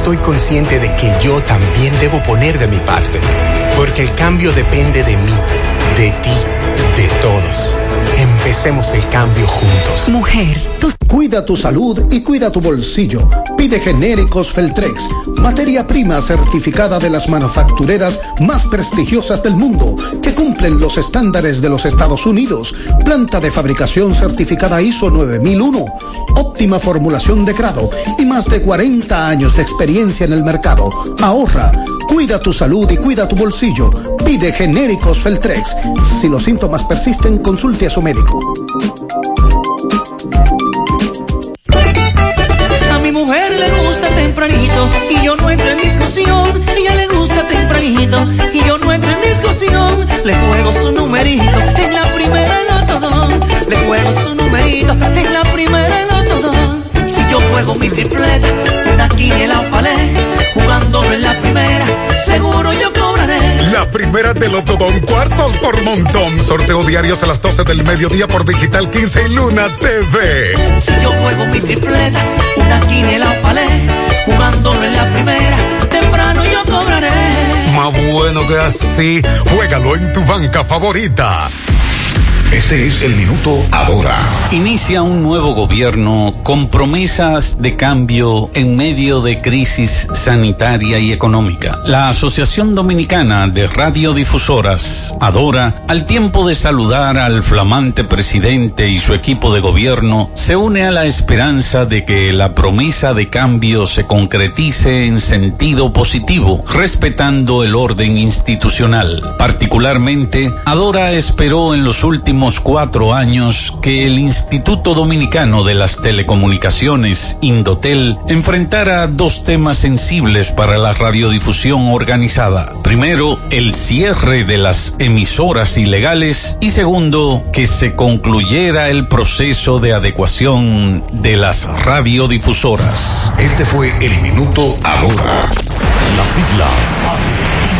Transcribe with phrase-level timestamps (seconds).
[0.00, 3.20] estoy consciente de que yo también debo poner de mi parte,
[3.76, 5.34] porque el cambio depende de mí,
[5.98, 6.34] de ti,
[6.96, 7.76] de todos.
[8.16, 10.08] Empecemos el cambio juntos.
[10.08, 10.90] Mujer, tú...
[11.10, 13.28] Cuida tu salud y cuida tu bolsillo.
[13.56, 15.02] Pide genéricos Feltrex,
[15.38, 21.68] materia prima certificada de las manufactureras más prestigiosas del mundo, que cumplen los estándares de
[21.68, 22.72] los Estados Unidos.
[23.04, 25.84] Planta de fabricación certificada ISO 9001,
[26.36, 30.90] óptima formulación de grado y más de 40 años de experiencia en el mercado.
[31.20, 31.72] Ahorra,
[32.10, 33.88] cuida tu salud y cuida tu bolsillo.
[34.26, 35.76] Pide genéricos Feltrex.
[36.20, 38.40] Si los síntomas persisten, consulte a su médico.
[42.92, 46.64] A mi mujer le gusta tempranito y yo no entro en discusión.
[46.76, 48.18] Ella le gusta tempranito
[48.52, 50.06] y yo no entro en discusión.
[50.24, 53.40] Le juego su numerito en la primera notodón.
[53.68, 56.09] Le juego su numerito en la primera notodón.
[57.60, 58.48] Si yo juego mi tripleta,
[58.94, 60.14] una quiniela o palé,
[60.54, 61.86] jugándolo en la primera,
[62.24, 63.38] seguro yo cobraré.
[63.72, 66.40] La primera de Lotodón, cuartos por montón.
[66.40, 70.80] Sorteo diarios a las 12 del mediodía por Digital 15 y Luna TV.
[70.80, 72.20] Si yo juego mi tripleta,
[72.56, 73.66] una quiniela o palé,
[74.24, 75.56] jugándolo en la primera,
[75.90, 77.10] temprano yo cobraré.
[77.76, 81.50] Más bueno que así, juégalo en tu banca favorita.
[82.52, 84.16] Este es el minuto ahora.
[84.50, 91.78] Inicia un nuevo gobierno con promesas de cambio en medio de crisis sanitaria y económica.
[91.86, 99.14] La Asociación Dominicana de Radiodifusoras, Adora, al tiempo de saludar al flamante presidente y su
[99.14, 104.08] equipo de gobierno, se une a la esperanza de que la promesa de cambio se
[104.08, 109.36] concretice en sentido positivo, respetando el orden institucional.
[109.38, 117.36] Particularmente, Adora esperó en los últimos cuatro años que el Instituto Dominicano de las Telecomunicaciones,
[117.42, 122.72] Indotel, enfrentara dos temas sensibles para la radiodifusión organizada.
[122.82, 129.92] Primero, el cierre de las emisoras ilegales y segundo, que se concluyera el proceso de
[129.92, 133.34] adecuación de las radiodifusoras.
[133.36, 135.50] Este fue el minuto ahora.
[136.16, 137.79] Las siglas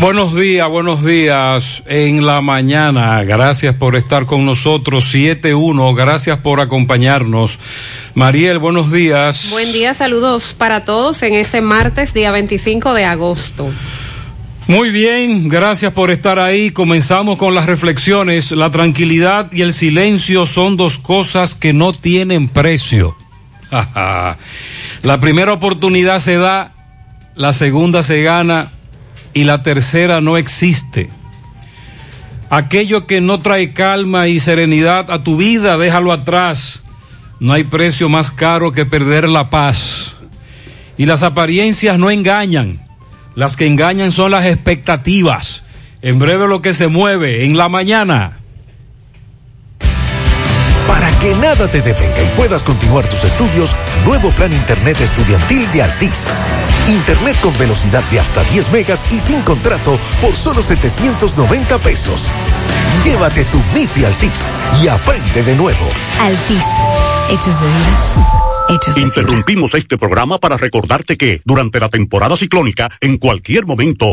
[0.00, 3.24] Buenos días, buenos días en la mañana.
[3.24, 5.12] Gracias por estar con nosotros.
[5.12, 7.58] 7-1, gracias por acompañarnos.
[8.14, 9.48] Mariel, buenos días.
[9.50, 13.70] Buen día, saludos para todos en este martes, día 25 de agosto.
[14.68, 16.70] Muy bien, gracias por estar ahí.
[16.70, 18.52] Comenzamos con las reflexiones.
[18.52, 23.16] La tranquilidad y el silencio son dos cosas que no tienen precio.
[23.70, 26.72] la primera oportunidad se da,
[27.34, 28.70] la segunda se gana
[29.38, 31.10] y la tercera no existe.
[32.50, 36.82] Aquello que no trae calma y serenidad a tu vida, déjalo atrás.
[37.38, 40.16] No hay precio más caro que perder la paz.
[40.96, 42.80] Y las apariencias no engañan.
[43.36, 45.62] Las que engañan son las expectativas.
[46.02, 48.37] En breve lo que se mueve en la mañana.
[51.20, 53.74] Que nada te detenga y puedas continuar tus estudios,
[54.04, 56.28] nuevo plan Internet estudiantil de Altis.
[56.86, 62.30] Internet con velocidad de hasta 10 megas y sin contrato por solo 790 pesos.
[63.02, 65.88] Llévate tu MIFI Altis y aprende de nuevo.
[66.20, 66.64] Altis,
[67.30, 68.38] hechos de vida.
[68.68, 74.12] Hechos de Interrumpimos este programa para recordarte que durante la temporada ciclónica, en cualquier momento.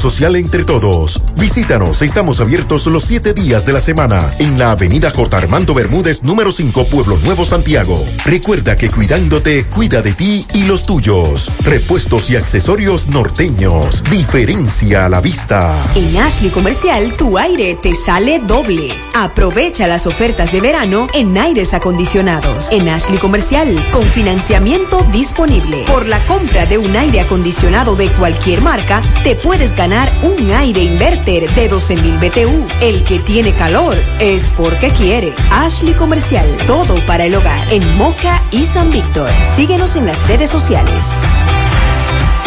[0.01, 1.21] social entre todos.
[1.37, 5.37] Visítanos, estamos abiertos los siete días de la semana en la avenida J.
[5.37, 8.03] Armando Bermúdez, número 5, Pueblo Nuevo, Santiago.
[8.25, 11.51] Recuerda que cuidándote, cuida de ti y los tuyos.
[11.59, 14.03] Repuestos y accesorios norteños.
[14.09, 15.91] Diferencia a la vista.
[15.93, 18.91] En Ashley Comercial, tu aire te sale doble.
[19.13, 22.69] Aprovecha las ofertas de verano en aires acondicionados.
[22.71, 25.85] En Ashley Comercial, con financiamiento disponible.
[25.85, 29.80] Por la compra de un aire acondicionado de cualquier marca, te puedes ganar
[30.21, 32.67] un aire inverter de 12.000 BTU.
[32.81, 35.33] El que tiene calor es porque quiere.
[35.51, 37.59] Ashley Comercial, todo para el hogar.
[37.71, 39.31] En Moca y San Víctor.
[39.55, 41.07] Síguenos en las redes sociales.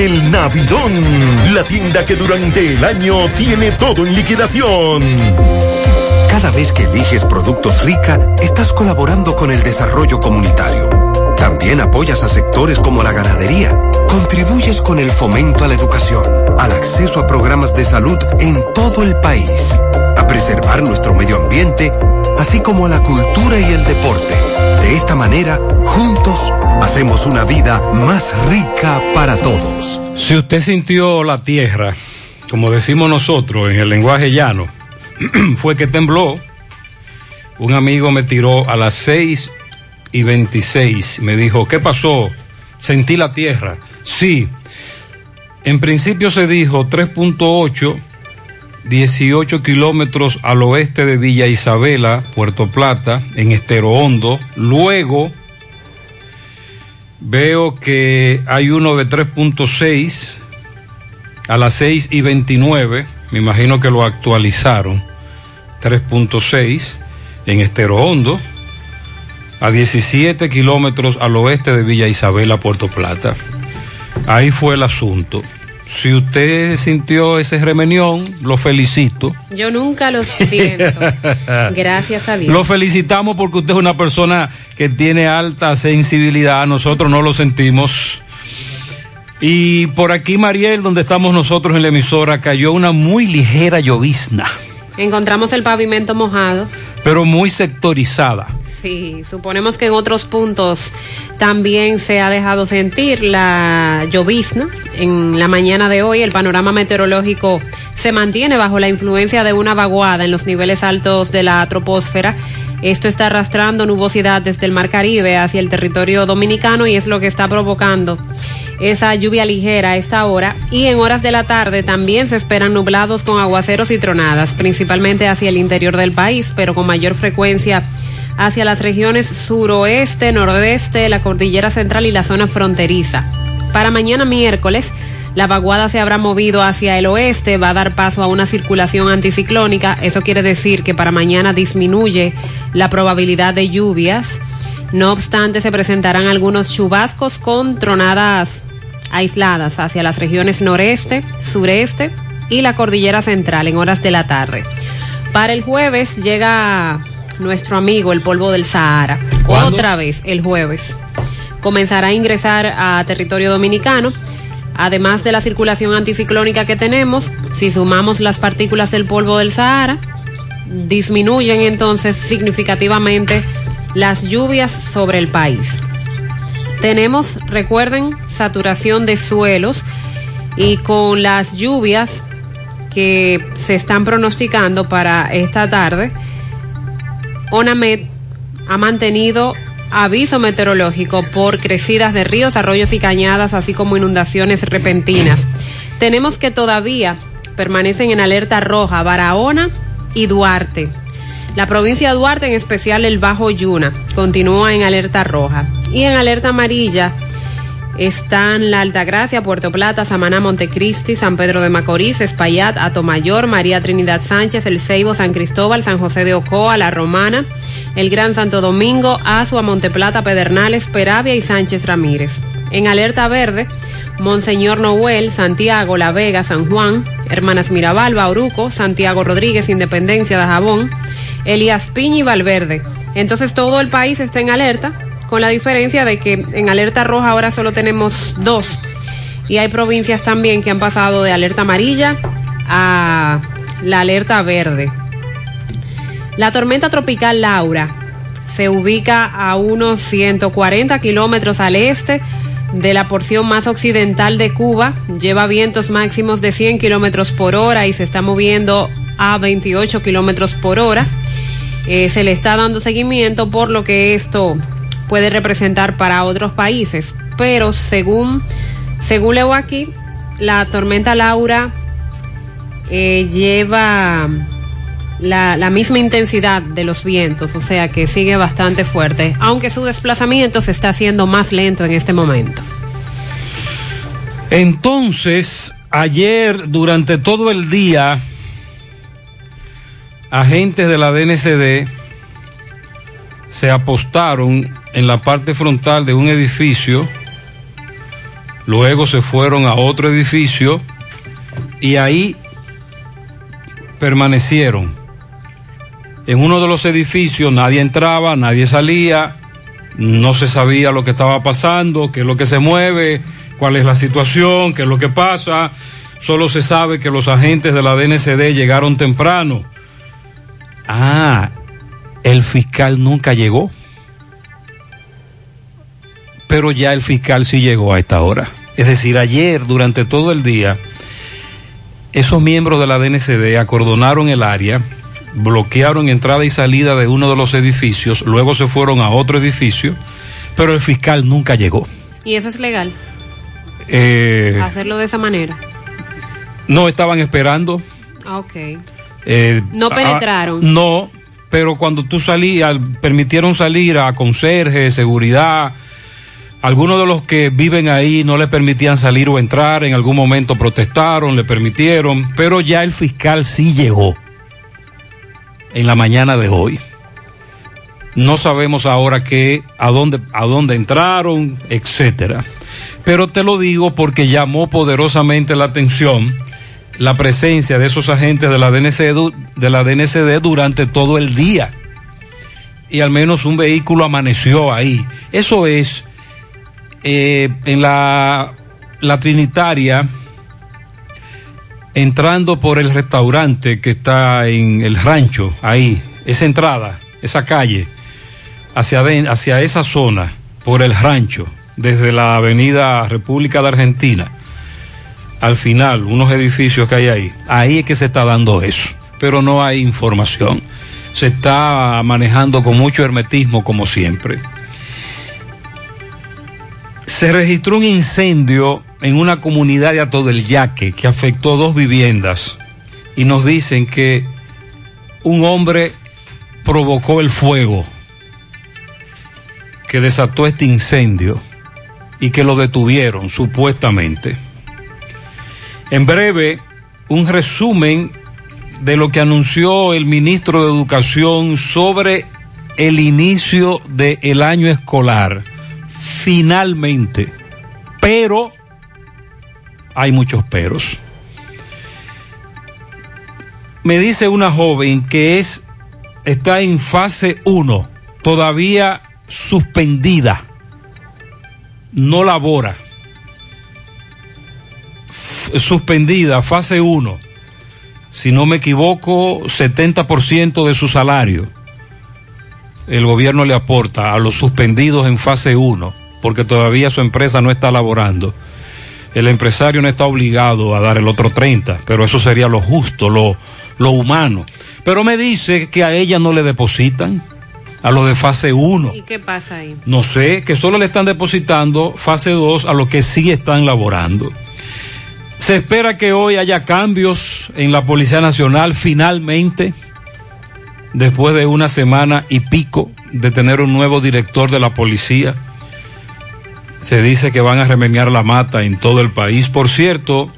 [0.00, 0.92] el Navidón,
[1.54, 5.02] la tienda que durante el año tiene todo en liquidación.
[6.28, 10.88] Cada vez que eliges productos rica, estás colaborando con el desarrollo comunitario.
[11.36, 13.78] También apoyas a sectores como la ganadería.
[14.08, 16.24] Contribuyes con el fomento a la educación,
[16.58, 19.50] al acceso a programas de salud en todo el país,
[20.16, 21.92] a preservar nuestro medio ambiente,
[22.42, 24.34] así como a la cultura y el deporte.
[24.80, 26.52] De esta manera, juntos,
[26.82, 30.00] hacemos una vida más rica para todos.
[30.16, 31.94] Si usted sintió la tierra,
[32.50, 34.66] como decimos nosotros en el lenguaje llano,
[35.56, 36.40] fue que tembló.
[37.60, 39.48] Un amigo me tiró a las 6
[40.10, 41.20] y 26.
[41.20, 42.28] Me dijo, ¿qué pasó?
[42.80, 43.76] Sentí la tierra.
[44.02, 44.48] Sí.
[45.62, 47.96] En principio se dijo 3.8,
[48.84, 54.38] 18 kilómetros al oeste de Villa Isabela, Puerto Plata, en Estero Hondo.
[54.56, 55.30] Luego
[57.20, 60.38] veo que hay uno de 3.6
[61.48, 63.06] a las 6 y 29.
[63.30, 65.02] Me imagino que lo actualizaron.
[65.82, 66.96] 3.6
[67.46, 68.40] en Estero Hondo,
[69.60, 73.34] a 17 kilómetros al oeste de Villa Isabela, Puerto Plata.
[74.26, 75.42] Ahí fue el asunto.
[75.94, 79.30] Si usted sintió ese remenión, lo felicito.
[79.50, 81.00] Yo nunca lo siento.
[81.76, 82.52] Gracias a Dios.
[82.52, 86.66] Lo felicitamos porque usted es una persona que tiene alta sensibilidad.
[86.66, 88.20] Nosotros no lo sentimos.
[89.40, 94.50] Y por aquí, Mariel, donde estamos nosotros en la emisora, cayó una muy ligera llovizna.
[94.96, 96.68] Encontramos el pavimento mojado.
[97.04, 98.48] Pero muy sectorizada.
[98.82, 100.90] Sí, suponemos que en otros puntos
[101.38, 104.66] también se ha dejado sentir la llovizna.
[104.96, 107.60] En la mañana de hoy el panorama meteorológico
[107.94, 112.34] se mantiene bajo la influencia de una vaguada en los niveles altos de la troposfera.
[112.82, 117.20] Esto está arrastrando nubosidad desde el Mar Caribe hacia el territorio dominicano y es lo
[117.20, 118.18] que está provocando
[118.80, 122.74] esa lluvia ligera a esta hora y en horas de la tarde también se esperan
[122.74, 127.84] nublados con aguaceros y tronadas, principalmente hacia el interior del país, pero con mayor frecuencia
[128.36, 133.24] hacia las regiones suroeste, nordeste, la cordillera central y la zona fronteriza.
[133.72, 134.92] Para mañana miércoles,
[135.34, 139.08] La vaguada se habrá movido hacia el oeste, va a dar paso a una circulación
[139.08, 139.96] anticiclónica.
[140.02, 142.34] Eso quiere decir que para mañana disminuye
[142.74, 144.38] la probabilidad de lluvias.
[144.92, 148.64] No obstante, se presentarán algunos chubascos con tronadas
[149.10, 152.10] aisladas hacia las regiones noreste, sureste
[152.50, 154.64] y la cordillera central en horas de la tarde.
[155.32, 157.00] Para el jueves llega
[157.42, 159.18] nuestro amigo el polvo del Sahara.
[159.44, 159.76] ¿Cuándo?
[159.76, 160.96] Otra vez el jueves.
[161.60, 164.12] Comenzará a ingresar a territorio dominicano.
[164.74, 169.98] Además de la circulación anticiclónica que tenemos, si sumamos las partículas del polvo del Sahara,
[170.66, 173.44] disminuyen entonces significativamente
[173.94, 175.80] las lluvias sobre el país.
[176.80, 179.84] Tenemos, recuerden, saturación de suelos
[180.56, 182.24] y con las lluvias
[182.92, 186.12] que se están pronosticando para esta tarde,
[187.52, 188.00] ONAMED
[188.66, 189.54] ha mantenido
[189.90, 195.46] aviso meteorológico por crecidas de ríos, arroyos y cañadas, así como inundaciones repentinas.
[195.98, 197.18] Tenemos que todavía
[197.54, 199.68] permanecen en alerta roja Barahona
[200.14, 200.88] y Duarte.
[201.54, 205.66] La provincia de Duarte, en especial el Bajo Yuna, continúa en alerta roja.
[205.92, 207.12] Y en alerta amarilla
[207.98, 214.22] están La Altagracia, Puerto Plata, Samaná, Montecristi, San Pedro de Macorís, Espaillat, Atomayor, María Trinidad
[214.22, 217.44] Sánchez, El Ceibo, San Cristóbal, San José de Ocoa, La Romana,
[217.94, 222.40] El Gran Santo Domingo, Azua, Monteplata, Pedernales, Peravia y Sánchez Ramírez.
[222.70, 223.66] En alerta verde,
[224.18, 230.90] Monseñor Noel, Santiago, La Vega, San Juan, Hermanas Mirabal, Bauruco, Santiago Rodríguez, Independencia de Jabón,
[231.44, 232.82] Elías Piña y Valverde.
[233.14, 234.92] Entonces todo el país está en alerta,
[235.32, 238.78] con la diferencia de que en alerta roja ahora solo tenemos dos.
[239.48, 242.18] Y hay provincias también que han pasado de alerta amarilla
[242.68, 243.40] a
[243.82, 244.92] la alerta verde.
[246.36, 247.88] La tormenta tropical Laura
[248.54, 252.20] se ubica a unos 140 kilómetros al este
[252.74, 254.92] de la porción más occidental de Cuba.
[255.18, 260.52] Lleva vientos máximos de 100 kilómetros por hora y se está moviendo a 28 kilómetros
[260.52, 261.06] por hora.
[261.88, 264.58] Eh, se le está dando seguimiento por lo que esto
[265.12, 267.14] puede representar para otros países.
[267.36, 268.42] Pero según,
[269.06, 269.90] según leo aquí,
[270.38, 271.70] la tormenta Laura
[272.88, 274.26] eh, lleva
[275.20, 279.84] la, la misma intensidad de los vientos, o sea que sigue bastante fuerte, aunque su
[279.84, 282.62] desplazamiento se está haciendo más lento en este momento.
[284.48, 288.18] Entonces, ayer durante todo el día,
[290.30, 292.01] agentes de la DNCD
[293.52, 297.06] se apostaron en la parte frontal de un edificio,
[298.66, 300.80] luego se fueron a otro edificio
[301.80, 302.34] y ahí
[304.00, 304.94] permanecieron.
[306.26, 309.36] En uno de los edificios nadie entraba, nadie salía,
[309.96, 313.20] no se sabía lo que estaba pasando, qué es lo que se mueve,
[313.58, 315.72] cuál es la situación, qué es lo que pasa.
[316.20, 319.64] Solo se sabe que los agentes de la DNCD llegaron temprano.
[320.88, 321.50] Ah,
[322.24, 323.70] el fiscal nunca llegó.
[326.48, 328.50] Pero ya el fiscal sí llegó a esta hora.
[328.76, 330.76] Es decir, ayer, durante todo el día,
[332.12, 334.82] esos miembros de la DNCD acordonaron el área,
[335.34, 339.94] bloquearon entrada y salida de uno de los edificios, luego se fueron a otro edificio,
[340.56, 341.86] pero el fiscal nunca llegó.
[342.24, 342.92] ¿Y eso es legal?
[343.88, 345.56] Eh, Hacerlo de esa manera.
[346.68, 347.80] no estaban esperando.
[348.26, 348.52] Ah, Ok.
[349.26, 350.72] eh, No ah, penetraron.
[350.74, 351.10] no,
[351.52, 355.74] pero cuando tú salías, permitieron salir a conserje, seguridad.
[356.62, 360.56] Algunos de los que viven ahí no le permitían salir o entrar, en algún momento
[360.56, 364.16] protestaron, le permitieron, pero ya el fiscal sí llegó
[365.74, 366.80] en la mañana de hoy.
[368.14, 372.42] No sabemos ahora qué, a dónde, a dónde entraron, etcétera.
[373.04, 376.34] Pero te lo digo porque llamó poderosamente la atención
[376.98, 381.70] la presencia de esos agentes de la DNCD, de la DNCD durante todo el día.
[382.90, 385.04] Y al menos un vehículo amaneció ahí.
[385.32, 386.04] Eso es
[387.02, 388.52] eh, en la,
[389.00, 390.08] la Trinitaria,
[391.94, 397.86] entrando por el restaurante que está en el rancho, ahí, esa entrada, esa calle,
[398.74, 400.34] hacia, hacia esa zona,
[400.64, 401.46] por el rancho,
[401.76, 404.30] desde la avenida República de Argentina
[405.42, 409.42] al final, unos edificios que hay ahí, ahí es que se está dando eso, pero
[409.42, 410.62] no hay información.
[411.14, 414.40] Se está manejando con mucho hermetismo como siempre.
[417.06, 422.56] Se registró un incendio en una comunidad de Ato del Yaque que afectó dos viviendas
[423.16, 424.24] y nos dicen que
[425.24, 425.92] un hombre
[426.64, 427.84] provocó el fuego
[429.88, 431.40] que desató este incendio
[432.20, 434.36] y que lo detuvieron supuestamente.
[435.92, 436.58] En breve,
[437.10, 438.10] un resumen
[438.80, 442.24] de lo que anunció el ministro de Educación sobre
[442.78, 445.44] el inicio del año escolar.
[446.24, 447.30] Finalmente.
[448.00, 448.52] Pero
[449.94, 450.96] hay muchos peros.
[453.84, 455.66] Me dice una joven que es
[456.24, 457.86] está en fase 1,
[458.22, 460.42] todavía suspendida.
[461.92, 462.76] No labora.
[465.58, 467.18] Suspendida, fase 1.
[468.10, 471.48] Si no me equivoco, 70% de su salario.
[472.86, 477.50] El gobierno le aporta a los suspendidos en fase 1, porque todavía su empresa no
[477.50, 478.34] está laborando
[479.14, 483.10] el empresario no está obligado a dar el otro 30, pero eso sería lo justo,
[483.10, 483.36] lo,
[483.78, 484.44] lo humano.
[484.84, 487.22] Pero me dice que a ella no le depositan,
[487.82, 488.92] a lo de fase 1.
[488.94, 489.76] ¿Y qué pasa ahí?
[489.86, 494.32] No sé, que solo le están depositando fase 2 a los que sí están laborando.
[495.42, 499.74] Se espera que hoy haya cambios en la Policía Nacional finalmente,
[500.92, 505.34] después de una semana y pico de tener un nuevo director de la policía.
[506.80, 509.48] Se dice que van a remediar la mata en todo el país.
[509.48, 510.30] Por cierto,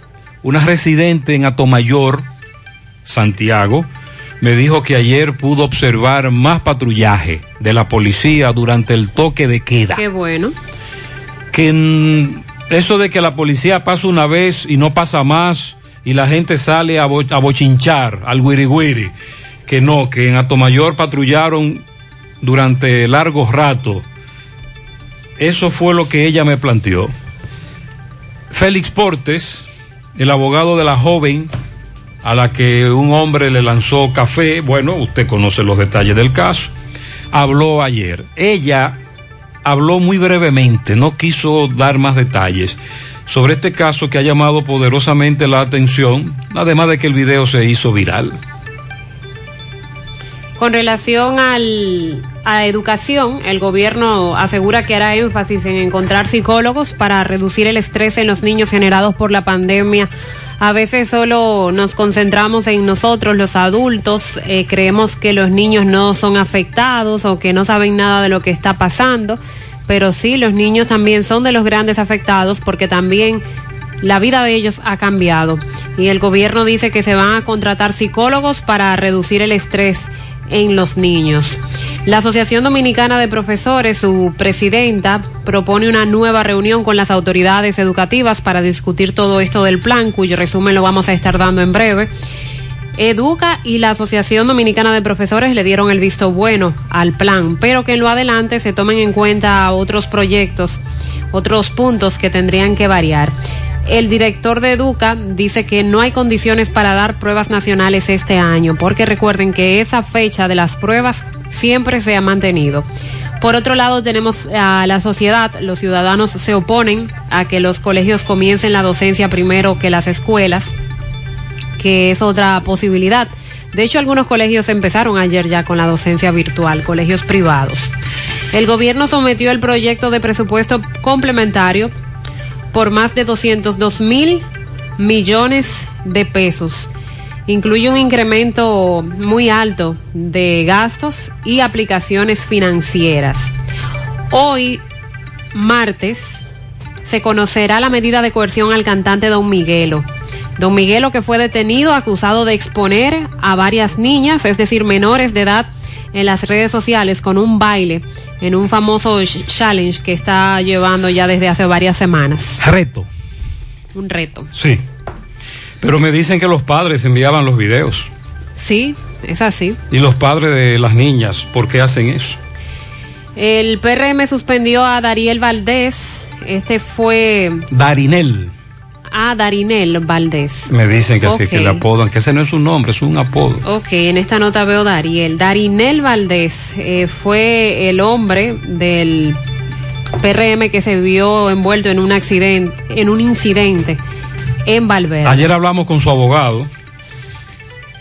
[0.42, 2.22] una residente en Atomayor,
[3.02, 3.84] Santiago,
[4.40, 9.60] me dijo que ayer pudo observar más patrullaje de la policía durante el toque de
[9.60, 9.96] queda.
[9.96, 10.50] Qué bueno.
[11.52, 11.74] Que
[12.70, 16.58] eso de que la policía pasa una vez y no pasa más y la gente
[16.58, 19.10] sale a, bo- a bochinchar, al guiriguiri,
[19.66, 21.82] que no, que en Atomayor patrullaron
[22.42, 24.02] durante largos ratos.
[25.38, 27.08] Eso fue lo que ella me planteó.
[28.50, 29.66] Félix Portes,
[30.18, 31.48] el abogado de la joven
[32.22, 36.70] a la que un hombre le lanzó café, bueno, usted conoce los detalles del caso,
[37.32, 38.24] habló ayer.
[38.36, 38.98] Ella
[39.64, 42.76] habló muy brevemente, no quiso dar más detalles
[43.26, 47.64] sobre este caso que ha llamado poderosamente la atención, además de que el video se
[47.64, 48.32] hizo viral.
[50.58, 57.24] Con relación al, a educación, el gobierno asegura que hará énfasis en encontrar psicólogos para
[57.24, 60.08] reducir el estrés en los niños generados por la pandemia.
[60.60, 66.14] A veces solo nos concentramos en nosotros, los adultos, eh, creemos que los niños no
[66.14, 69.38] son afectados o que no saben nada de lo que está pasando,
[69.86, 73.42] pero sí, los niños también son de los grandes afectados porque también
[74.00, 75.58] la vida de ellos ha cambiado.
[75.98, 80.06] Y el gobierno dice que se van a contratar psicólogos para reducir el estrés
[80.50, 81.58] en los niños.
[82.06, 88.40] La Asociación Dominicana de Profesores, su presidenta, propone una nueva reunión con las autoridades educativas
[88.40, 92.08] para discutir todo esto del plan, cuyo resumen lo vamos a estar dando en breve.
[92.96, 97.84] Educa y la Asociación Dominicana de Profesores le dieron el visto bueno al plan, pero
[97.84, 100.78] que en lo adelante se tomen en cuenta otros proyectos,
[101.32, 103.32] otros puntos que tendrían que variar.
[103.86, 108.76] El director de Educa dice que no hay condiciones para dar pruebas nacionales este año,
[108.76, 112.84] porque recuerden que esa fecha de las pruebas siempre se ha mantenido.
[113.42, 118.22] Por otro lado, tenemos a la sociedad, los ciudadanos se oponen a que los colegios
[118.22, 120.74] comiencen la docencia primero que las escuelas,
[121.78, 123.28] que es otra posibilidad.
[123.74, 127.90] De hecho, algunos colegios empezaron ayer ya con la docencia virtual, colegios privados.
[128.54, 131.90] El gobierno sometió el proyecto de presupuesto complementario
[132.74, 134.42] por más de 202 mil
[134.98, 136.90] millones de pesos.
[137.46, 143.52] Incluye un incremento muy alto de gastos y aplicaciones financieras.
[144.30, 144.80] Hoy,
[145.54, 146.44] martes,
[147.04, 150.04] se conocerá la medida de coerción al cantante Don Miguelo.
[150.58, 155.42] Don Miguelo que fue detenido acusado de exponer a varias niñas, es decir, menores de
[155.42, 155.66] edad,
[156.14, 158.00] en las redes sociales con un baile
[158.40, 162.60] en un famoso challenge que está llevando ya desde hace varias semanas.
[162.64, 163.04] Reto.
[163.94, 164.46] Un reto.
[164.52, 164.80] Sí.
[165.80, 168.06] Pero me dicen que los padres enviaban los videos.
[168.56, 168.94] Sí,
[169.26, 169.76] es así.
[169.90, 172.38] Y los padres de las niñas, ¿por qué hacen eso?
[173.36, 176.22] El PRM suspendió a Dariel Valdés.
[176.46, 178.50] Este fue Darinel.
[179.16, 180.72] A Darinel Valdés.
[180.72, 181.48] Me dicen que sí, Ok.
[181.50, 183.56] que le apodan, que ese no es un nombre, es un apodo.
[183.76, 185.38] Ok, en esta nota veo Dariel.
[185.38, 189.36] Darinel Valdés eh, fue el hombre del
[190.20, 193.96] PRM que se vio envuelto en un accidente, en un incidente
[194.66, 195.28] en Valverde.
[195.28, 196.66] Ayer hablamos con su abogado.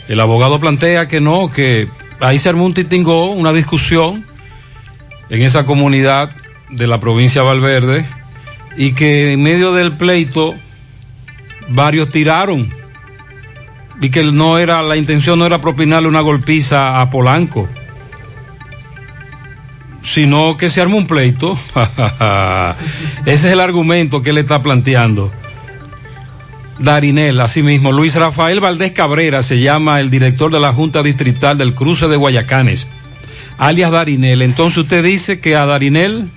[0.07, 1.87] El abogado plantea que no, que
[2.21, 4.25] ahí se armó un titingó, una discusión
[5.29, 6.31] en esa comunidad
[6.71, 8.05] de la provincia de Valverde
[8.77, 10.55] y que en medio del pleito
[11.69, 12.69] varios tiraron
[14.01, 17.69] y que no era la intención no era propinarle una golpiza a Polanco
[20.03, 21.57] sino que se armó un pleito
[23.25, 25.31] ese es el argumento que él está planteando
[26.79, 27.91] Darinel, así mismo.
[27.91, 32.17] Luis Rafael Valdés Cabrera se llama el director de la Junta Distrital del Cruce de
[32.17, 32.87] Guayacanes,
[33.59, 34.41] alias Darinel.
[34.41, 36.29] Entonces usted dice que a Darinel...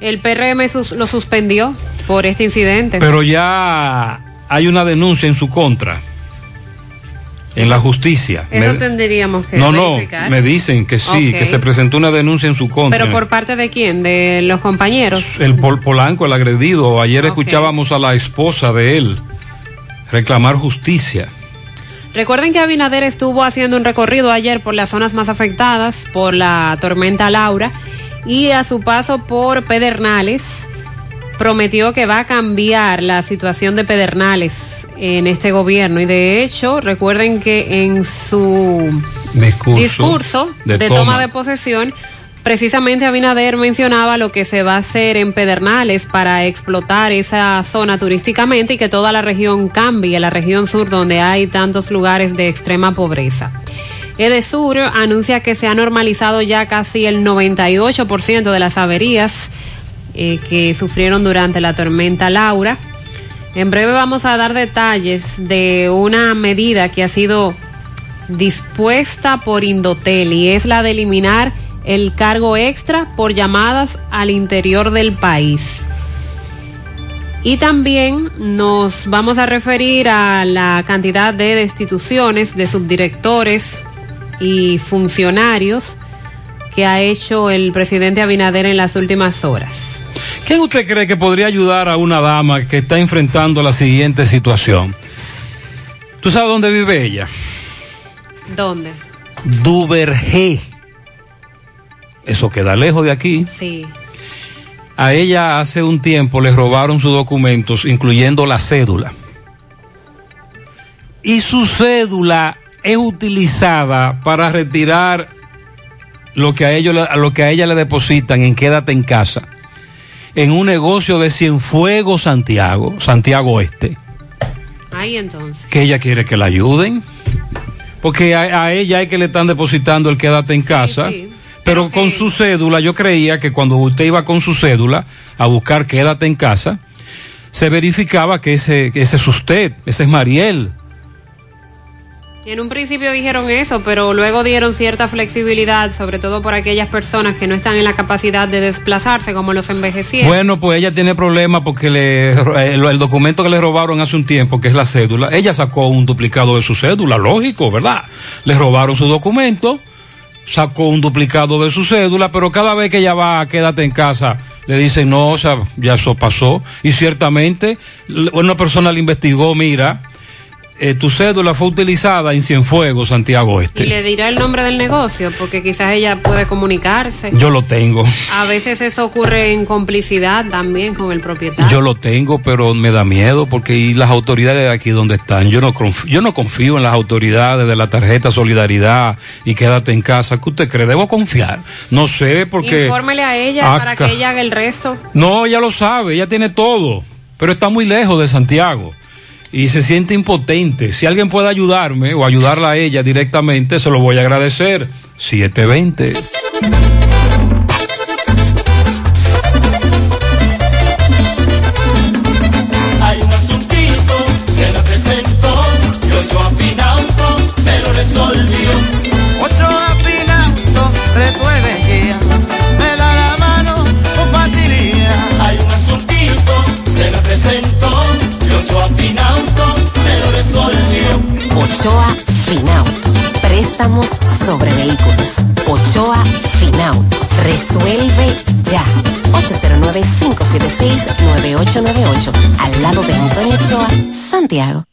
[0.00, 1.74] El PRM sus- lo suspendió
[2.06, 2.98] por este incidente.
[2.98, 6.00] Pero ya hay una denuncia en su contra,
[7.54, 8.44] en la justicia.
[8.50, 9.98] Eso Me- tendríamos que no, no,
[10.30, 12.98] me dicen que sí, que se presentó una denuncia en su contra.
[12.98, 14.02] Pero por parte de quién?
[14.02, 15.40] De los compañeros.
[15.40, 17.00] El Pol Polanco, el agredido.
[17.00, 19.18] Ayer escuchábamos a la esposa de él
[20.12, 21.28] reclamar justicia.
[22.14, 26.76] Recuerden que Abinader estuvo haciendo un recorrido ayer por las zonas más afectadas por la
[26.80, 27.70] tormenta Laura
[28.24, 30.68] y a su paso por Pedernales
[31.38, 36.80] prometió que va a cambiar la situación de Pedernales en este gobierno y de hecho
[36.80, 38.90] recuerden que en su
[39.34, 41.20] Discurso, discurso de, toma.
[41.20, 41.94] de posesión,
[42.42, 47.98] precisamente Abinader mencionaba lo que se va a hacer en Pedernales para explotar esa zona
[47.98, 52.48] turísticamente y que toda la región cambie, la región sur donde hay tantos lugares de
[52.48, 53.52] extrema pobreza.
[54.18, 59.50] Edesur anuncia que se ha normalizado ya casi el 98% de las averías
[60.20, 62.76] eh, que sufrieron durante la tormenta Laura.
[63.54, 67.54] En breve vamos a dar detalles de una medida que ha sido
[68.26, 71.52] dispuesta por Indotel y es la de eliminar
[71.84, 75.84] el cargo extra por llamadas al interior del país.
[77.44, 83.80] Y también nos vamos a referir a la cantidad de destituciones de subdirectores
[84.40, 85.94] y funcionarios
[86.74, 90.02] que ha hecho el presidente Abinader en las últimas horas.
[90.46, 94.94] ¿Quién usted cree que podría ayudar a una dama que está enfrentando la siguiente situación?
[96.20, 97.28] ¿Tú sabes dónde vive ella?
[98.56, 98.92] ¿Dónde?
[99.62, 100.60] Duvergé.
[102.24, 103.46] Eso queda lejos de aquí.
[103.58, 103.86] Sí.
[104.96, 109.12] A ella hace un tiempo le robaron sus documentos, incluyendo la cédula.
[111.22, 115.28] Y su cédula es utilizada para retirar
[116.34, 119.42] lo que a, ellos, lo que a ella le depositan en Quédate en casa,
[120.34, 123.96] en un negocio de Cienfuegos, Santiago, Santiago Este,
[124.92, 125.64] Ahí entonces.
[125.70, 127.02] que ella quiere que la ayuden.
[128.00, 131.10] Porque a, a ella es que le están depositando el Quédate en casa.
[131.64, 135.04] Pero con su cédula, yo creía que cuando usted iba con su cédula
[135.36, 136.78] a buscar quédate en casa,
[137.50, 140.72] se verificaba que ese, que ese es usted, ese es Mariel.
[142.48, 147.36] En un principio dijeron eso, pero luego dieron cierta flexibilidad, sobre todo por aquellas personas
[147.36, 150.26] que no están en la capacidad de desplazarse, como los envejecientes.
[150.26, 152.32] Bueno, pues ella tiene problemas porque le,
[152.72, 156.06] el, documento que le robaron hace un tiempo, que es la cédula, ella sacó un
[156.06, 158.02] duplicado de su cédula, lógico, ¿verdad?
[158.46, 159.78] Le robaron su documento,
[160.46, 164.38] sacó un duplicado de su cédula, pero cada vez que ella va quédate en casa,
[164.66, 166.62] le dicen, no, o sea, ya eso pasó.
[166.82, 167.76] Y ciertamente,
[168.32, 170.07] una persona le investigó, mira,
[170.80, 173.86] eh, tu cédula fue utilizada en Cienfuegos, Santiago Y Este.
[173.86, 177.30] le dirá el nombre del negocio, porque quizás ella puede comunicarse.
[177.34, 178.06] Yo lo tengo.
[178.32, 181.68] A veces eso ocurre en complicidad también con el propietario.
[181.70, 185.50] Yo lo tengo, pero me da miedo porque y las autoridades de aquí donde están,
[185.50, 189.92] yo no confío, yo no confío en las autoridades de la tarjeta Solidaridad y quédate
[189.92, 190.38] en casa.
[190.40, 190.86] ¿Qué usted cree?
[190.86, 191.58] Debo confiar.
[191.90, 193.78] No sé porque Infórmele a ella Acá.
[193.78, 194.96] para que ella haga el resto.
[195.14, 197.04] no, ella lo sabe, ella tiene todo,
[197.36, 198.92] pero está muy lejos de Santiago
[199.52, 200.92] y se siente impotente.
[200.92, 204.88] Si alguien puede ayudarme o ayudarla a ella directamente, se lo voy a agradecer.
[205.16, 206.37] 720.
[232.48, 233.12] Ochoa Finauto.
[233.42, 234.08] Préstamos
[234.44, 235.36] sobre vehículos.
[235.66, 236.24] Ochoa
[236.58, 237.16] Finauto.
[237.44, 238.82] Resuelve ya.
[239.32, 242.32] 809-576-9898.
[242.58, 243.88] Al lado de Antonio Ochoa,
[244.30, 244.84] Santiago.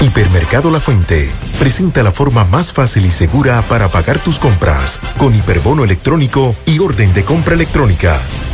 [0.00, 5.34] Hipermercado La Fuente presenta la forma más fácil y segura para pagar tus compras con
[5.34, 8.20] hiperbono electrónico y orden de compra electrónica.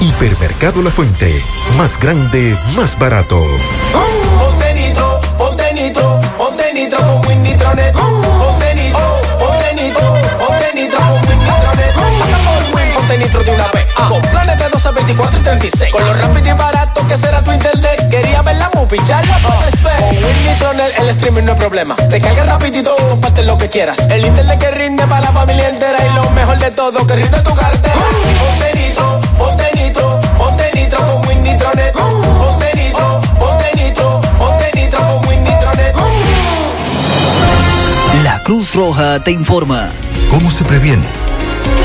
[0.00, 1.30] Hipermercado La Fuente.
[1.76, 3.36] Más grande, más barato.
[3.92, 7.94] Ponte nitro, ponte nitro, ponte nitro con Winnitronet.
[7.94, 9.00] Uh, ponte nitro,
[9.38, 10.06] ponte nitro,
[10.38, 11.96] ponte nitro con Winnitronet.
[11.96, 13.86] Uh, Hasta win, ponte nitro de una vez.
[14.08, 15.92] Con planes de 12, 24 y 36.
[15.92, 18.08] Con lo rápido y barato que será tu internet.
[18.08, 21.94] Quería ver la movie, ya la uh, Con Winnitronet el streaming no es problema.
[21.96, 23.98] Te cargas rapidito comparte lo que quieras.
[24.10, 25.98] El internet que rinde para la familia entera.
[26.06, 27.94] Y lo mejor de todo, que rinde tu cartera.
[27.94, 29.59] Ponte nitro, ponte
[31.58, 31.92] con Winnitronet.
[31.92, 35.94] Ponte nitro, ponte nitro, ponte nitro con Winnitronet.
[38.24, 39.90] La Cruz Roja te informa.
[40.30, 41.06] ¿Cómo se previene?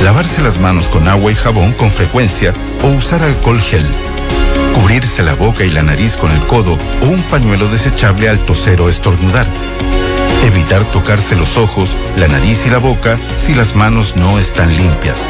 [0.04, 3.88] Lavarse las manos con agua y jabón con frecuencia o usar alcohol gel.
[4.74, 8.82] Cubrirse la boca y la nariz con el codo o un pañuelo desechable al toser
[8.82, 9.48] o estornudar.
[10.44, 15.30] Evitar tocarse los ojos, la nariz y la boca si las manos no están limpias.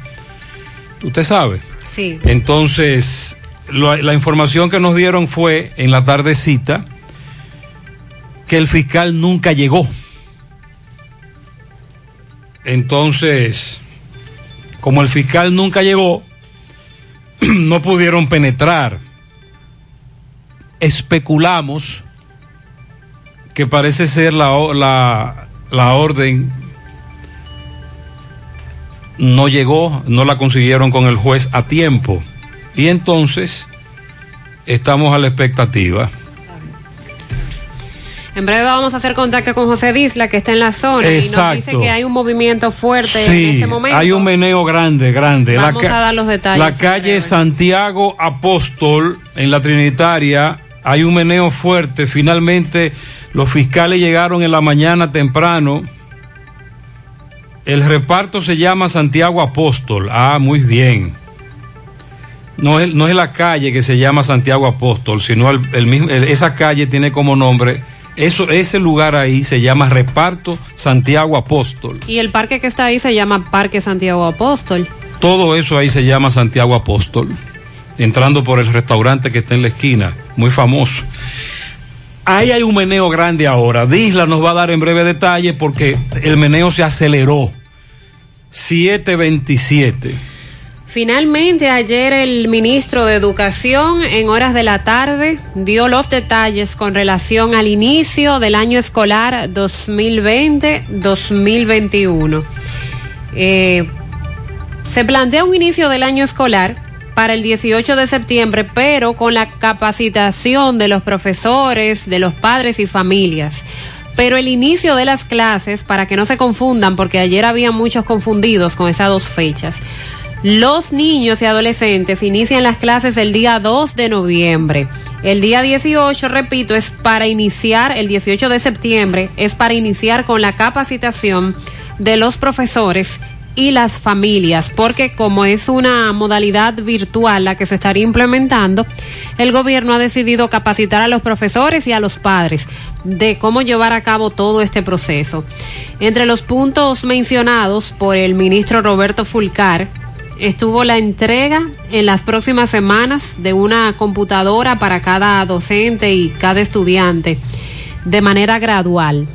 [1.03, 1.59] Usted sabe.
[1.89, 2.17] Sí.
[2.23, 3.37] Entonces,
[3.71, 6.85] la información que nos dieron fue en la tardecita
[8.47, 9.87] que el fiscal nunca llegó.
[12.63, 13.81] Entonces,
[14.79, 16.23] como el fiscal nunca llegó,
[17.41, 18.99] no pudieron penetrar.
[20.79, 22.03] Especulamos
[23.53, 26.51] que parece ser la, la, la orden
[29.17, 32.23] no llegó, no la consiguieron con el juez a tiempo.
[32.75, 33.67] Y entonces
[34.65, 36.09] estamos a la expectativa.
[38.39, 41.15] En breve vamos a hacer contacto con José Disla, que está en la zona, y
[41.15, 41.79] nos dice Exacto.
[41.81, 43.97] que hay un movimiento fuerte en Sí, este momento.
[43.97, 45.57] hay un meneo grande, grande.
[45.57, 51.03] Vamos ca- a dar los detalles La en calle Santiago Apóstol, en la Trinitaria, hay
[51.03, 52.07] un meneo fuerte.
[52.07, 52.93] Finalmente,
[53.33, 55.83] los fiscales llegaron en la mañana temprano.
[57.65, 60.07] El reparto se llama Santiago Apóstol.
[60.13, 61.11] Ah, muy bien.
[62.55, 66.09] No es, no es la calle que se llama Santiago Apóstol, sino el, el mismo,
[66.09, 67.83] el- esa calle tiene como nombre
[68.19, 72.01] Eso, ese lugar ahí se llama Reparto Santiago Apóstol.
[72.05, 74.89] Y el parque que está ahí se llama Parque Santiago Apóstol.
[75.21, 77.29] Todo eso ahí se llama Santiago Apóstol.
[77.97, 81.05] Entrando por el restaurante que está en la esquina, muy famoso.
[82.25, 83.85] Ahí hay un meneo grande ahora.
[83.85, 87.53] Disla nos va a dar en breve detalle porque el meneo se aceleró.
[88.51, 90.13] 727.
[90.89, 96.95] Finalmente, ayer el ministro de Educación, en horas de la tarde, dio los detalles con
[96.95, 102.43] relación al inicio del año escolar 2020-2021.
[103.35, 103.87] Eh,
[104.83, 106.77] se plantea un inicio del año escolar
[107.13, 112.79] para el 18 de septiembre, pero con la capacitación de los profesores, de los padres
[112.79, 113.63] y familias.
[114.15, 118.05] Pero el inicio de las clases, para que no se confundan, porque ayer había muchos
[118.05, 119.83] confundidos con esas dos fechas.
[120.41, 124.87] Los niños y adolescentes inician las clases el día 2 de noviembre.
[125.21, 130.41] El día 18, repito, es para iniciar, el 18 de septiembre, es para iniciar con
[130.41, 131.57] la capacitación
[131.97, 133.19] de los profesores
[133.55, 138.85] y las familias, porque como es una modalidad virtual la que se estaría implementando,
[139.37, 142.65] el gobierno ha decidido capacitar a los profesores y a los padres
[143.03, 145.43] de cómo llevar a cabo todo este proceso.
[145.99, 149.89] Entre los puntos mencionados por el ministro Roberto Fulcar,
[150.39, 156.61] estuvo la entrega en las próximas semanas de una computadora para cada docente y cada
[156.61, 157.37] estudiante
[158.05, 159.27] de manera gradual.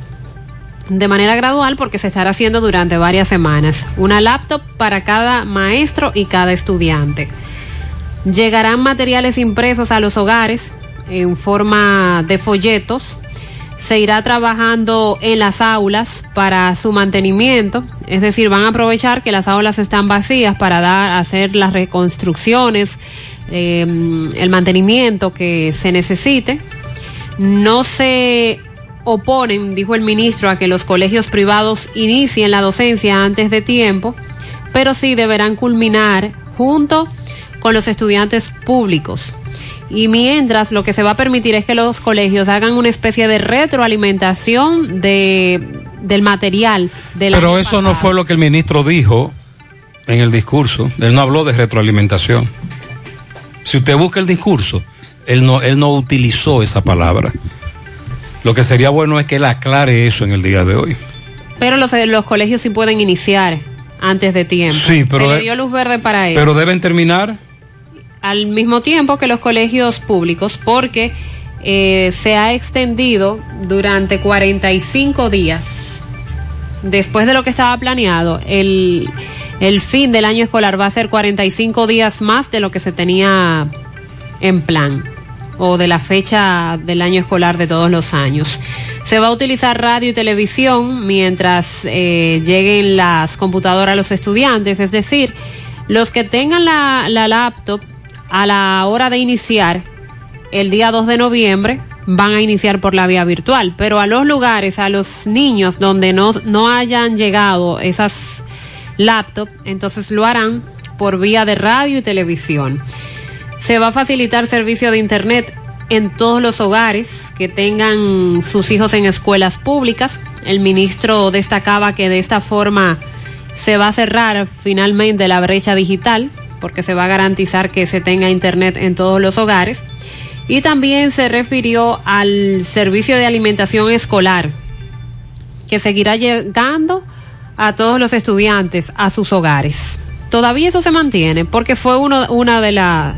[0.89, 3.87] De manera gradual porque se estará haciendo durante varias semanas.
[3.97, 7.27] Una laptop para cada maestro y cada estudiante.
[8.25, 10.73] Llegarán materiales impresos a los hogares
[11.09, 13.17] en forma de folletos
[13.77, 19.31] se irá trabajando en las aulas para su mantenimiento, es decir, van a aprovechar que
[19.31, 22.99] las aulas están vacías para dar, hacer las reconstrucciones,
[23.51, 23.81] eh,
[24.35, 26.59] el mantenimiento que se necesite.
[27.37, 28.59] No se
[29.03, 34.15] oponen, dijo el ministro, a que los colegios privados inicien la docencia antes de tiempo,
[34.73, 37.07] pero sí deberán culminar junto
[37.59, 39.33] con los estudiantes públicos
[39.89, 43.27] y mientras lo que se va a permitir es que los colegios hagan una especie
[43.27, 46.89] de retroalimentación de, del material.
[47.17, 49.31] Pero eso no fue lo que el ministro dijo
[50.07, 50.91] en el discurso.
[50.99, 52.49] Él no habló de retroalimentación.
[53.63, 54.83] Si usted busca el discurso,
[55.27, 57.31] él no, él no utilizó esa palabra.
[58.43, 60.95] Lo que sería bueno es que él aclare eso en el día de hoy.
[61.59, 63.59] Pero los, los colegios sí pueden iniciar
[64.01, 64.77] antes de tiempo.
[64.77, 65.29] Sí, pero.
[65.29, 66.39] Se le dio luz verde para eso.
[66.39, 67.37] Pero deben terminar
[68.25, 71.11] al mismo tiempo que los colegios públicos porque
[71.61, 76.01] eh, se ha extendido durante 45 días.
[76.81, 79.07] Después de lo que estaba planeado, el,
[79.59, 82.91] el fin del año escolar va a ser 45 días más de lo que se
[82.91, 83.67] tenía
[84.41, 85.03] en plan
[85.59, 88.59] o de la fecha del año escolar de todos los años.
[89.03, 94.79] Se va a utilizar radio y televisión mientras eh, lleguen las computadoras a los estudiantes,
[94.79, 95.35] es decir,
[95.87, 97.81] los que tengan la, la laptop
[98.29, 99.83] a la hora de iniciar,
[100.51, 104.25] el día 2 de noviembre, van a iniciar por la vía virtual, pero a los
[104.25, 108.43] lugares, a los niños donde no, no hayan llegado esas
[108.97, 110.63] laptops, entonces lo harán
[110.97, 112.79] por vía de radio y televisión.
[113.59, 115.53] Se va a facilitar servicio de Internet
[115.89, 120.19] en todos los hogares que tengan sus hijos en escuelas públicas.
[120.45, 122.97] El ministro destacaba que de esta forma
[123.55, 126.29] se va a cerrar finalmente la brecha digital
[126.65, 129.83] porque se va a garantizar que se tenga internet en todos los hogares.
[130.47, 134.49] Y también se refirió al servicio de alimentación escolar,
[135.69, 137.03] que seguirá llegando
[137.55, 139.99] a todos los estudiantes a sus hogares.
[140.31, 143.15] Todavía eso se mantiene, porque fue uno una de las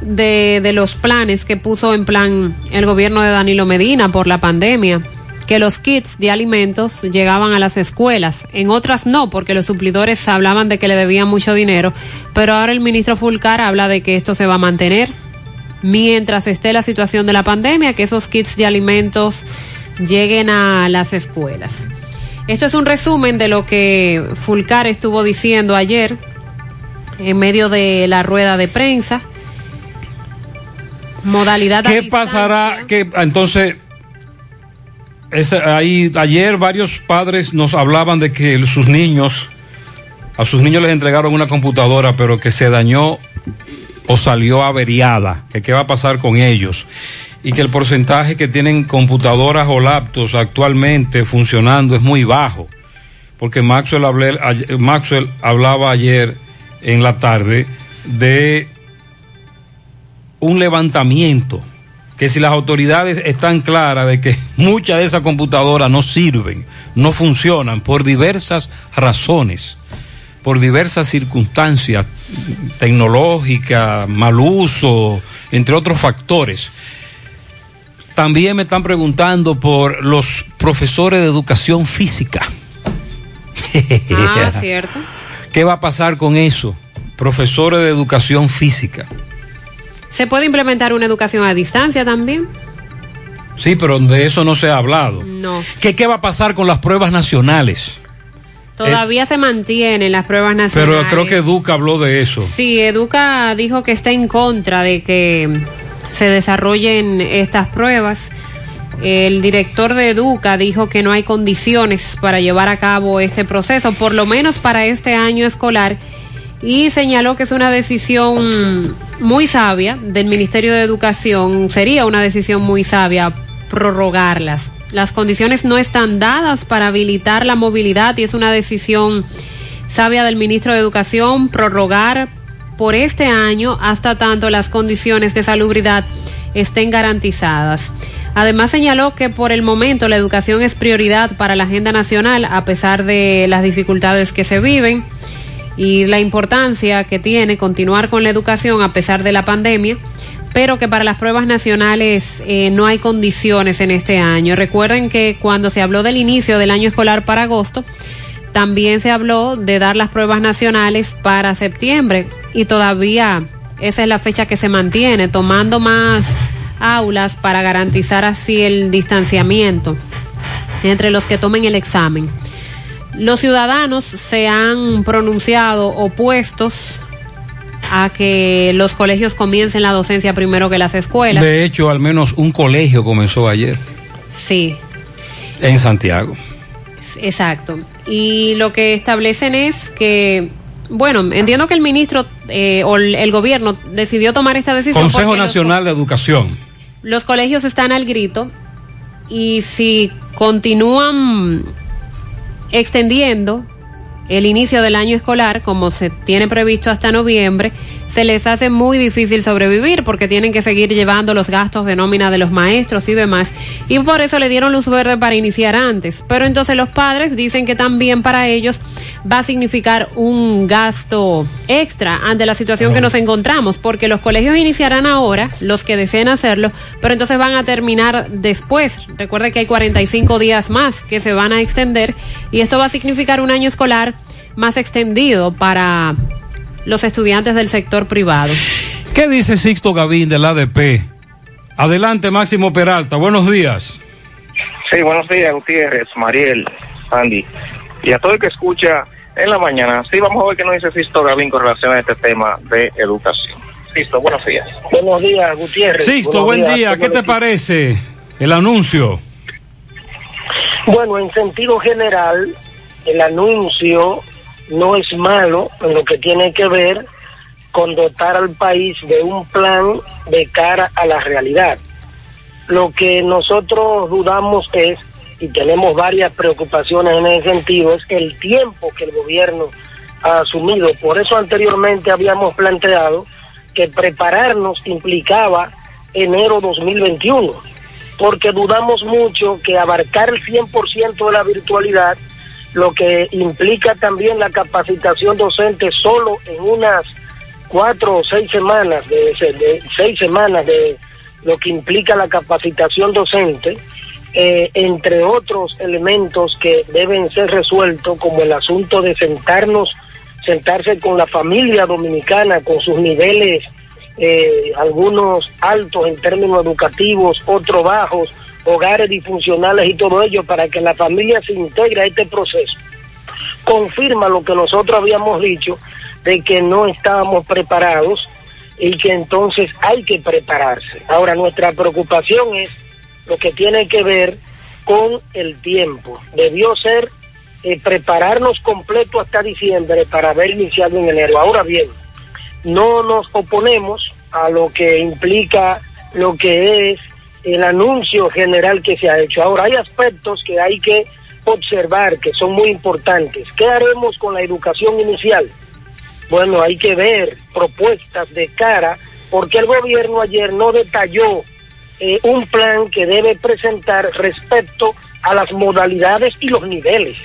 [0.00, 4.40] de, de los planes que puso en plan el gobierno de Danilo Medina por la
[4.40, 5.00] pandemia
[5.48, 10.28] que los kits de alimentos llegaban a las escuelas, en otras no, porque los suplidores
[10.28, 11.94] hablaban de que le debían mucho dinero,
[12.34, 15.08] pero ahora el ministro Fulcar habla de que esto se va a mantener
[15.82, 19.44] mientras esté la situación de la pandemia, que esos kits de alimentos
[19.98, 21.86] lleguen a las escuelas.
[22.46, 26.18] Esto es un resumen de lo que Fulcar estuvo diciendo ayer
[27.18, 29.22] en medio de la rueda de prensa.
[31.24, 31.84] Modalidad.
[31.84, 32.84] ¿Qué pasará?
[32.86, 33.76] Que entonces
[35.30, 39.48] ayer varios padres nos hablaban de que sus niños,
[40.36, 43.18] a sus niños les entregaron una computadora, pero que se dañó
[44.06, 46.86] o salió averiada, que qué va a pasar con ellos.
[47.42, 52.68] Y que el porcentaje que tienen computadoras o laptops actualmente funcionando es muy bajo.
[53.38, 54.02] Porque Maxwell,
[54.78, 56.36] Maxwell hablaba ayer
[56.82, 57.66] en la tarde
[58.04, 58.66] de
[60.40, 61.62] un levantamiento
[62.18, 67.12] que si las autoridades están claras de que muchas de esas computadoras no sirven, no
[67.12, 69.78] funcionan por diversas razones,
[70.42, 72.06] por diversas circunstancias
[72.78, 75.20] tecnológicas, mal uso,
[75.52, 76.70] entre otros factores.
[78.14, 82.48] También me están preguntando por los profesores de educación física.
[84.16, 84.98] Ah, cierto.
[85.52, 86.74] ¿Qué va a pasar con eso?
[87.16, 89.06] Profesores de educación física.
[90.10, 92.48] ¿Se puede implementar una educación a distancia también?
[93.56, 95.22] Sí, pero de eso no se ha hablado.
[95.24, 95.62] No.
[95.80, 98.00] ¿Qué, qué va a pasar con las pruebas nacionales?
[98.76, 100.96] Todavía se mantienen las pruebas nacionales.
[101.00, 102.40] Pero creo que Educa habló de eso.
[102.42, 105.60] Sí, Educa dijo que está en contra de que
[106.12, 108.30] se desarrollen estas pruebas.
[109.02, 113.92] El director de Educa dijo que no hay condiciones para llevar a cabo este proceso,
[113.92, 115.96] por lo menos para este año escolar,
[116.62, 122.62] y señaló que es una decisión muy sabia del Ministerio de Educación, sería una decisión
[122.62, 123.32] muy sabia
[123.70, 124.72] prorrogarlas.
[124.92, 129.24] Las condiciones no están dadas para habilitar la movilidad y es una decisión
[129.88, 132.28] sabia del ministro de Educación prorrogar
[132.76, 136.04] por este año hasta tanto las condiciones de salubridad
[136.54, 137.92] estén garantizadas.
[138.34, 142.64] Además señaló que por el momento la educación es prioridad para la agenda nacional a
[142.64, 145.04] pesar de las dificultades que se viven
[145.78, 149.96] y la importancia que tiene continuar con la educación a pesar de la pandemia
[150.52, 154.56] pero que para las pruebas nacionales eh, no hay condiciones en este año.
[154.56, 157.84] Recuerden que cuando se habló del inicio del año escolar para agosto,
[158.52, 163.44] también se habló de dar las pruebas nacionales para septiembre y todavía
[163.78, 166.36] esa es la fecha que se mantiene, tomando más
[166.80, 169.96] aulas para garantizar así el distanciamiento
[170.82, 172.28] entre los que tomen el examen.
[173.18, 176.72] Los ciudadanos se han pronunciado opuestos
[177.90, 181.42] a que los colegios comiencen la docencia primero que las escuelas.
[181.42, 183.76] De hecho, al menos un colegio comenzó ayer.
[184.32, 184.76] Sí.
[185.60, 186.36] En Santiago.
[187.20, 187.80] Exacto.
[188.06, 190.50] Y lo que establecen es que,
[190.88, 195.04] bueno, entiendo que el ministro eh, o el gobierno decidió tomar esta decisión.
[195.04, 196.48] Consejo Nacional de Educación.
[197.02, 198.50] Los colegios están al grito
[199.28, 201.64] y si continúan
[202.72, 203.64] extendiendo
[204.28, 207.72] el inicio del año escolar, como se tiene previsto hasta noviembre,
[208.08, 212.30] se les hace muy difícil sobrevivir porque tienen que seguir llevando los gastos de nómina
[212.30, 213.52] de los maestros y demás.
[213.88, 216.24] Y por eso le dieron luz verde para iniciar antes.
[216.26, 218.80] Pero entonces los padres dicen que también para ellos
[219.30, 224.56] va a significar un gasto extra ante la situación que nos encontramos, porque los colegios
[224.56, 229.06] iniciarán ahora, los que deseen hacerlo, pero entonces van a terminar después.
[229.16, 232.14] Recuerde que hay 45 días más que se van a extender
[232.50, 234.14] y esto va a significar un año escolar
[234.56, 236.16] más extendido para
[236.88, 238.52] los estudiantes del sector privado.
[239.14, 241.02] ¿Qué dice Sixto Gavín del ADP?
[241.76, 243.16] Adelante, Máximo Peralta.
[243.16, 244.00] Buenos días.
[244.90, 246.64] Sí, buenos días, Gutiérrez, Mariel,
[247.10, 247.44] Andy.
[248.02, 249.04] Y a todo el que escucha
[249.36, 252.00] en la mañana, sí, vamos a ver qué nos dice Sixto Gavín con relación a
[252.00, 253.60] este tema de educación.
[253.92, 254.66] Sixto, buenos días.
[254.90, 256.04] Buenos días, Gutiérrez.
[256.06, 256.96] Sixto, buen día.
[256.96, 257.98] ¿Qué te parece
[258.40, 259.20] el anuncio?
[260.86, 262.48] Bueno, en sentido general,
[263.04, 264.22] el anuncio
[264.70, 267.06] no es malo en lo que tiene que ver
[267.72, 270.00] con dotar al país de un plan
[270.30, 271.78] de cara a la realidad.
[272.66, 274.98] Lo que nosotros dudamos es,
[275.40, 279.66] y tenemos varias preocupaciones en ese sentido, es el tiempo que el gobierno
[280.22, 280.90] ha asumido.
[281.00, 283.26] Por eso anteriormente habíamos planteado
[283.74, 285.70] que prepararnos implicaba
[286.12, 287.54] enero 2021,
[288.18, 292.18] porque dudamos mucho que abarcar el 100% de la virtualidad
[292.78, 297.04] lo que implica también la capacitación docente solo en unas
[297.66, 300.96] cuatro o seis semanas, de, seis semanas de
[301.42, 303.76] lo que implica la capacitación docente,
[304.32, 309.92] eh, entre otros elementos que deben ser resueltos, como el asunto de sentarnos,
[310.46, 313.64] sentarse con la familia dominicana, con sus niveles,
[314.18, 318.32] eh, algunos altos en términos educativos, otros bajos,
[318.64, 322.76] hogares disfuncionales y todo ello para que la familia se integre a este proceso,
[323.64, 325.78] confirma lo que nosotros habíamos dicho
[326.24, 328.28] de que no estábamos preparados
[328.78, 331.02] y que entonces hay que prepararse.
[331.08, 332.70] Ahora, nuestra preocupación es
[333.26, 334.38] lo que tiene que ver
[334.84, 336.20] con el tiempo.
[336.34, 337.10] Debió ser
[337.62, 341.38] eh, prepararnos completo hasta diciembre para haber iniciado en enero.
[341.38, 341.88] Ahora bien,
[342.64, 345.80] no nos oponemos a lo que implica
[346.14, 347.00] lo que es
[347.44, 349.42] el anuncio general que se ha hecho.
[349.42, 351.06] Ahora, hay aspectos que hay que
[351.44, 353.46] observar que son muy importantes.
[353.56, 355.48] ¿Qué haremos con la educación inicial?
[356.30, 358.98] Bueno, hay que ver propuestas de cara,
[359.30, 361.42] porque el gobierno ayer no detalló
[362.00, 367.16] eh, un plan que debe presentar respecto a las modalidades y los niveles.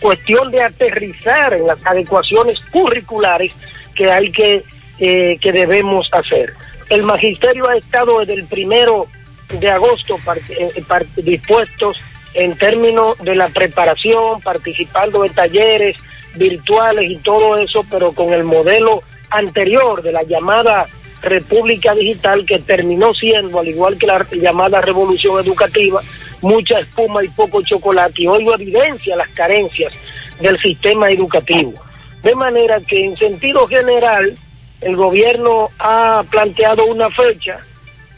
[0.00, 3.52] Cuestión de aterrizar en las adecuaciones curriculares
[3.94, 4.64] que hay que,
[4.98, 6.54] eh, que debemos hacer.
[6.88, 9.06] El magisterio ha estado desde el primero
[9.52, 11.98] de agosto eh, par- dispuestos
[12.34, 15.96] en términos de la preparación, participando de talleres
[16.34, 20.86] virtuales y todo eso, pero con el modelo anterior de la llamada
[21.20, 26.00] República Digital que terminó siendo, al igual que la llamada Revolución Educativa,
[26.40, 28.22] mucha espuma y poco chocolate.
[28.22, 29.92] Y hoy lo evidencia las carencias
[30.40, 31.74] del sistema educativo.
[32.22, 34.36] De manera que en sentido general,
[34.80, 37.60] el gobierno ha planteado una fecha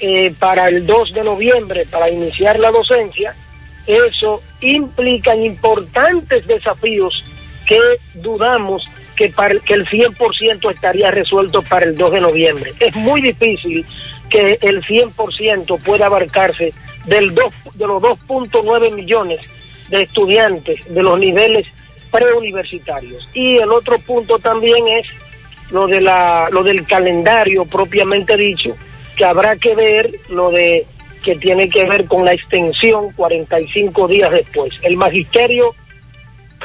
[0.00, 3.34] eh, para el 2 de noviembre para iniciar la docencia.
[3.86, 7.24] Eso implica importantes desafíos
[7.66, 7.78] que
[8.14, 12.72] dudamos que, para, que el 100% estaría resuelto para el 2 de noviembre.
[12.80, 13.84] Es muy difícil
[14.28, 16.72] que el 100% pueda abarcarse
[17.06, 19.40] del 2, de los 2.9 millones
[19.88, 21.66] de estudiantes de los niveles
[22.10, 23.28] preuniversitarios.
[23.34, 25.06] Y el otro punto también es
[25.70, 28.76] lo de la lo del calendario propiamente dicho,
[29.16, 30.86] que habrá que ver lo de
[31.24, 34.74] que tiene que ver con la extensión 45 días después.
[34.82, 35.74] El magisterio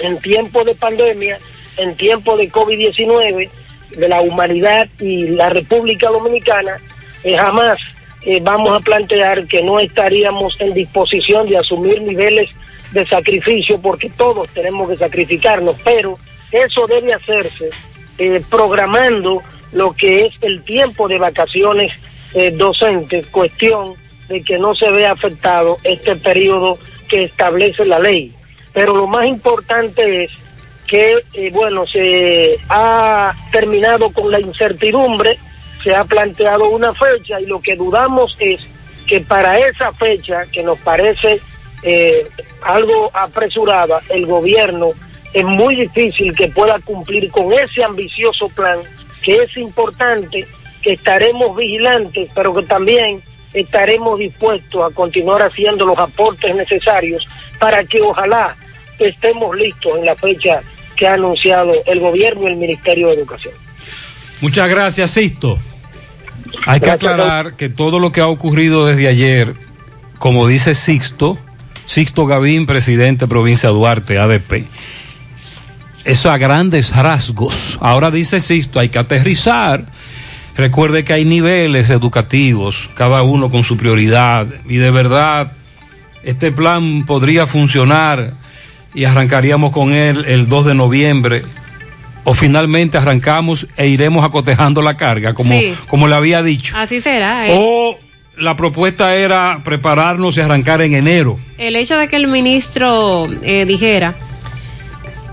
[0.01, 1.39] en tiempo de pandemia,
[1.77, 3.49] en tiempo de COVID-19,
[3.91, 6.77] de la humanidad y la República Dominicana,
[7.23, 7.77] eh, jamás
[8.25, 12.49] eh, vamos a plantear que no estaríamos en disposición de asumir niveles
[12.91, 16.17] de sacrificio, porque todos tenemos que sacrificarnos, pero
[16.51, 17.69] eso debe hacerse
[18.17, 19.41] eh, programando
[19.71, 21.93] lo que es el tiempo de vacaciones
[22.33, 23.93] eh, docentes, cuestión
[24.27, 26.77] de que no se vea afectado este periodo
[27.07, 28.33] que establece la ley.
[28.73, 30.31] Pero lo más importante es
[30.87, 35.37] que, eh, bueno, se ha terminado con la incertidumbre,
[35.83, 38.59] se ha planteado una fecha y lo que dudamos es
[39.07, 41.39] que para esa fecha, que nos parece
[41.83, 42.27] eh,
[42.61, 44.91] algo apresurada, el gobierno
[45.33, 48.79] es muy difícil que pueda cumplir con ese ambicioso plan,
[49.23, 50.47] que es importante,
[50.81, 53.21] que estaremos vigilantes, pero que también
[53.53, 57.27] estaremos dispuestos a continuar haciendo los aportes necesarios
[57.59, 58.55] para que ojalá
[58.99, 60.61] estemos listos en la fecha
[60.95, 63.53] que ha anunciado el gobierno y el Ministerio de Educación.
[64.41, 65.57] Muchas gracias, Sisto.
[66.65, 69.53] Hay que aclarar que todo lo que ha ocurrido desde ayer,
[70.17, 71.37] como dice Sixto,
[71.85, 74.65] Sixto Gavín, presidente provincia Duarte, ADP,
[76.05, 77.77] eso a grandes rasgos.
[77.81, 79.85] Ahora dice Sixto, hay que aterrizar.
[80.59, 85.53] Recuerde que hay niveles educativos, cada uno con su prioridad, y de verdad
[86.21, 88.33] este plan podría funcionar
[88.93, 91.43] y arrancaríamos con él el 2 de noviembre
[92.25, 95.73] o finalmente arrancamos e iremos acotejando la carga como, Sí.
[95.87, 96.75] como le había dicho.
[96.75, 97.47] Así será.
[97.47, 97.51] ¿eh?
[97.53, 97.97] O
[98.37, 101.39] la propuesta era prepararnos y arrancar en enero.
[101.57, 104.15] El hecho de que el ministro eh, dijera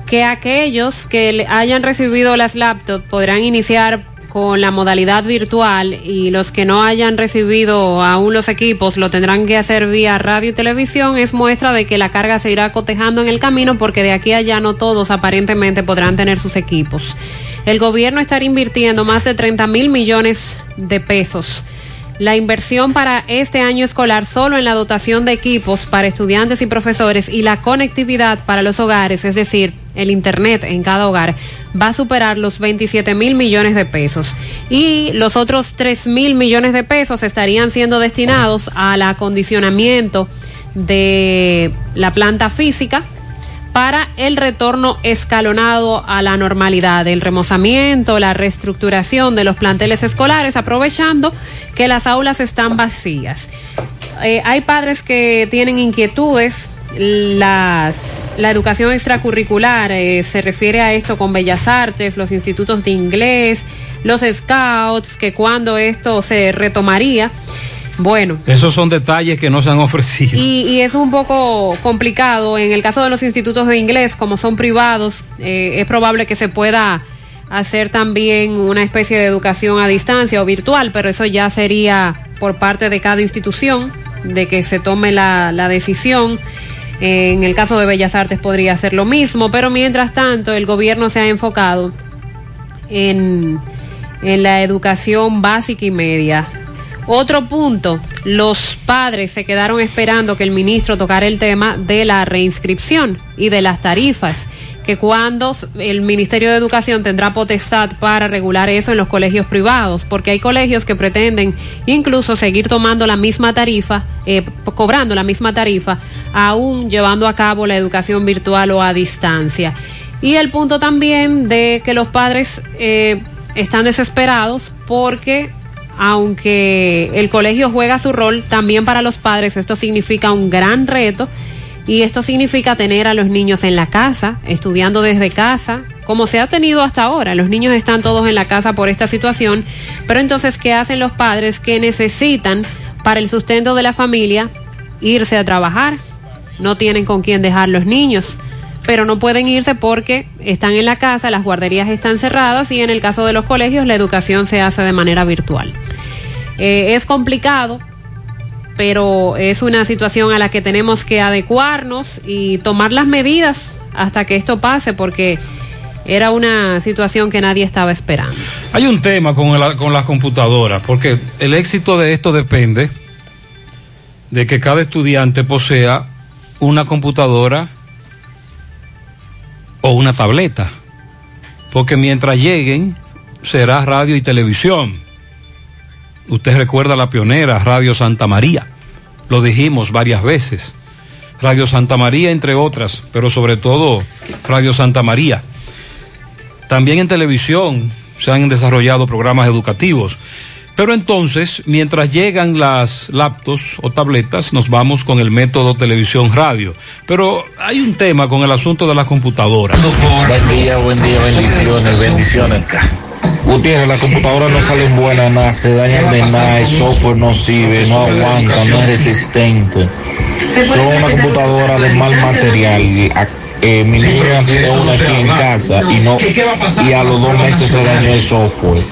[0.07, 4.05] que aquellos que hayan recibido las laptops podrán iniciar
[4.37, 9.47] con la modalidad virtual y los que no hayan recibido aún los equipos lo tendrán
[9.47, 13.23] que hacer vía radio y televisión es muestra de que la carga se irá cotejando
[13.23, 17.03] en el camino porque de aquí a allá no todos aparentemente podrán tener sus equipos.
[17.65, 21.63] El gobierno estará invirtiendo más de 30 mil millones de pesos
[22.19, 26.67] la inversión para este año escolar solo en la dotación de equipos para estudiantes y
[26.67, 31.35] profesores y la conectividad para los hogares, es decir, el Internet en cada hogar,
[31.81, 34.29] va a superar los 27 mil millones de pesos.
[34.71, 40.29] Y los otros 3 mil millones de pesos estarían siendo destinados al acondicionamiento
[40.75, 43.03] de la planta física
[43.77, 50.57] para el retorno escalonado a la normalidad, el remozamiento, la reestructuración de los planteles escolares,
[50.57, 51.35] aprovechando
[51.75, 53.51] que las aulas están vacías.
[54.23, 56.71] Eh, hay padres que tienen inquietudes.
[56.99, 62.91] Las, la educación extracurricular eh, se refiere a esto con Bellas Artes, los institutos de
[62.91, 63.65] inglés,
[64.05, 67.31] los scouts, que cuando esto se retomaría.
[67.99, 70.39] Bueno, Esos son detalles que no se han ofrecido.
[70.39, 72.59] y, y es un poco complicado.
[72.59, 76.37] En el caso de los institutos de inglés, como son privados, eh, es probable que
[76.37, 77.03] se pueda
[77.49, 82.57] hacer también una especie de educación a distancia o virtual, pero eso ya sería por
[82.59, 83.93] parte de cada institución
[84.25, 86.39] de que se tome la, la decisión.
[87.01, 91.11] En el caso de Bellas Artes podría ser lo mismo, pero mientras tanto el gobierno
[91.11, 91.93] se ha enfocado
[92.89, 93.59] en,
[94.23, 96.47] en la educación básica y media.
[97.07, 102.25] Otro punto, los padres se quedaron esperando que el ministro tocara el tema de la
[102.25, 104.49] reinscripción y de las tarifas
[104.87, 110.05] que cuando el Ministerio de Educación tendrá potestad para regular eso en los colegios privados,
[110.05, 111.55] porque hay colegios que pretenden
[111.87, 114.45] incluso seguir tomando la misma tarifa, eh,
[114.77, 115.99] cobrando la misma tarifa,
[116.33, 119.75] aún llevando a cabo la educación virtual o a distancia.
[120.23, 123.21] Y el punto también de que los padres eh,
[123.57, 125.51] están desesperados porque
[125.99, 131.27] aunque el colegio juega su rol, también para los padres esto significa un gran reto
[131.87, 136.41] y esto significa tener a los niños en la casa, estudiando desde casa, como se
[136.41, 137.35] ha tenido hasta ahora.
[137.35, 139.65] Los niños están todos en la casa por esta situación,
[140.07, 142.63] pero entonces, ¿qué hacen los padres que necesitan
[143.05, 144.49] para el sustento de la familia
[145.01, 145.95] irse a trabajar?
[146.59, 148.37] No tienen con quién dejar los niños
[148.87, 152.89] pero no pueden irse porque están en la casa, las guarderías están cerradas y en
[152.89, 155.73] el caso de los colegios la educación se hace de manera virtual.
[156.57, 157.81] Eh, es complicado,
[158.77, 164.25] pero es una situación a la que tenemos que adecuarnos y tomar las medidas hasta
[164.25, 165.39] que esto pase porque
[166.07, 168.37] era una situación que nadie estaba esperando.
[168.73, 172.91] Hay un tema con, las computadoras, porque el éxito de esto depende
[174.31, 176.07] de que cada estudiante posea
[176.61, 177.69] una computadora
[179.81, 180.71] o una tableta,
[181.73, 182.97] porque mientras lleguen
[183.43, 185.06] será radio y televisión.
[186.29, 188.67] Usted recuerda la pionera, Radio Santa María,
[189.29, 190.75] lo dijimos varias veces.
[191.41, 194.03] Radio Santa María, entre otras, pero sobre todo
[194.49, 195.43] Radio Santa María.
[196.69, 200.17] También en televisión se han desarrollado programas educativos.
[200.75, 206.75] Pero entonces, mientras llegan las laptops o tabletas, nos vamos con el método televisión radio.
[207.07, 209.75] Pero hay un tema con el asunto de la computadora.
[210.29, 212.65] Buen día, buen día, bendiciones, bendiciones.
[213.45, 217.87] Gutiérrez, las computadoras no salen buenas, nada, se dañan de nada, el software no sirve,
[217.87, 219.89] no aguanta, no es resistente.
[220.67, 222.83] Son una computadora de mal material
[223.63, 226.19] eh, mi niña tiene una aquí en casa y no
[226.87, 228.83] y a los dos meses se dañó el software.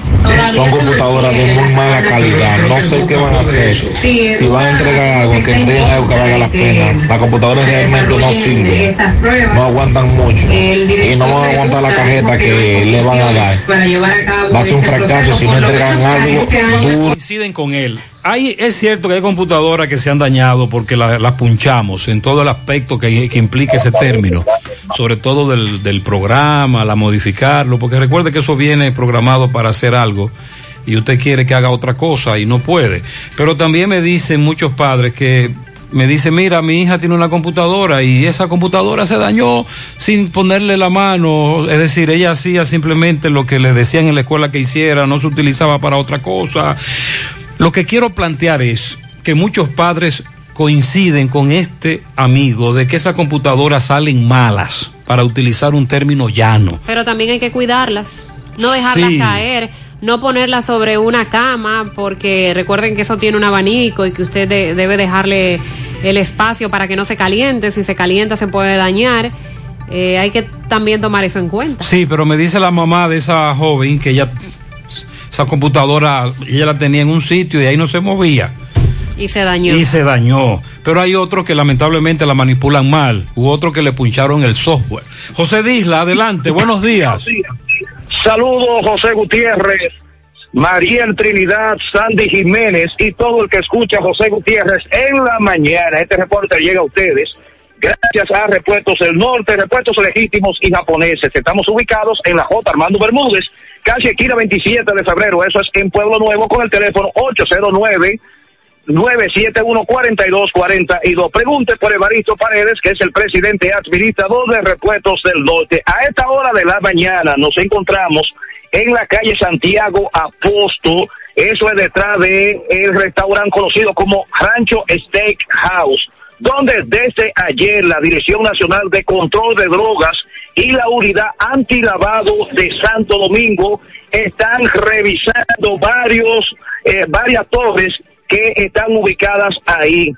[0.54, 2.58] Son computadoras de muy mala calidad.
[2.68, 3.76] No sé qué van a hacer.
[3.76, 7.06] Si van a entregar algo, que entreguen algo que valga la pena.
[7.08, 8.96] Las computadoras realmente no sirven.
[9.54, 10.52] No aguantan mucho.
[10.52, 13.56] Y no van a aguantar la cajeta que le van a dar.
[14.54, 16.46] Va a ser un fracaso si no entregan algo
[16.80, 17.08] duro.
[17.08, 18.00] Coinciden con él.
[18.26, 22.40] Hay, es cierto que hay computadoras que se han dañado porque las punchamos en todo
[22.40, 24.42] el aspecto que, que implica ese término,
[24.96, 29.94] sobre todo del, del, programa, la modificarlo, porque recuerde que eso viene programado para hacer
[29.94, 30.30] algo
[30.86, 33.02] y usted quiere que haga otra cosa y no puede.
[33.36, 35.52] Pero también me dicen muchos padres que
[35.94, 39.64] me dicen, mira, mi hija tiene una computadora y esa computadora se dañó
[39.96, 44.22] sin ponerle la mano, es decir, ella hacía simplemente lo que le decían en la
[44.22, 46.76] escuela que hiciera, no se utilizaba para otra cosa.
[47.58, 53.14] Lo que quiero plantear es que muchos padres coinciden con este amigo de que esas
[53.14, 56.78] computadoras salen malas, para utilizar un término llano.
[56.86, 58.26] Pero también hay que cuidarlas,
[58.58, 59.18] no dejarlas sí.
[59.18, 64.22] caer, no ponerlas sobre una cama, porque recuerden que eso tiene un abanico y que
[64.22, 65.60] usted de, debe dejarle
[66.02, 69.32] el espacio para que no se caliente, si se calienta se puede dañar.
[69.90, 71.84] Eh, hay que también tomar eso en cuenta.
[71.84, 74.30] Sí, pero me dice la mamá de esa joven que ella
[75.34, 78.52] esa computadora ella la tenía en un sitio y ahí no se movía.
[79.18, 79.74] Y se dañó.
[79.74, 80.62] Y se dañó.
[80.84, 85.02] Pero hay otros que lamentablemente la manipulan mal, u otros que le puncharon el software.
[85.34, 87.26] José Disla, adelante, buenos días.
[88.22, 89.92] Saludos, José Gutiérrez,
[90.52, 95.98] Mariel Trinidad, Sandy Jiménez y todo el que escucha José Gutiérrez en la mañana.
[95.98, 97.28] Este reporte llega a ustedes
[97.80, 101.32] gracias a Repuestos del Norte, Repuestos Legítimos y Japoneses.
[101.34, 102.70] Estamos ubicados en la J.
[102.70, 103.44] Armando Bermúdez
[103.84, 108.18] calle esquina 27 de febrero, eso es en Pueblo Nuevo, con el teléfono 809
[108.86, 111.30] 971-4242.
[111.30, 115.80] Pregunte por Evaristo Paredes, que es el presidente administrador de Repuestos del Norte.
[115.86, 118.34] A esta hora de la mañana nos encontramos
[118.72, 121.06] en la calle Santiago Aposto.
[121.34, 126.06] Eso es detrás de el restaurante conocido como Rancho Steak House,
[126.38, 130.16] donde desde ayer la Dirección Nacional de Control de Drogas
[130.54, 133.80] y la unidad antilavado de Santo Domingo
[134.10, 137.88] están revisando varios, eh, varias torres
[138.28, 140.12] que están ubicadas ahí.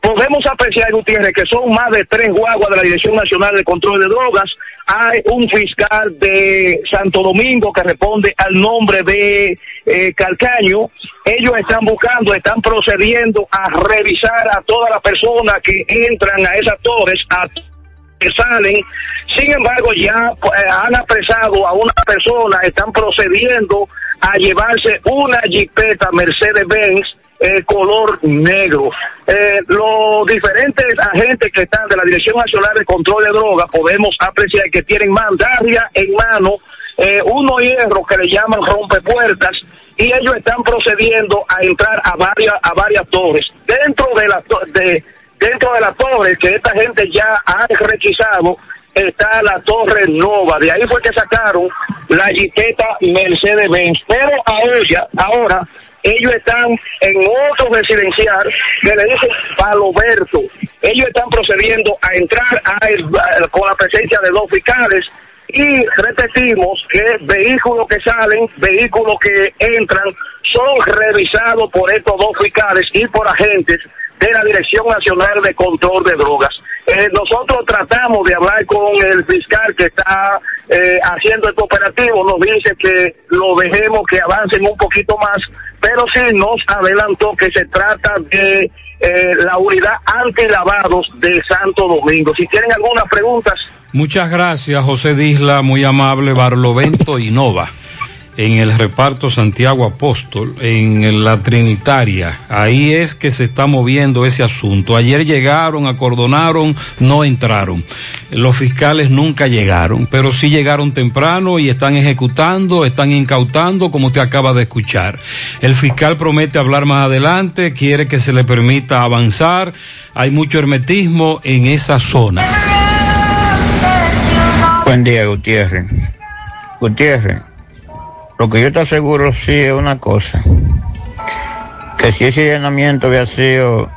[0.00, 4.00] Podemos apreciar, Gutiérrez, que son más de tres guaguas de la Dirección Nacional de Control
[4.00, 4.50] de Drogas.
[4.86, 10.90] Hay un fiscal de Santo Domingo que responde al nombre de eh, Calcaño.
[11.24, 16.80] Ellos están buscando, están procediendo a revisar a todas las personas que entran a esas
[16.82, 17.48] torres, a
[18.20, 18.76] que salen.
[19.36, 23.88] Sin embargo, ya eh, han apresado a una persona, están procediendo
[24.20, 27.00] a llevarse una jipeta Mercedes-Benz
[27.40, 28.90] eh, color negro.
[29.26, 34.14] Eh, los diferentes agentes que están de la Dirección Nacional de Control de Drogas podemos
[34.20, 36.56] apreciar que tienen mandaria en mano,
[36.98, 39.56] eh, unos hierros que le llaman rompepuertas
[39.96, 43.46] y ellos están procediendo a entrar a varias a varias torres.
[43.66, 45.02] Dentro de la to- de
[45.40, 48.56] dentro de las torres que esta gente ya ha requisado
[48.94, 50.58] está la Torre Nova.
[50.58, 51.68] De ahí fue que sacaron
[52.08, 53.98] la jipeta Mercedes-Benz.
[54.08, 55.68] Pero ahora, ahora
[56.02, 56.66] ellos están
[57.00, 57.16] en
[57.52, 59.28] otro residencial que le dicen
[59.58, 60.42] Paloberto.
[60.82, 63.04] Ellos están procediendo a entrar a el-
[63.50, 65.06] con la presencia de dos fiscales
[65.48, 70.04] y repetimos que vehículos que salen, vehículos que entran,
[70.42, 73.78] son revisados por estos dos fiscales y por agentes
[74.20, 76.54] de la Dirección Nacional de Control de Drogas.
[76.86, 82.40] Eh, nosotros tratamos de hablar con el fiscal que está eh, haciendo este operativo, nos
[82.40, 85.38] dice que lo dejemos que avancen un poquito más,
[85.80, 92.32] pero sí nos adelantó que se trata de eh, la unidad antilavados de Santo Domingo.
[92.36, 93.58] Si tienen algunas preguntas,
[93.92, 97.70] Muchas gracias, José Disla, muy amable, Barlovento y Nova.
[98.40, 104.42] En el reparto Santiago Apóstol, en la Trinitaria, ahí es que se está moviendo ese
[104.42, 104.96] asunto.
[104.96, 107.84] Ayer llegaron, acordonaron, no entraron.
[108.30, 114.22] Los fiscales nunca llegaron, pero sí llegaron temprano y están ejecutando, están incautando, como usted
[114.22, 115.18] acaba de escuchar.
[115.60, 119.74] El fiscal promete hablar más adelante, quiere que se le permita avanzar.
[120.14, 122.42] Hay mucho hermetismo en esa zona.
[124.86, 125.84] Buen día, Gutiérrez.
[126.80, 127.42] Gutiérrez,
[128.40, 130.42] lo que yo estoy seguro sí es una cosa,
[131.98, 133.90] que si ese allanamiento había sido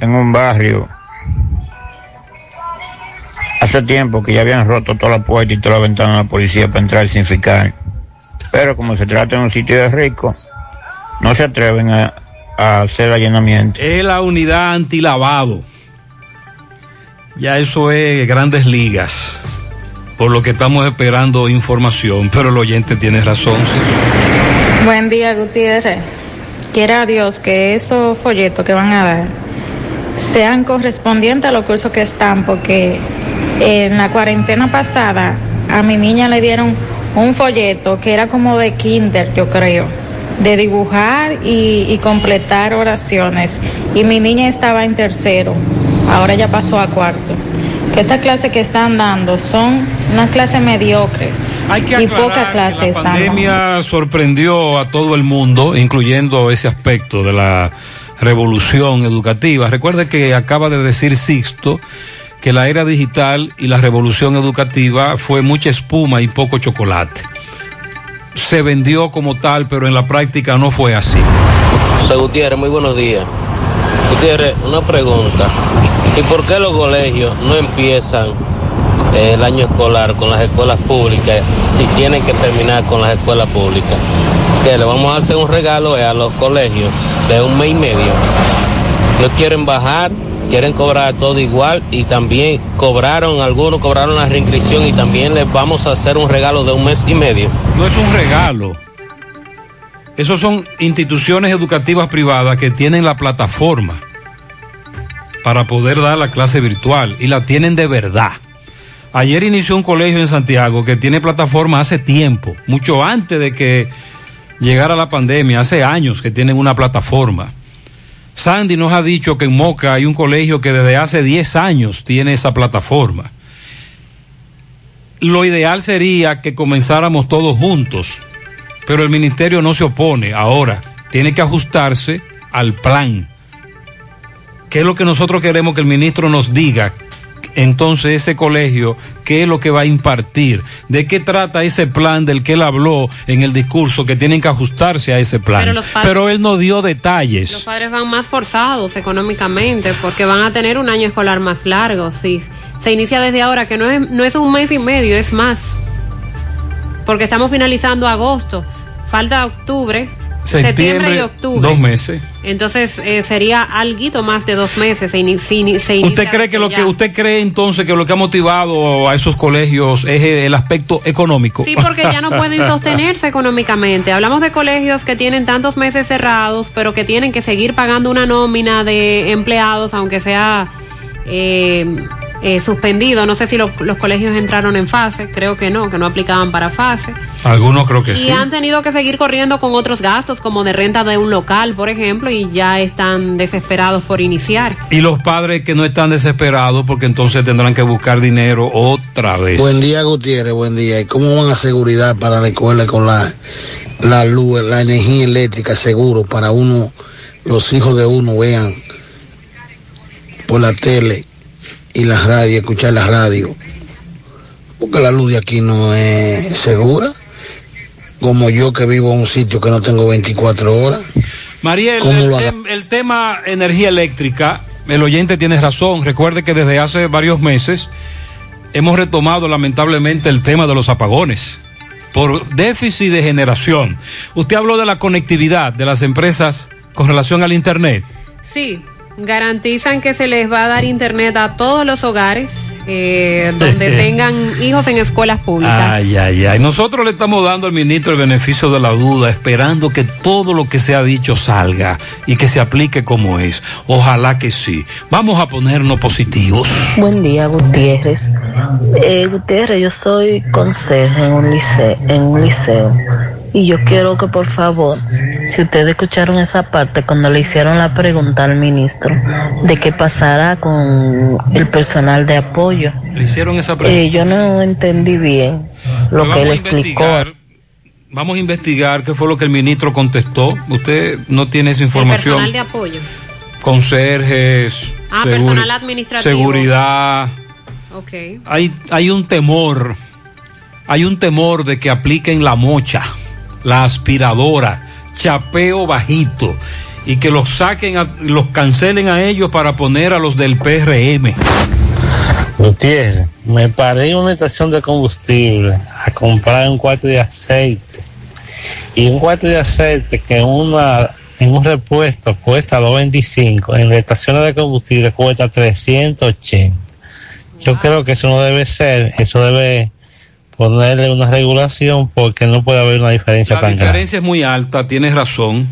[0.00, 0.86] en un barrio,
[3.62, 6.28] hace tiempo que ya habían roto toda la puerta y toda la ventana a la
[6.28, 7.74] policía para entrar sin fiscal.
[8.52, 10.36] Pero como se trata de un sitio de rico,
[11.22, 12.12] no se atreven a,
[12.58, 13.80] a hacer allanamiento.
[13.80, 15.62] Es la unidad antilavado.
[17.36, 19.40] Ya eso es grandes ligas.
[20.16, 23.56] Por lo que estamos esperando información, pero el oyente tiene razón.
[24.86, 25.98] Buen día, Gutiérrez.
[26.72, 29.28] Quiera Dios que esos folletos que van a dar
[30.16, 32.98] sean correspondientes a los cursos que están, porque
[33.60, 35.36] en la cuarentena pasada
[35.70, 36.74] a mi niña le dieron
[37.14, 39.86] un folleto que era como de kinder, yo creo,
[40.42, 43.60] de dibujar y, y completar oraciones.
[43.94, 45.54] Y mi niña estaba en tercero,
[46.10, 47.34] ahora ya pasó a cuarto.
[47.92, 51.30] Que estas clases que están dando son una clase mediocre
[51.68, 53.18] Hay que y poca que clase La están dando.
[53.18, 57.70] pandemia sorprendió a todo el mundo, incluyendo ese aspecto de la
[58.20, 59.68] revolución educativa.
[59.68, 61.80] Recuerde que acaba de decir Sixto
[62.40, 67.22] que la era digital y la revolución educativa fue mucha espuma y poco chocolate.
[68.34, 71.18] Se vendió como tal, pero en la práctica no fue así.
[72.00, 73.24] José Gutiérrez, muy buenos días.
[74.10, 75.48] Gutiérrez, una pregunta.
[76.16, 78.28] ¿Y por qué los colegios no empiezan
[79.16, 81.42] el año escolar con las escuelas públicas
[81.76, 83.98] si tienen que terminar con las escuelas públicas?
[84.64, 86.90] Que le vamos a hacer un regalo a los colegios
[87.28, 88.12] de un mes y medio.
[89.22, 90.10] No quieren bajar,
[90.50, 95.86] quieren cobrar todo igual y también cobraron, algunos cobraron la reinscripción y también les vamos
[95.86, 97.48] a hacer un regalo de un mes y medio.
[97.76, 98.76] No es un regalo.
[100.16, 103.94] Esos son instituciones educativas privadas que tienen la plataforma
[105.44, 108.32] para poder dar la clase virtual y la tienen de verdad.
[109.16, 113.88] Ayer inició un colegio en Santiago que tiene plataforma hace tiempo, mucho antes de que
[114.60, 117.50] llegara la pandemia, hace años que tienen una plataforma.
[118.34, 122.04] Sandy nos ha dicho que en Moca hay un colegio que desde hace 10 años
[122.04, 123.30] tiene esa plataforma.
[125.20, 128.18] Lo ideal sería que comenzáramos todos juntos,
[128.86, 132.20] pero el ministerio no se opone ahora, tiene que ajustarse
[132.52, 133.30] al plan.
[134.68, 136.92] ¿Qué es lo que nosotros queremos que el ministro nos diga?
[137.56, 140.62] Entonces ese colegio, ¿qué es lo que va a impartir?
[140.88, 144.48] ¿De qué trata ese plan del que él habló en el discurso que tienen que
[144.48, 145.62] ajustarse a ese plan?
[145.62, 147.50] Pero Pero, los padres- él no dio detalles.
[147.52, 152.10] Los padres van más forzados económicamente porque van a tener un año escolar más largo.
[152.10, 152.42] Si
[152.80, 155.78] se inicia desde ahora, que no es, no es un mes y medio, es más.
[157.06, 158.64] Porque estamos finalizando agosto.
[159.10, 160.08] Falta octubre,
[160.46, 161.68] septiembre, y octubre.
[161.68, 162.20] dos meses.
[162.42, 165.10] Entonces eh, sería algo más de dos meses.
[165.10, 167.94] Se, ini- se ini- se ¿Usted inicia cree que lo que usted cree entonces que
[167.96, 171.64] lo que ha motivado a esos colegios es el, el aspecto económico?
[171.64, 174.12] Sí, porque ya no pueden sostenerse económicamente.
[174.12, 178.26] Hablamos de colegios que tienen tantos meses cerrados, pero que tienen que seguir pagando una
[178.26, 180.68] nómina de empleados, aunque sea
[181.26, 181.86] eh,
[182.42, 183.26] eh, suspendido.
[183.26, 186.50] No sé si lo- los colegios entraron en fase, creo que no, que no aplicaban
[186.52, 187.12] para fase.
[187.44, 188.30] Algunos creo que y sí.
[188.30, 191.88] han tenido que seguir corriendo con otros gastos, como de renta de un local, por
[191.88, 194.76] ejemplo, y ya están desesperados por iniciar.
[194.90, 199.60] Y los padres que no están desesperados porque entonces tendrán que buscar dinero otra vez.
[199.60, 201.00] Buen día, Gutiérrez, buen día.
[201.00, 203.30] ¿Y cómo van a seguridad para la escuela con la,
[204.00, 206.92] la luz, la energía eléctrica, seguro, para uno,
[207.44, 208.72] los hijos de uno vean
[210.48, 211.24] por la tele
[211.96, 213.56] y la radio, escuchar la radio?
[214.78, 217.12] Porque la luz de aquí no es segura.
[218.20, 221.02] Como yo que vivo en un sitio que no tengo 24 horas.
[221.62, 226.04] Mariel, ¿Cómo el, tem- el tema energía eléctrica, el oyente tiene razón.
[226.04, 227.88] Recuerde que desde hace varios meses
[228.72, 231.60] hemos retomado lamentablemente el tema de los apagones
[232.12, 233.96] por déficit de generación.
[234.34, 238.04] Usted habló de la conectividad de las empresas con relación al Internet.
[238.42, 238.82] Sí,
[239.16, 244.34] garantizan que se les va a dar internet a todos los hogares eh, donde tengan
[244.62, 245.90] hijos en escuelas públicas.
[245.90, 246.58] Ay, ay, ay.
[246.58, 250.68] Nosotros le estamos dando al ministro el beneficio de la duda, esperando que todo lo
[250.68, 253.62] que se ha dicho salga y que se aplique como es.
[253.86, 254.84] Ojalá que sí.
[255.10, 256.68] Vamos a ponernos positivos.
[256.96, 258.32] Buen día, Gutiérrez.
[259.02, 262.96] Eh, Gutiérrez, yo soy conserje en un liceo, en un liceo.
[263.52, 264.98] Y yo quiero que por favor,
[265.46, 269.14] si ustedes escucharon esa parte cuando le hicieron la pregunta al ministro
[269.62, 273.98] de qué pasará con el personal de apoyo, Le hicieron esa pregunta.
[274.00, 275.68] eh, yo no entendí bien
[276.10, 277.04] lo Pero que él explicó.
[278.10, 280.54] Vamos a investigar qué fue lo que el ministro contestó.
[280.68, 282.36] Usted no tiene esa El información.
[282.36, 283.00] personal de apoyo.
[283.62, 286.30] Conserjes, Ah, seguri- personal administrativo.
[286.38, 287.28] seguridad.
[287.94, 288.12] Ok.
[288.44, 289.96] Hay, hay un temor,
[290.86, 293.02] hay un temor de que apliquen la mocha,
[293.66, 294.80] la aspiradora,
[295.16, 296.56] chapeo bajito
[297.04, 301.34] y que los saquen, a- los cancelen a ellos para poner a los del PRM.
[302.58, 305.74] Gutiérrez, me paré en una estación de combustible
[306.06, 308.00] a comprar un cuarto de aceite.
[308.94, 311.10] Y un cuarto de aceite que en, una,
[311.40, 316.76] en un repuesto cuesta 2.25, en las estaciones de combustible cuesta 380.
[317.60, 319.90] Yo creo que eso no debe ser, eso debe
[320.56, 323.84] ponerle una regulación porque no puede haber una diferencia La tan grande.
[323.84, 325.68] diferencia es muy alta, tienes razón.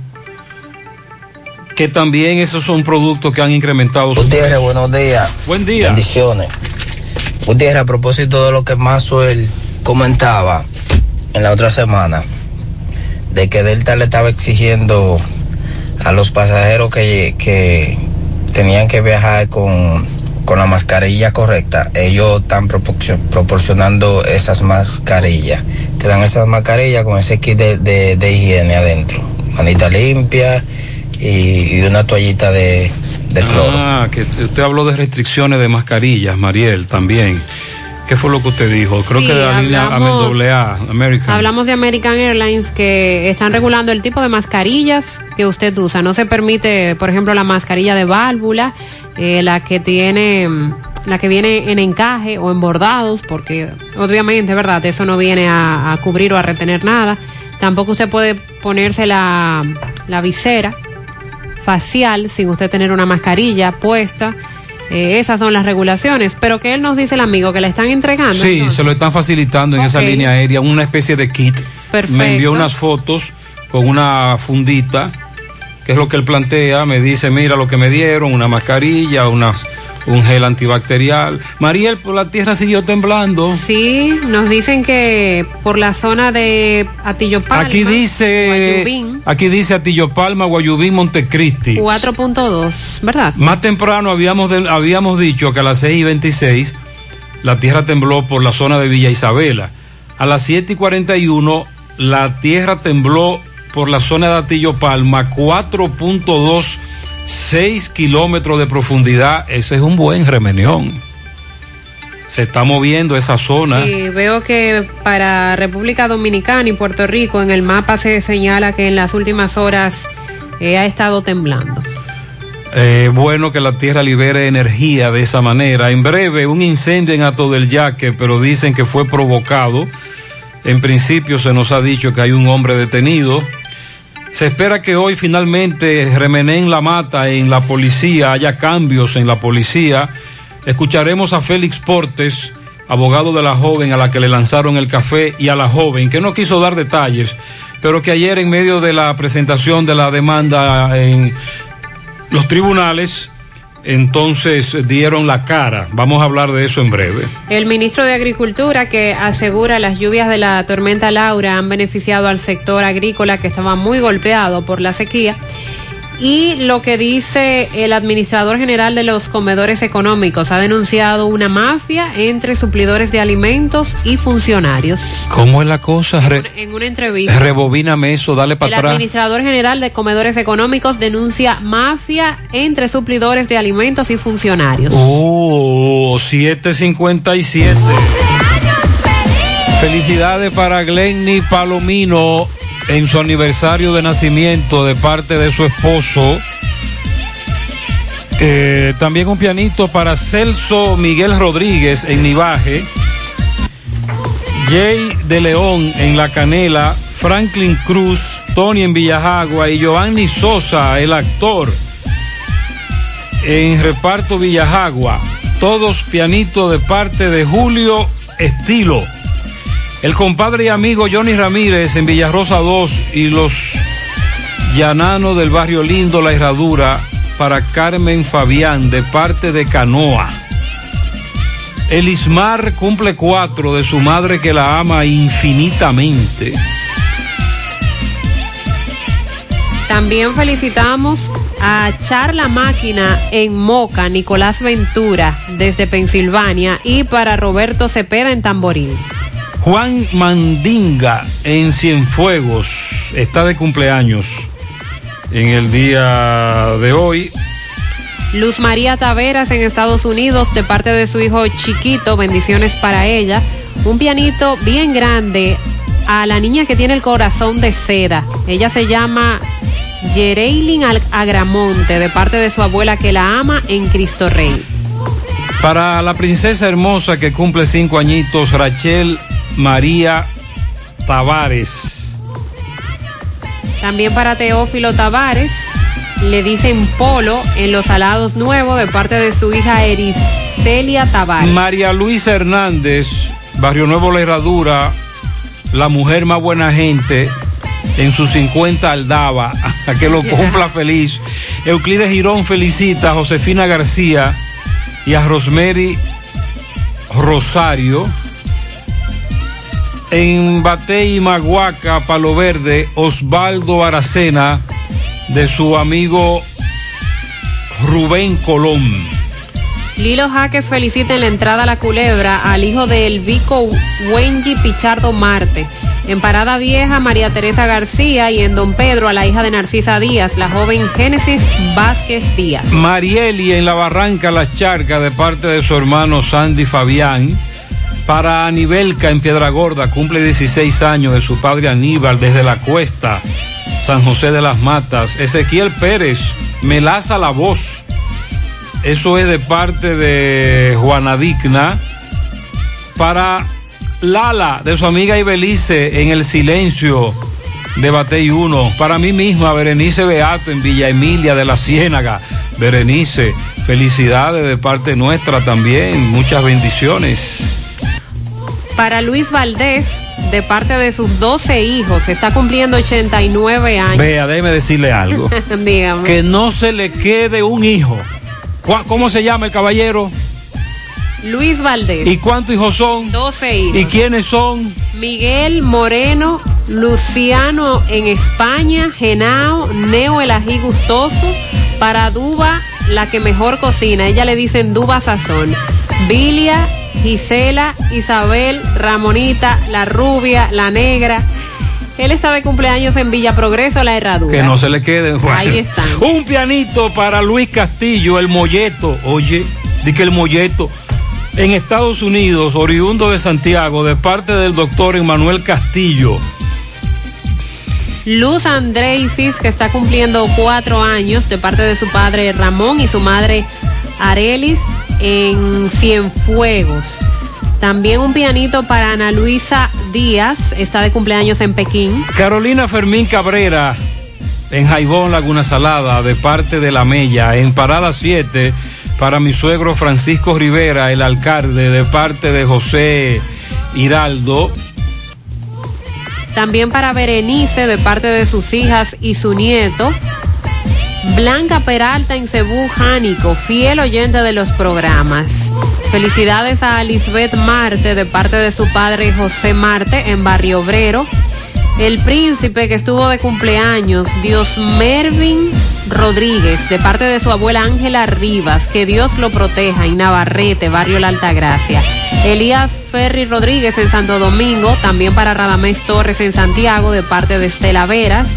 [1.76, 4.62] Que también esos son productos que han incrementado su Gutiérrez, precio.
[4.62, 5.32] buenos días.
[5.46, 5.86] Buen día.
[5.88, 6.48] Bendiciones.
[7.46, 9.48] Gutiérrez, a propósito de lo que Maxwell
[9.82, 10.64] comentaba
[11.32, 12.22] en la otra semana,
[13.32, 15.18] de que Delta le estaba exigiendo
[16.04, 17.98] a los pasajeros que, que
[18.52, 20.06] tenían que viajar con,
[20.44, 25.62] con la mascarilla correcta, ellos están proporcio- proporcionando esas mascarillas.
[25.98, 29.22] Te dan esas mascarillas con ese kit de, de- de higiene adentro.
[29.54, 30.62] Manita limpia
[31.18, 32.90] y, y una toallita de,
[33.30, 33.70] de cloro.
[33.72, 37.40] Ah, que usted habló de restricciones de mascarillas, Mariel, también.
[38.08, 39.00] ¿Qué fue lo que usted dijo?
[39.08, 41.30] Creo Sí, que de la línea hablamos- AA, American.
[41.30, 46.02] Hablamos de American Airlines que están regulando el tipo de mascarillas que usted usa.
[46.02, 48.74] No se permite, por ejemplo, la mascarilla de válvula,
[49.16, 50.48] eh, la que tiene,
[51.06, 54.84] la que viene en encaje o en bordados, porque obviamente, ¿verdad?
[54.84, 57.16] Eso no viene a, a cubrir o a retener nada.
[57.60, 59.62] Tampoco usted puede ponerse la,
[60.08, 60.76] la visera
[61.64, 64.34] facial sin usted tener una mascarilla puesta.
[64.90, 66.36] Eh, esas son las regulaciones.
[66.38, 68.34] Pero que él nos dice el amigo que le están entregando.
[68.34, 68.76] Sí, entonces?
[68.76, 71.56] se lo están facilitando en esa línea aérea, una especie de kit.
[71.90, 72.16] Perfecto.
[72.16, 73.32] Me envió unas fotos
[73.70, 75.10] con una fundita,
[75.84, 76.84] que es lo que él plantea.
[76.86, 79.64] Me dice, mira lo que me dieron, una mascarilla, unas,
[80.06, 81.40] un gel antibacterial.
[81.60, 83.54] Mariel, por la tierra siguió temblando.
[83.56, 89.74] Sí, nos dicen que por la zona de Atillo Palma, Aquí dice, Guayubín, aquí dice
[89.74, 91.76] Atillo Palma, Guayubín, Montecristi.
[91.76, 92.72] 4.2,
[93.02, 93.34] ¿verdad?
[93.36, 96.74] Más temprano habíamos, de- habíamos dicho que a las 6 y 26
[97.42, 99.70] la tierra tembló por la zona de Villa Isabela.
[100.16, 101.66] A las 7 y 41
[101.98, 103.40] la tierra tembló
[103.74, 106.78] por la zona de Atillo Palma, 4.2,
[107.26, 109.44] 6 kilómetros de profundidad.
[109.48, 111.02] Ese es un buen remenión.
[112.28, 113.84] Se está moviendo esa zona.
[113.84, 118.86] Sí, veo que para República Dominicana y Puerto Rico en el mapa se señala que
[118.86, 120.08] en las últimas horas
[120.60, 121.82] eh, ha estado temblando.
[122.76, 125.90] Eh, bueno que la tierra libere energía de esa manera.
[125.90, 129.88] En breve, un incendio en Ato del Yaque, pero dicen que fue provocado.
[130.64, 133.42] En principio se nos ha dicho que hay un hombre detenido.
[134.34, 139.38] Se espera que hoy finalmente remenen la mata en la policía, haya cambios en la
[139.38, 140.10] policía.
[140.66, 142.52] Escucharemos a Félix Portes,
[142.88, 146.10] abogado de la joven a la que le lanzaron el café y a la joven,
[146.10, 147.36] que no quiso dar detalles,
[147.80, 151.32] pero que ayer en medio de la presentación de la demanda en
[152.30, 153.30] los tribunales
[153.84, 155.88] entonces dieron la cara.
[155.92, 157.24] Vamos a hablar de eso en breve.
[157.48, 162.38] El ministro de Agricultura que asegura las lluvias de la tormenta Laura han beneficiado al
[162.38, 165.36] sector agrícola que estaba muy golpeado por la sequía.
[166.20, 172.08] Y lo que dice el administrador general de los comedores económicos ha denunciado una mafia
[172.16, 175.00] entre suplidores de alimentos y funcionarios.
[175.28, 176.20] ¿Cómo es la cosa?
[176.20, 177.38] Re- En una entrevista.
[177.38, 178.92] rebobíname eso, dale El para atrás.
[178.92, 184.92] administrador general de comedores económicos denuncia mafia entre suplidores de alimentos y funcionarios.
[184.96, 187.74] Oh, 757.
[189.80, 192.48] Felicidades para Glenny Palomino
[192.88, 196.38] en su aniversario de nacimiento de parte de su esposo.
[198.40, 202.84] Eh, también un pianito para Celso Miguel Rodríguez en Nivaje.
[204.68, 206.94] Jay de León en La Canela.
[206.94, 211.72] Franklin Cruz, Tony en Villajagua y Giovanni Sosa, el actor
[213.46, 215.20] en reparto Villajagua.
[215.60, 218.08] Todos pianitos de parte de Julio
[218.38, 219.02] Estilo.
[220.04, 223.72] El compadre y amigo Johnny Ramírez en Villarrosa 2 y los
[224.76, 227.00] llananos del barrio Lindo La Herradura
[227.38, 230.28] para Carmen Fabián de parte de Canoa.
[231.88, 236.52] Elismar cumple cuatro de su madre que la ama infinitamente.
[239.88, 241.18] También felicitamos
[241.62, 248.90] a Charla Máquina en Moca, Nicolás Ventura desde Pensilvania y para Roberto Cepeda en Tamboril.
[249.64, 254.46] Juan Mandinga en Cienfuegos está de cumpleaños
[255.32, 257.30] en el día de hoy.
[258.34, 263.40] Luz María Taveras en Estados Unidos de parte de su hijo chiquito, bendiciones para ella.
[263.86, 265.56] Un pianito bien grande
[266.06, 268.22] a la niña que tiene el corazón de seda.
[268.46, 269.40] Ella se llama
[270.14, 274.62] Yereilin Agramonte de parte de su abuela que la ama en Cristo Rey.
[275.62, 279.18] Para la princesa hermosa que cumple cinco añitos, Rachel
[279.56, 280.24] María
[281.06, 282.10] Tavares.
[283.80, 285.52] También para Teófilo Tavares
[286.22, 291.50] le dicen Polo en los alados nuevos de parte de su hija Ericelia Tavares.
[291.50, 293.08] María Luisa Hernández,
[293.58, 294.92] Barrio Nuevo La Herradura,
[295.72, 297.28] la mujer más buena gente,
[297.98, 299.52] en sus 50 aldaba,
[299.86, 301.20] a que lo cumpla feliz.
[301.66, 304.34] Euclides Girón felicita a Josefina García
[305.06, 305.98] y a Rosemary
[307.14, 308.08] Rosario.
[310.16, 314.60] En Batey Maguaca, Palo Verde, Osvaldo Aracena,
[315.26, 316.40] de su amigo
[317.82, 318.80] Rubén Colón.
[319.96, 323.66] Lilo Jaques felicita en la entrada a la culebra al hijo de Elvico
[324.12, 325.66] Wenji Pichardo Marte.
[326.06, 329.98] En Parada Vieja, María Teresa García y en Don Pedro a la hija de Narcisa
[329.98, 331.42] Díaz, la joven Génesis
[331.74, 332.70] Vázquez Díaz.
[332.70, 337.36] Marieli en la Barranca Las Charcas de parte de su hermano Sandy Fabián.
[338.06, 343.20] Para Anibelca en Piedra Gorda, cumple 16 años de su padre Aníbal desde la cuesta,
[343.82, 345.18] San José de las Matas.
[345.18, 346.20] Ezequiel Pérez,
[346.60, 347.84] Melaza la voz.
[348.82, 351.78] Eso es de parte de Juana Digna.
[352.98, 353.46] Para
[354.02, 357.14] Lala, de su amiga Ibelice en el silencio
[357.76, 358.72] de Batey 1.
[358.78, 362.20] Para mí misma, Berenice Beato en Villa Emilia de la Ciénaga.
[362.58, 363.32] Berenice,
[363.66, 366.10] felicidades de parte nuestra también.
[366.10, 367.63] Muchas bendiciones.
[368.76, 369.86] Para Luis Valdés,
[370.32, 373.98] de parte de sus 12 hijos, está cumpliendo 89 años.
[373.98, 375.30] Vea, déjeme decirle algo.
[376.04, 377.96] Que no se le quede un hijo.
[378.62, 380.10] ¿Cuá- ¿Cómo se llama el caballero?
[381.22, 382.06] Luis Valdés.
[382.06, 383.10] ¿Y cuántos hijos son?
[383.12, 383.76] 12 hijos.
[383.76, 384.74] ¿Y quiénes son?
[384.94, 391.16] Miguel Moreno, Luciano en España, Genao, Neo el ají gustoso,
[391.78, 395.50] para Duba, la que mejor cocina, ella le dicen Duba Sazón,
[396.08, 396.66] Bilia,
[397.02, 401.22] Gisela, Isabel, Ramonita, la rubia, la negra.
[401.98, 404.32] Él está de cumpleaños en Villa Progreso, la herradura.
[404.32, 405.16] Que no se le quede.
[405.30, 405.88] Ahí están.
[406.00, 408.98] Un pianito para Luis Castillo, el molleto.
[409.04, 409.44] Oye,
[409.84, 410.68] di que el molleto.
[411.36, 416.16] En Estados Unidos, oriundo de Santiago, de parte del doctor Emanuel Castillo.
[418.04, 423.00] Luz Andreisis, que está cumpliendo cuatro años de parte de su padre Ramón y su
[423.00, 423.44] madre
[423.98, 424.60] Arelis
[425.04, 426.82] en Cienfuegos.
[427.60, 432.02] También un pianito para Ana Luisa Díaz, está de cumpleaños en Pekín.
[432.16, 433.76] Carolina Fermín Cabrera,
[434.50, 437.36] en Jaibón, Laguna Salada, de parte de La Mella.
[437.36, 438.54] En Parada 7,
[438.98, 443.20] para mi suegro Francisco Rivera, el alcalde, de parte de José
[443.74, 444.50] Hiraldo.
[446.34, 449.92] También para Berenice, de parte de sus hijas y su nieto.
[451.16, 455.52] Blanca Peralta en Cebú Jánico, fiel oyente de los programas.
[455.90, 461.06] Felicidades a Lisbeth Marte de parte de su padre José Marte en Barrio Obrero.
[461.78, 465.50] El príncipe que estuvo de cumpleaños, Dios Mervin
[465.88, 470.98] Rodríguez, de parte de su abuela Ángela Rivas, que Dios lo proteja en Navarrete, Barrio
[470.98, 471.82] La Altagracia.
[472.24, 477.46] Elías Ferry Rodríguez en Santo Domingo, también para Radamés Torres en Santiago, de parte de
[477.46, 478.28] Estela Veras.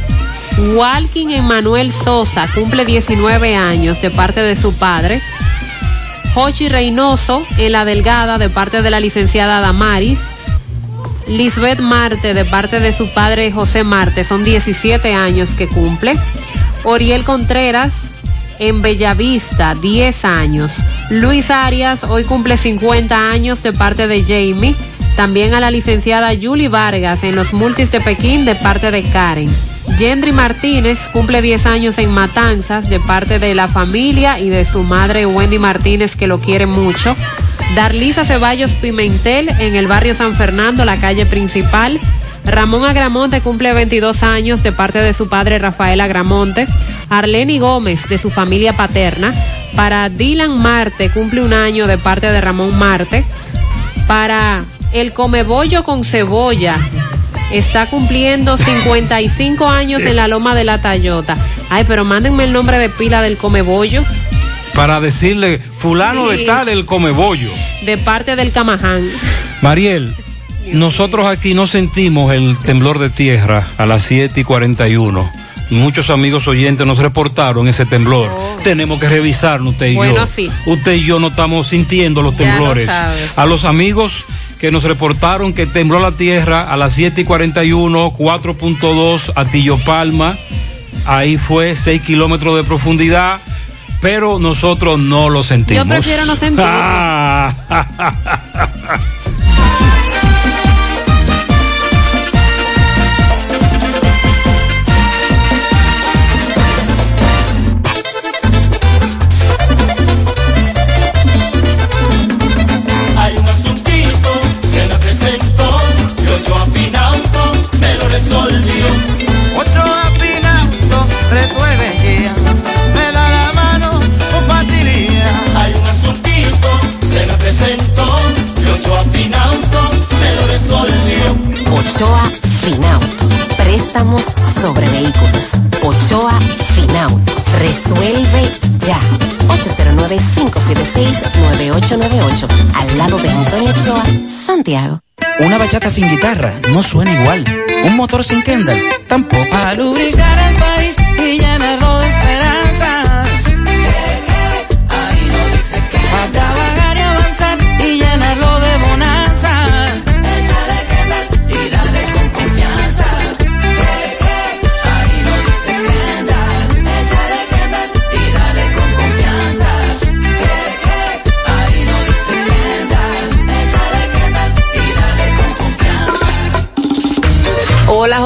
[0.58, 5.22] Walking Emanuel Sosa, cumple 19 años, de parte de su padre.
[6.34, 10.32] Jochi Reynoso en La Delgada, de parte de la licenciada Damaris.
[11.28, 16.18] Lisbeth Marte, de parte de su padre José Marte, son 17 años que cumple.
[16.84, 17.94] Oriel Contreras,
[18.58, 20.74] en Bellavista, 10 años.
[21.12, 24.76] Luis Arias, hoy cumple 50 años de parte de Jamie.
[25.16, 29.50] También a la licenciada Julie Vargas en los Multis de Pekín de parte de Karen.
[29.98, 34.84] Gendry Martínez cumple 10 años en Matanzas de parte de la familia y de su
[34.84, 37.16] madre Wendy Martínez que lo quiere mucho.
[37.76, 42.00] Darlisa Ceballos Pimentel en el barrio San Fernando, la calle principal.
[42.46, 46.68] Ramón Agramonte cumple 22 años de parte de su padre Rafael Agramonte.
[47.10, 49.34] Arleni Gómez de su familia paterna.
[49.76, 53.26] Para Dylan Marte cumple un año de parte de Ramón Marte.
[54.06, 56.78] Para el Comebollo con Cebolla
[57.52, 61.38] está cumpliendo 55 años en la Loma de la Tayota.
[61.70, 64.04] Ay, pero mándenme el nombre de pila del Comebollo.
[64.76, 66.38] Para decirle, fulano Sí.
[66.40, 67.50] de tal, el comebollo.
[67.84, 69.08] De parte del Camaján.
[69.62, 70.14] Mariel,
[70.72, 75.32] nosotros aquí no sentimos el temblor de tierra a las 7 y 41.
[75.72, 78.30] Muchos amigos oyentes nos reportaron ese temblor.
[78.64, 79.98] Tenemos que revisarlo usted y Oh.
[79.98, 80.28] Bueno, yo.
[80.28, 80.50] sí.
[80.66, 82.88] Usted y yo no estamos sintiendo los Ya temblores.
[83.36, 84.26] A los amigos
[84.60, 89.78] que nos reportaron que tembló la tierra a las 7 y 41, 4.2 a Tillo
[89.80, 90.36] Palma.
[91.06, 93.40] Ahí fue 6 kilómetros de profundidad,
[94.02, 95.86] pero nosotros no lo sentimos.
[95.86, 96.66] Yo prefiero no sentirlo.
[131.98, 132.30] Ochoa
[132.62, 133.26] Finauto.
[133.58, 134.22] Préstamos
[134.62, 135.54] sobre vehículos.
[135.82, 136.40] Ochoa
[136.76, 137.34] Finauto.
[137.58, 138.52] Resuelve
[138.86, 139.00] ya.
[139.48, 142.48] 809-576-9898.
[142.76, 145.00] Al lado de Antonio Ochoa, Santiago.
[145.40, 147.44] Una bachata sin guitarra no suena igual.
[147.86, 149.48] Un motor sin Kendall tampoco.
[149.52, 150.77] A lubricar el país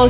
[0.01, 0.09] Hola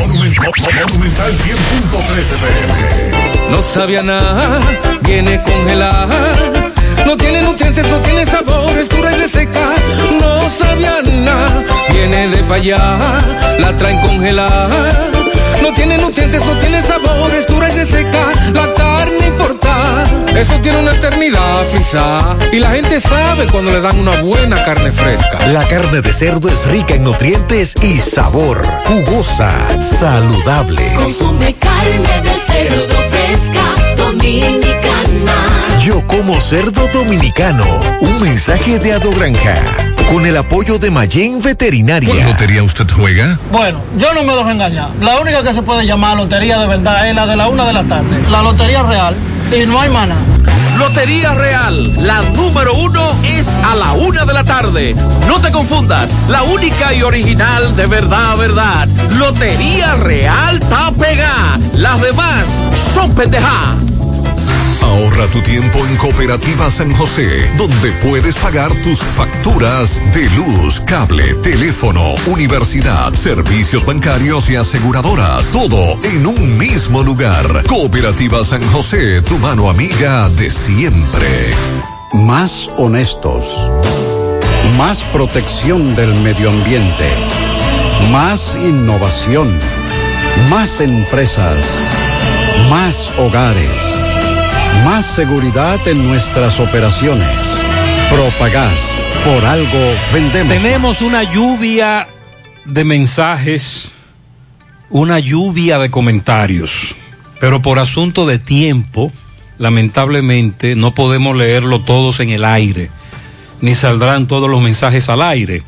[0.00, 4.60] Monumental 100.13 No sabía nada,
[5.02, 6.32] viene congelada.
[7.06, 9.74] No tiene nutrientes, no tiene sabores, dura y reseca.
[10.20, 13.18] No sabía nada, viene de pa' allá,
[13.58, 15.10] la traen congelada.
[15.62, 18.30] No tiene nutrientes, no tiene sabores, dura y reseca.
[18.52, 20.03] La carne importada,
[20.36, 22.36] eso tiene una eternidad frisada.
[22.52, 25.46] Y la gente sabe cuando le dan una buena carne fresca.
[25.48, 29.50] La carne de cerdo es rica en nutrientes y sabor, jugosa,
[29.80, 30.82] saludable.
[30.96, 35.34] Consume carne de cerdo fresca dominicana.
[35.80, 37.64] Yo como cerdo dominicano.
[38.00, 39.56] Un mensaje de Ado Granja.
[40.10, 42.10] Con el apoyo de Mayen Veterinaria.
[42.10, 43.38] ¿Cuál lotería usted juega?
[43.50, 44.90] Bueno, yo no me dejo engañar.
[45.00, 47.72] La única que se puede llamar lotería de verdad es la de la una de
[47.72, 48.28] la tarde.
[48.30, 49.16] La lotería real.
[49.52, 50.16] Y no hay mana.
[50.78, 54.96] Lotería Real, la número uno es a la una de la tarde.
[55.28, 58.88] No te confundas, la única y original de verdad, verdad.
[59.18, 61.58] Lotería Real está pegada.
[61.74, 62.62] Las demás
[62.94, 63.93] son pendeja.
[64.94, 71.34] Ahorra tu tiempo en Cooperativa San José, donde puedes pagar tus facturas de luz, cable,
[71.42, 75.50] teléfono, universidad, servicios bancarios y aseguradoras.
[75.50, 77.64] Todo en un mismo lugar.
[77.66, 81.28] Cooperativa San José, tu mano amiga de siempre.
[82.12, 83.68] Más honestos.
[84.78, 87.08] Más protección del medio ambiente.
[88.12, 89.58] Más innovación.
[90.50, 91.64] Más empresas.
[92.70, 94.13] Más hogares.
[94.82, 97.28] Más seguridad en nuestras operaciones.
[98.10, 98.94] Propagás.
[99.24, 99.78] Por algo
[100.12, 100.52] vendemos.
[100.52, 102.08] Tenemos una lluvia
[102.64, 103.90] de mensajes,
[104.90, 106.94] una lluvia de comentarios,
[107.40, 109.12] pero por asunto de tiempo,
[109.58, 112.90] lamentablemente no podemos leerlo todos en el aire,
[113.60, 115.62] ni saldrán todos los mensajes al aire.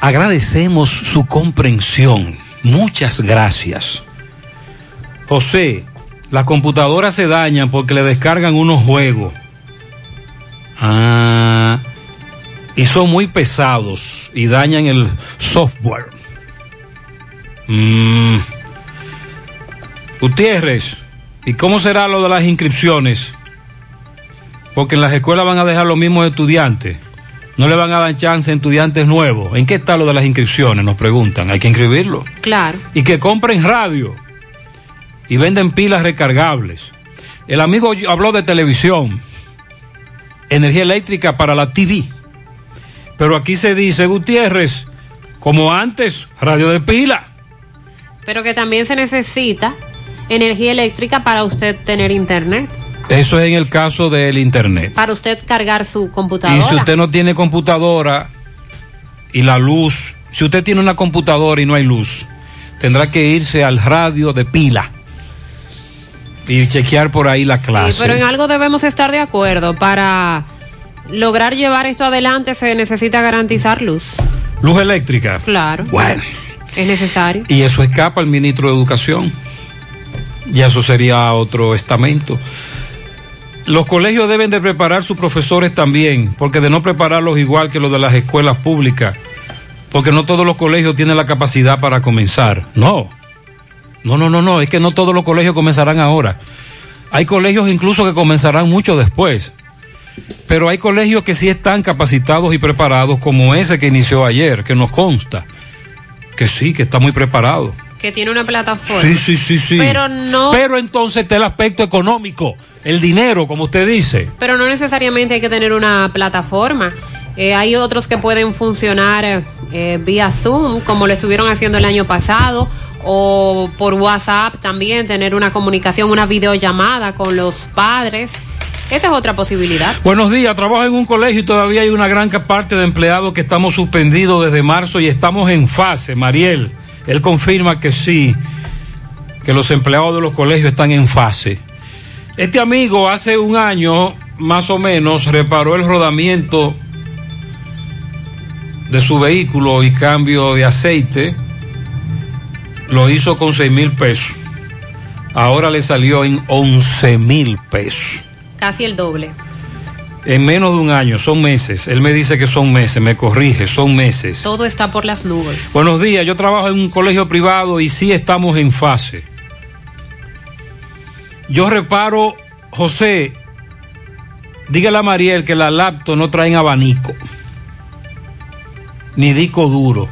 [0.00, 2.38] Agradecemos su comprensión.
[2.62, 4.02] Muchas gracias.
[5.28, 5.84] José,
[6.30, 9.32] las computadoras se dañan porque le descargan unos juegos.
[10.80, 11.78] Ah,
[12.76, 15.08] y son muy pesados y dañan el
[15.38, 16.06] software.
[17.66, 18.38] Mm.
[20.20, 20.98] Gutiérrez,
[21.46, 23.34] ¿y cómo será lo de las inscripciones?
[24.74, 26.96] Porque en las escuelas van a dejar los mismos estudiantes.
[27.56, 29.58] No le van a dar chance a estudiantes nuevos.
[29.58, 30.84] ¿En qué está lo de las inscripciones?
[30.84, 31.50] Nos preguntan.
[31.50, 32.24] Hay que inscribirlo.
[32.40, 32.78] Claro.
[32.94, 34.14] Y que compren radio
[35.30, 36.92] y venden pilas recargables.
[37.46, 39.22] El amigo habló de televisión,
[40.50, 42.04] energía eléctrica para la TV.
[43.16, 44.86] Pero aquí se dice, Gutiérrez,
[45.38, 47.28] como antes, radio de pila.
[48.26, 49.72] Pero que también se necesita
[50.28, 52.68] energía eléctrica para usted tener internet.
[53.08, 54.92] Eso es en el caso del internet.
[54.94, 56.64] Para usted cargar su computadora.
[56.64, 58.30] Y si usted no tiene computadora
[59.32, 62.26] y la luz, si usted tiene una computadora y no hay luz,
[62.80, 64.90] tendrá que irse al radio de pila
[66.48, 67.92] y chequear por ahí la clase.
[67.92, 69.74] Sí, pero en algo debemos estar de acuerdo.
[69.74, 70.44] Para
[71.10, 74.04] lograr llevar esto adelante se necesita garantizar luz.
[74.62, 75.40] Luz eléctrica.
[75.44, 75.84] Claro.
[75.90, 76.22] Bueno.
[76.76, 77.44] Es necesario.
[77.48, 79.32] Y eso escapa al ministro de Educación.
[80.52, 82.38] Ya eso sería otro estamento.
[83.66, 87.92] Los colegios deben de preparar sus profesores también, porque de no prepararlos igual que los
[87.92, 89.16] de las escuelas públicas,
[89.90, 92.66] porque no todos los colegios tienen la capacidad para comenzar.
[92.74, 93.08] No.
[94.04, 96.38] No, no, no, no, es que no todos los colegios comenzarán ahora.
[97.10, 99.52] Hay colegios incluso que comenzarán mucho después.
[100.46, 104.74] Pero hay colegios que sí están capacitados y preparados, como ese que inició ayer, que
[104.74, 105.44] nos consta
[106.40, 107.74] que sí, que está muy preparado.
[107.98, 109.02] Que tiene una plataforma.
[109.02, 109.76] Sí, sí, sí, sí.
[109.76, 110.50] Pero no.
[110.52, 114.30] Pero entonces está el aspecto económico, el dinero, como usted dice.
[114.38, 116.94] Pero no necesariamente hay que tener una plataforma.
[117.36, 122.06] Eh, hay otros que pueden funcionar eh, vía Zoom, como lo estuvieron haciendo el año
[122.06, 122.70] pasado,
[123.04, 128.30] o por WhatsApp también, tener una comunicación, una videollamada con los padres.
[128.90, 129.94] Esa es otra posibilidad.
[130.02, 133.40] Buenos días, trabajo en un colegio y todavía hay una gran parte de empleados que
[133.40, 136.72] estamos suspendidos desde marzo y estamos en fase, Mariel.
[137.06, 138.34] Él confirma que sí,
[139.44, 141.60] que los empleados de los colegios están en fase.
[142.36, 146.74] Este amigo hace un año, más o menos, reparó el rodamiento
[148.90, 151.34] de su vehículo y cambio de aceite.
[152.90, 154.34] Lo hizo con 6 mil pesos.
[155.34, 158.20] Ahora le salió en 11 mil pesos.
[158.58, 159.30] Casi el doble.
[160.26, 161.88] En menos de un año, son meses.
[161.88, 164.42] Él me dice que son meses, me corrige, son meses.
[164.42, 165.72] Todo está por las nubes.
[165.72, 169.22] Buenos días, yo trabajo en un colegio privado y sí estamos en fase.
[171.48, 172.36] Yo reparo,
[172.70, 173.32] José,
[174.68, 177.14] dígale a Mariel que la laptop no traen abanico,
[179.16, 180.08] ni disco duro.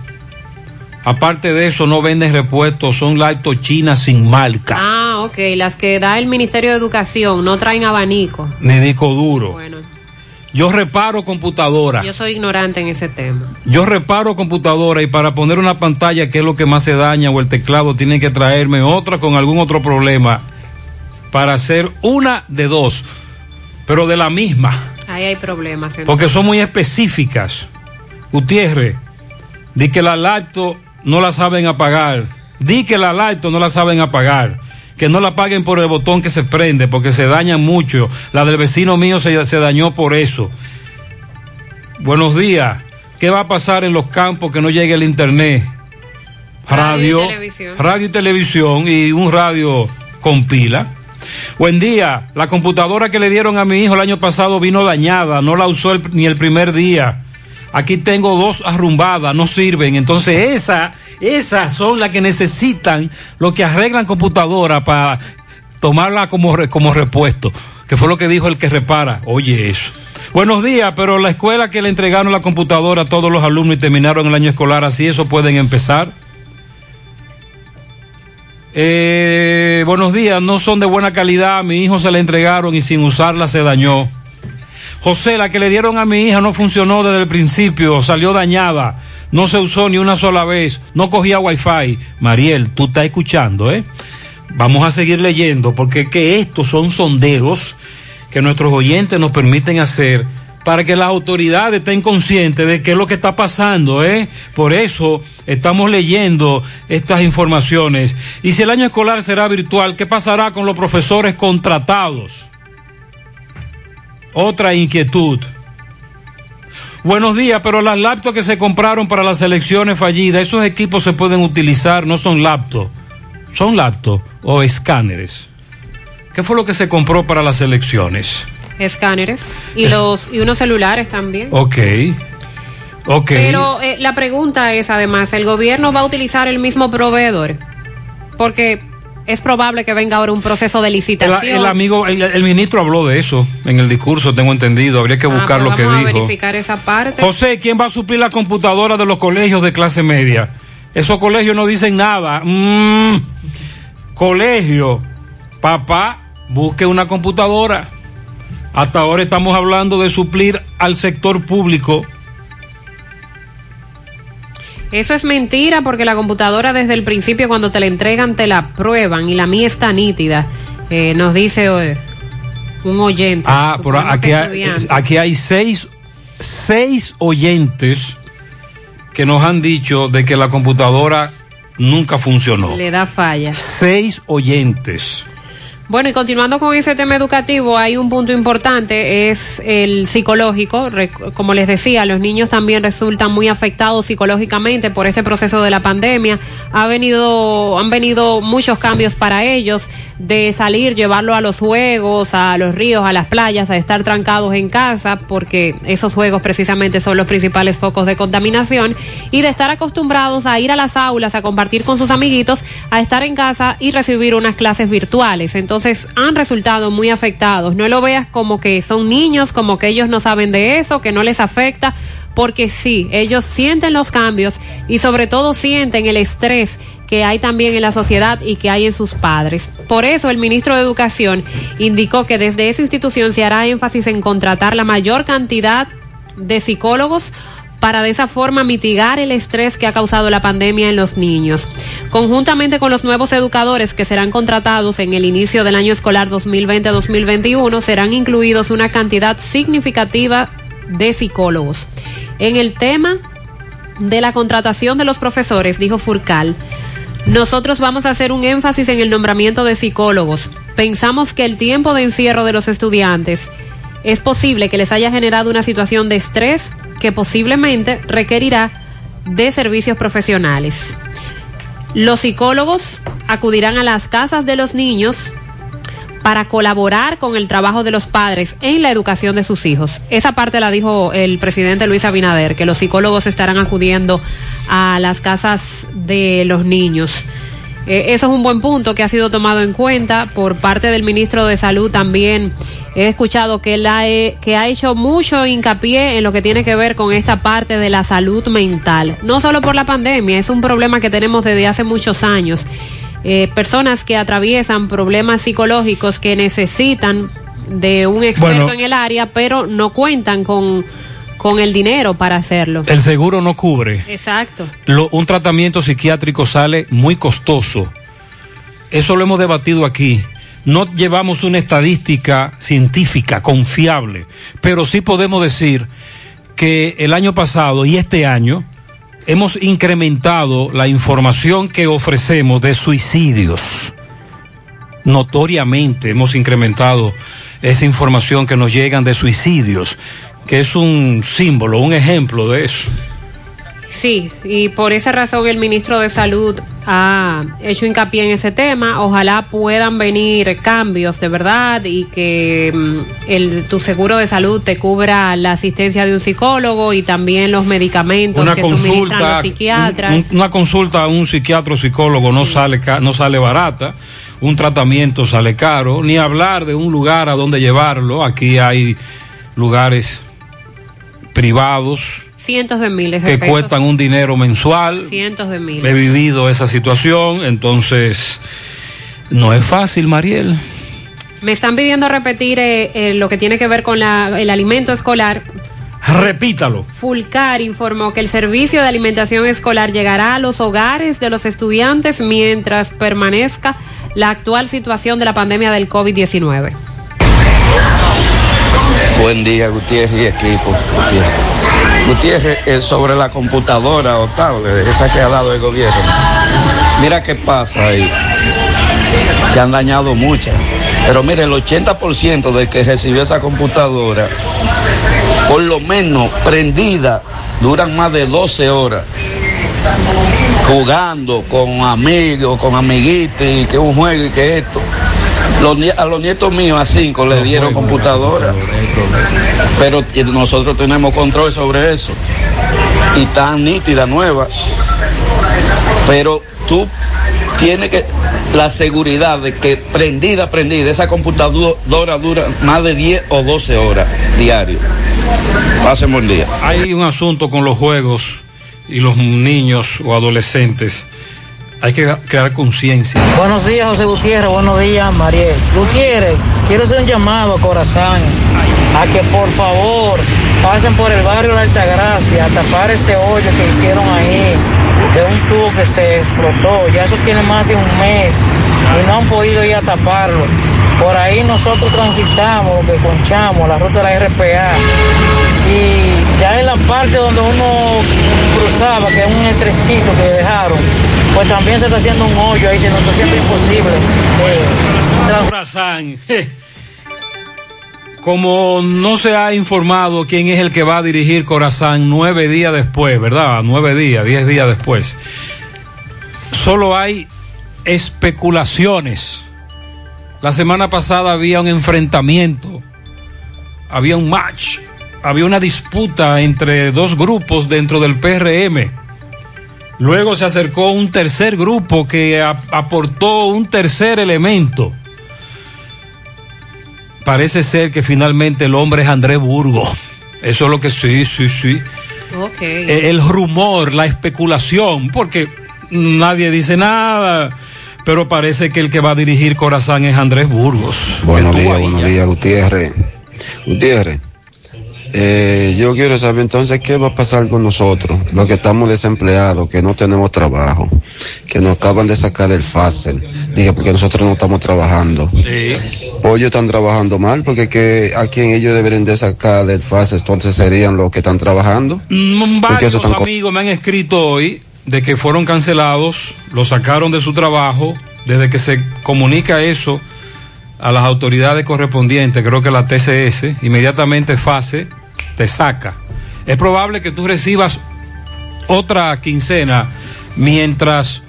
[1.09, 4.77] Aparte de eso, no venden repuestos, son laptops chinas sin marca.
[4.79, 5.39] Ah, ok.
[5.57, 8.47] Las que da el Ministerio de Educación no traen abanico.
[8.61, 9.53] Ni disco duro.
[9.53, 9.79] Bueno.
[10.53, 12.03] Yo reparo computadora.
[12.03, 13.47] Yo soy ignorante en ese tema.
[13.65, 17.31] Yo reparo computadora y para poner una pantalla que es lo que más se daña
[17.31, 20.43] o el teclado tienen que traerme otra con algún otro problema
[21.33, 23.03] para hacer una de dos,
[23.87, 24.79] pero de la misma.
[25.09, 25.93] Ahí hay problemas.
[25.93, 26.05] Entonces.
[26.05, 27.67] Porque son muy específicas.
[28.31, 28.97] Gutiérrez,
[29.75, 32.25] di que la laptop no la saben apagar.
[32.59, 34.59] Di que la laptop no la saben apagar.
[34.97, 38.09] Que no la paguen por el botón que se prende, porque se dañan mucho.
[38.33, 40.51] La del vecino mío se, se dañó por eso.
[42.01, 42.83] Buenos días.
[43.21, 45.65] ¿Qué va a pasar en los campos que no llegue el internet?
[46.69, 49.89] Radio, radio y televisión, radio y, televisión y un radio
[50.21, 50.89] con pila.
[51.59, 52.29] Buen día.
[52.35, 55.43] La computadora que le dieron a mi hijo el año pasado vino dañada.
[55.43, 57.25] No la usó el, ni el primer día.
[57.73, 59.97] Aquí tengo dos arrumbadas, no sirven.
[59.97, 65.19] Entonces, esa, esas son las que necesitan los que arreglan computadora para
[65.81, 67.53] tomarla como, como repuesto.
[67.87, 69.21] Que fue lo que dijo el que repara.
[69.25, 69.93] Oye, eso.
[70.33, 73.81] Buenos días, pero la escuela que le entregaron la computadora a todos los alumnos y
[73.81, 76.13] terminaron el año escolar, así eso pueden empezar.
[78.75, 82.83] Eh, buenos días, no son de buena calidad, a mi hijo se la entregaron y
[82.83, 84.09] sin usarla se dañó.
[85.01, 89.01] José, la que le dieron a mi hija no funcionó desde el principio, salió dañada,
[89.31, 91.99] no se usó ni una sola vez, no cogía wifi.
[92.21, 93.85] Mariel, tú estás escuchando, ¿eh?
[94.55, 97.77] Vamos a seguir leyendo porque que estos son sondeos
[98.31, 100.27] que nuestros oyentes nos permiten hacer
[100.65, 104.29] para que las autoridades estén conscientes de qué es lo que está pasando, ¿eh?
[104.55, 108.17] Por eso estamos leyendo estas informaciones.
[108.43, 112.49] Y si el año escolar será virtual, ¿qué pasará con los profesores contratados?
[114.33, 115.41] Otra inquietud.
[117.05, 121.13] Buenos días, pero las laptops que se compraron para las elecciones fallidas, esos equipos se
[121.13, 122.91] pueden utilizar, no son laptops,
[123.55, 125.49] son laptops o escáneres.
[126.35, 128.47] ¿Qué fue lo que se compró para las elecciones?
[128.79, 129.41] Escáneres
[129.75, 131.49] y los y unos celulares también.
[131.51, 131.79] Ok.
[133.07, 133.31] Ok.
[133.31, 137.57] Pero eh, la pregunta es además, ¿el gobierno va a utilizar el mismo proveedor?
[138.37, 138.83] Porque
[139.29, 141.45] es probable que venga ahora un proceso de licitación.
[141.45, 145.01] El, el amigo, el, el, ministro habló de eso en el discurso, tengo entendido.
[145.01, 146.09] Habría que buscar ah, pues lo que vamos dijo.
[146.09, 147.21] A verificar esa parte.
[147.21, 150.49] José, ¿quién va a suplir la computadora de los colegios de clase media?
[150.95, 152.41] Esos colegios no dicen nada.
[152.43, 153.23] Mm,
[154.15, 155.03] colegio,
[155.61, 157.91] papá, busque una computadora.
[158.73, 162.03] Hasta ahora estamos hablando de suplir al sector público.
[164.91, 168.69] Eso es mentira porque la computadora desde el principio cuando te la entregan te la
[168.69, 170.47] prueban y la mía está nítida.
[170.91, 171.97] Eh, nos dice eh,
[172.85, 173.47] un oyente.
[173.51, 175.89] Ah, por aquí hay, aquí hay seis,
[176.41, 178.17] seis oyentes
[179.13, 181.33] que nos han dicho de que la computadora
[181.77, 182.77] nunca funcionó.
[182.77, 183.53] Le da falla.
[183.53, 185.25] Seis oyentes.
[185.89, 190.91] Bueno, y continuando con ese tema educativo, hay un punto importante, es el psicológico.
[191.33, 195.81] Como les decía, los niños también resultan muy afectados psicológicamente por ese proceso de la
[195.81, 196.41] pandemia.
[196.73, 199.89] Ha venido, han venido muchos cambios para ellos,
[200.19, 204.53] de salir, llevarlo a los juegos, a los ríos, a las playas, a estar trancados
[204.53, 208.95] en casa, porque esos juegos precisamente son los principales focos de contaminación,
[209.31, 213.01] y de estar acostumbrados a ir a las aulas, a compartir con sus amiguitos, a
[213.01, 215.55] estar en casa y recibir unas clases virtuales.
[215.55, 217.77] Entonces, entonces han resultado muy afectados.
[217.77, 221.13] No lo veas como que son niños, como que ellos no saben de eso, que
[221.13, 221.95] no les afecta,
[222.35, 227.77] porque sí, ellos sienten los cambios y sobre todo sienten el estrés que hay también
[227.77, 229.71] en la sociedad y que hay en sus padres.
[229.87, 231.45] Por eso el ministro de Educación
[231.79, 235.87] indicó que desde esa institución se hará énfasis en contratar la mayor cantidad
[236.37, 237.33] de psicólogos
[237.81, 241.69] para de esa forma mitigar el estrés que ha causado la pandemia en los niños.
[242.11, 247.81] Conjuntamente con los nuevos educadores que serán contratados en el inicio del año escolar 2020-2021,
[247.81, 250.51] serán incluidos una cantidad significativa
[250.89, 251.87] de psicólogos.
[252.39, 253.19] En el tema
[253.99, 256.55] de la contratación de los profesores, dijo Furcal,
[257.27, 260.51] nosotros vamos a hacer un énfasis en el nombramiento de psicólogos.
[260.77, 263.51] Pensamos que el tiempo de encierro de los estudiantes
[264.05, 268.73] es posible que les haya generado una situación de estrés que posiblemente requerirá
[269.25, 270.97] de servicios profesionales.
[271.95, 275.33] Los psicólogos acudirán a las casas de los niños
[276.23, 280.01] para colaborar con el trabajo de los padres en la educación de sus hijos.
[280.11, 284.21] Esa parte la dijo el presidente Luis Abinader, que los psicólogos estarán acudiendo
[284.69, 287.25] a las casas de los niños.
[287.89, 291.03] Eh, eso es un buen punto que ha sido tomado en cuenta por parte del
[291.03, 292.53] ministro de Salud también.
[292.95, 296.97] He escuchado que, la que ha hecho mucho hincapié en lo que tiene que ver
[296.97, 299.17] con esta parte de la salud mental.
[299.23, 302.67] No solo por la pandemia, es un problema que tenemos desde hace muchos años.
[303.25, 307.31] Eh, personas que atraviesan problemas psicológicos que necesitan
[307.69, 310.85] de un experto en el área, pero no cuentan con
[311.39, 312.85] con el dinero para hacerlo.
[312.87, 314.05] El seguro no cubre.
[314.09, 314.69] Exacto.
[315.13, 317.91] un tratamiento psiquiátrico sale muy costoso.
[318.91, 320.23] Eso lo hemos debatido aquí.
[320.65, 324.27] No llevamos una estadística científica confiable,
[324.61, 325.87] pero sí podemos decir
[326.57, 328.65] que el año pasado y este año
[329.27, 333.95] hemos incrementado la información que ofrecemos de suicidios.
[335.05, 337.15] Notoriamente hemos incrementado
[337.63, 339.97] esa información que nos llegan de suicidios
[340.49, 342.89] que es un símbolo, un ejemplo de eso.
[343.91, 349.03] Sí, y por esa razón el ministro de Salud ha hecho hincapié en ese tema.
[349.03, 354.79] Ojalá puedan venir cambios de verdad y que mm, el, tu seguro de salud te
[354.79, 360.27] cubra la asistencia de un psicólogo y también los medicamentos una que consulta, los psiquiatras.
[360.31, 363.95] una consulta a un psiquiatra o psicólogo no sale no sale barata.
[364.41, 368.25] Un tratamiento sale caro, ni hablar de un lugar a donde llevarlo.
[368.25, 368.97] Aquí hay
[369.57, 370.25] lugares
[371.39, 372.23] privados.
[372.37, 375.07] Cientos de miles de que cuestan un dinero mensual.
[375.07, 375.85] Cientos de miles.
[375.85, 378.41] He vivido esa situación, entonces
[379.31, 380.59] no es fácil, Mariel.
[381.41, 384.93] Me están pidiendo repetir eh, eh, lo que tiene que ver con la, el alimento
[384.93, 385.45] escolar.
[386.21, 386.85] Repítalo.
[386.85, 392.21] Fulcar informó que el servicio de alimentación escolar llegará a los hogares de los estudiantes
[392.21, 393.77] mientras permanezca
[394.17, 396.88] la actual situación de la pandemia del COVID-19.
[399.21, 400.73] Buen día, Gutiérrez y equipo.
[402.07, 405.97] Gutiérrez, eh, sobre la computadora o tablet, esa que ha dado el gobierno.
[407.01, 408.11] Mira qué pasa ahí.
[409.53, 410.55] Se han dañado muchas.
[411.07, 414.29] Pero mire, el 80% de que recibió esa computadora,
[415.49, 417.23] por lo menos prendida,
[417.61, 419.05] duran más de 12 horas
[420.67, 424.81] jugando con amigos, con amiguitos, y que un juego y que esto
[425.97, 428.55] a los nietos míos, a cinco, le dieron computadora.
[429.79, 432.13] Pero nosotros tenemos control sobre eso.
[433.17, 434.49] Y tan nítida, nueva.
[436.07, 436.89] Pero tú
[437.59, 438.05] tienes que
[438.55, 444.09] la seguridad de que prendida, prendida, esa computadora dura más de 10 o 12 horas
[444.39, 444.79] diario.
[445.85, 446.47] Pasemos el día.
[446.63, 448.41] Hay un asunto con los juegos
[448.89, 451.07] y los niños o adolescentes
[451.81, 453.21] hay que crear conciencia.
[453.37, 454.51] Buenos días, José Gutiérrez.
[454.51, 455.55] Buenos días, Mariel.
[455.75, 456.37] Gutiérrez,
[456.67, 458.21] quiero hacer un llamado a Corazán
[458.97, 460.19] a que por favor
[460.63, 464.55] pasen por el barrio La Altagracia a tapar ese hoyo que hicieron ahí
[465.15, 466.89] de un tubo que se explotó.
[466.89, 468.43] Ya eso tiene más de un mes
[469.01, 470.47] y no han podido ir a taparlo.
[471.01, 474.71] Por ahí nosotros transitamos, que conchamos, la ruta de la RPA.
[475.71, 478.01] Y ya en la parte donde uno
[478.59, 480.79] cruzaba, que es un estrechito que dejaron,
[481.39, 483.93] pues también se está haciendo un hoyo ahí, se nos está imposible.
[486.29, 486.49] Eh,
[488.23, 492.73] Como no se ha informado quién es el que va a dirigir Corazán nueve días
[492.73, 493.63] después, ¿verdad?
[493.63, 495.17] Nueve días, diez días después.
[496.51, 497.29] Solo hay
[497.85, 499.45] especulaciones.
[500.43, 502.81] La semana pasada había un enfrentamiento,
[503.89, 504.79] había un match,
[505.23, 509.08] había una disputa entre dos grupos dentro del PRM
[509.99, 514.93] Luego se acercó un tercer grupo que aportó un tercer elemento.
[517.25, 519.83] Parece ser que finalmente el hombre es Andrés Burgo.
[520.43, 521.81] Eso es lo que sí, sí, sí.
[522.37, 522.63] Ok.
[522.63, 525.49] E, el rumor, la especulación, porque
[525.91, 527.51] nadie dice nada.
[528.05, 531.21] Pero parece que el que va a dirigir Corazán es Andrés Burgos.
[531.25, 532.95] Buenos días, buenos días, Gutiérrez.
[533.67, 534.21] Gutiérrez,
[535.13, 539.69] eh, yo quiero saber entonces qué va a pasar con nosotros, los que estamos desempleados,
[539.69, 540.89] que no tenemos trabajo,
[541.47, 543.23] que nos acaban de sacar del FASEL,
[543.55, 545.31] dije porque nosotros no estamos trabajando.
[545.31, 550.19] Pues ellos están trabajando mal, porque que a quien ellos deberían de sacar del FASEL,
[550.19, 552.01] entonces serían los que están trabajando.
[552.09, 557.21] Mm, Varios están amigos me han escrito hoy de que fueron cancelados, los sacaron de
[557.21, 557.95] su trabajo,
[558.27, 560.01] desde que se comunica eso
[560.79, 564.87] a las autoridades correspondientes, creo que la TCS, inmediatamente FASE
[565.39, 565.95] te saca.
[566.45, 567.79] Es probable que tú recibas
[568.67, 569.89] otra quincena
[570.37, 571.23] mientras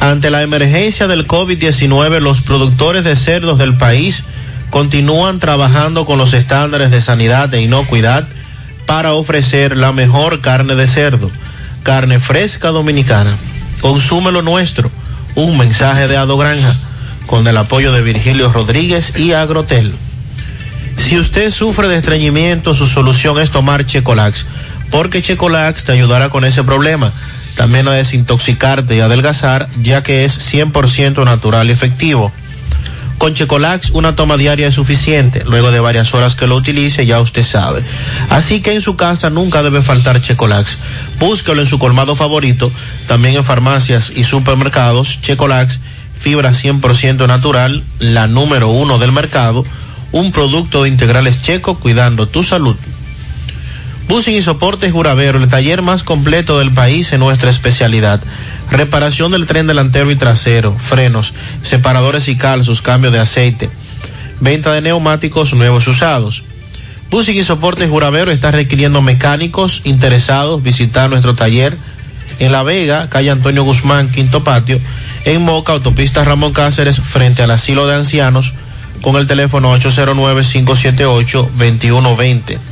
[0.00, 4.24] Ante la emergencia del COVID-19, los productores de cerdos del país
[4.70, 8.26] continúan trabajando con los estándares de sanidad e inocuidad
[8.86, 11.30] para ofrecer la mejor carne de cerdo,
[11.82, 13.36] carne fresca dominicana.
[13.82, 14.90] Consume lo nuestro.
[15.34, 16.74] Un mensaje de Ado Granja
[17.26, 19.94] con el apoyo de Virgilio Rodríguez y Agrotel.
[20.96, 24.46] Si usted sufre de estreñimiento, su solución es tomar Checolax,
[24.90, 27.12] porque Checolax te ayudará con ese problema.
[27.56, 32.32] También a desintoxicarte y adelgazar, ya que es 100% natural y efectivo.
[33.20, 35.44] Con Checolax una toma diaria es suficiente.
[35.44, 37.82] Luego de varias horas que lo utilice ya usted sabe.
[38.30, 40.78] Así que en su casa nunca debe faltar Checolax.
[41.18, 42.72] Búsquelo en su colmado favorito,
[43.06, 45.20] también en farmacias y supermercados.
[45.20, 45.80] Checolax,
[46.18, 49.66] fibra 100% natural, la número uno del mercado.
[50.12, 52.76] Un producto de integrales checo cuidando tu salud.
[54.10, 58.20] Busing y Soportes Juravero, el taller más completo del país en nuestra especialidad.
[58.68, 61.32] Reparación del tren delantero y trasero, frenos,
[61.62, 63.70] separadores y calzos, cambio de aceite.
[64.40, 66.42] Venta de neumáticos nuevos usados.
[67.08, 71.78] Busing y Soportes Juravero está requiriendo mecánicos interesados visitar nuestro taller
[72.40, 74.80] en La Vega, calle Antonio Guzmán, Quinto Patio,
[75.24, 78.54] en Moca, autopista Ramón Cáceres, frente al asilo de ancianos,
[79.02, 82.69] con el teléfono 809-578-2120.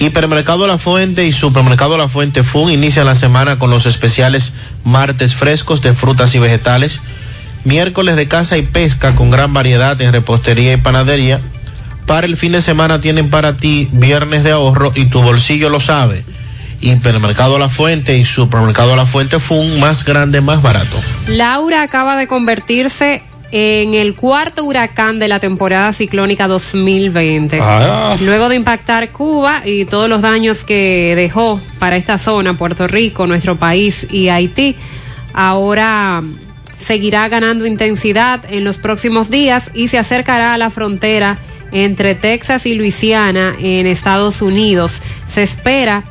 [0.00, 5.34] Hipermercado La Fuente y Supermercado La Fuente Fun inician la semana con los especiales martes
[5.34, 7.02] frescos de frutas y vegetales,
[7.64, 11.42] miércoles de caza y pesca con gran variedad en repostería y panadería.
[12.06, 15.80] Para el fin de semana tienen para ti viernes de ahorro y tu bolsillo lo
[15.80, 16.24] sabe.
[16.80, 20.98] Hipermercado La Fuente y Supermercado La Fuente Fun, más grande, más barato.
[21.28, 23.22] Laura acaba de convertirse
[23.52, 27.58] en el cuarto huracán de la temporada ciclónica 2020.
[27.60, 28.16] Ah.
[28.20, 33.26] Luego de impactar Cuba y todos los daños que dejó para esta zona, Puerto Rico,
[33.26, 34.76] nuestro país y Haití,
[35.32, 36.22] ahora
[36.78, 41.38] seguirá ganando intensidad en los próximos días y se acercará a la frontera
[41.72, 45.00] entre Texas y Luisiana en Estados Unidos.
[45.28, 46.04] Se espera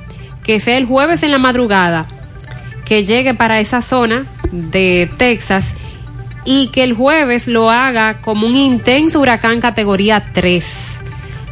[0.43, 2.07] que sea el jueves en la madrugada
[2.85, 5.75] que llegue para esa zona de Texas
[6.45, 10.99] y que el jueves lo haga como un intenso huracán categoría 3.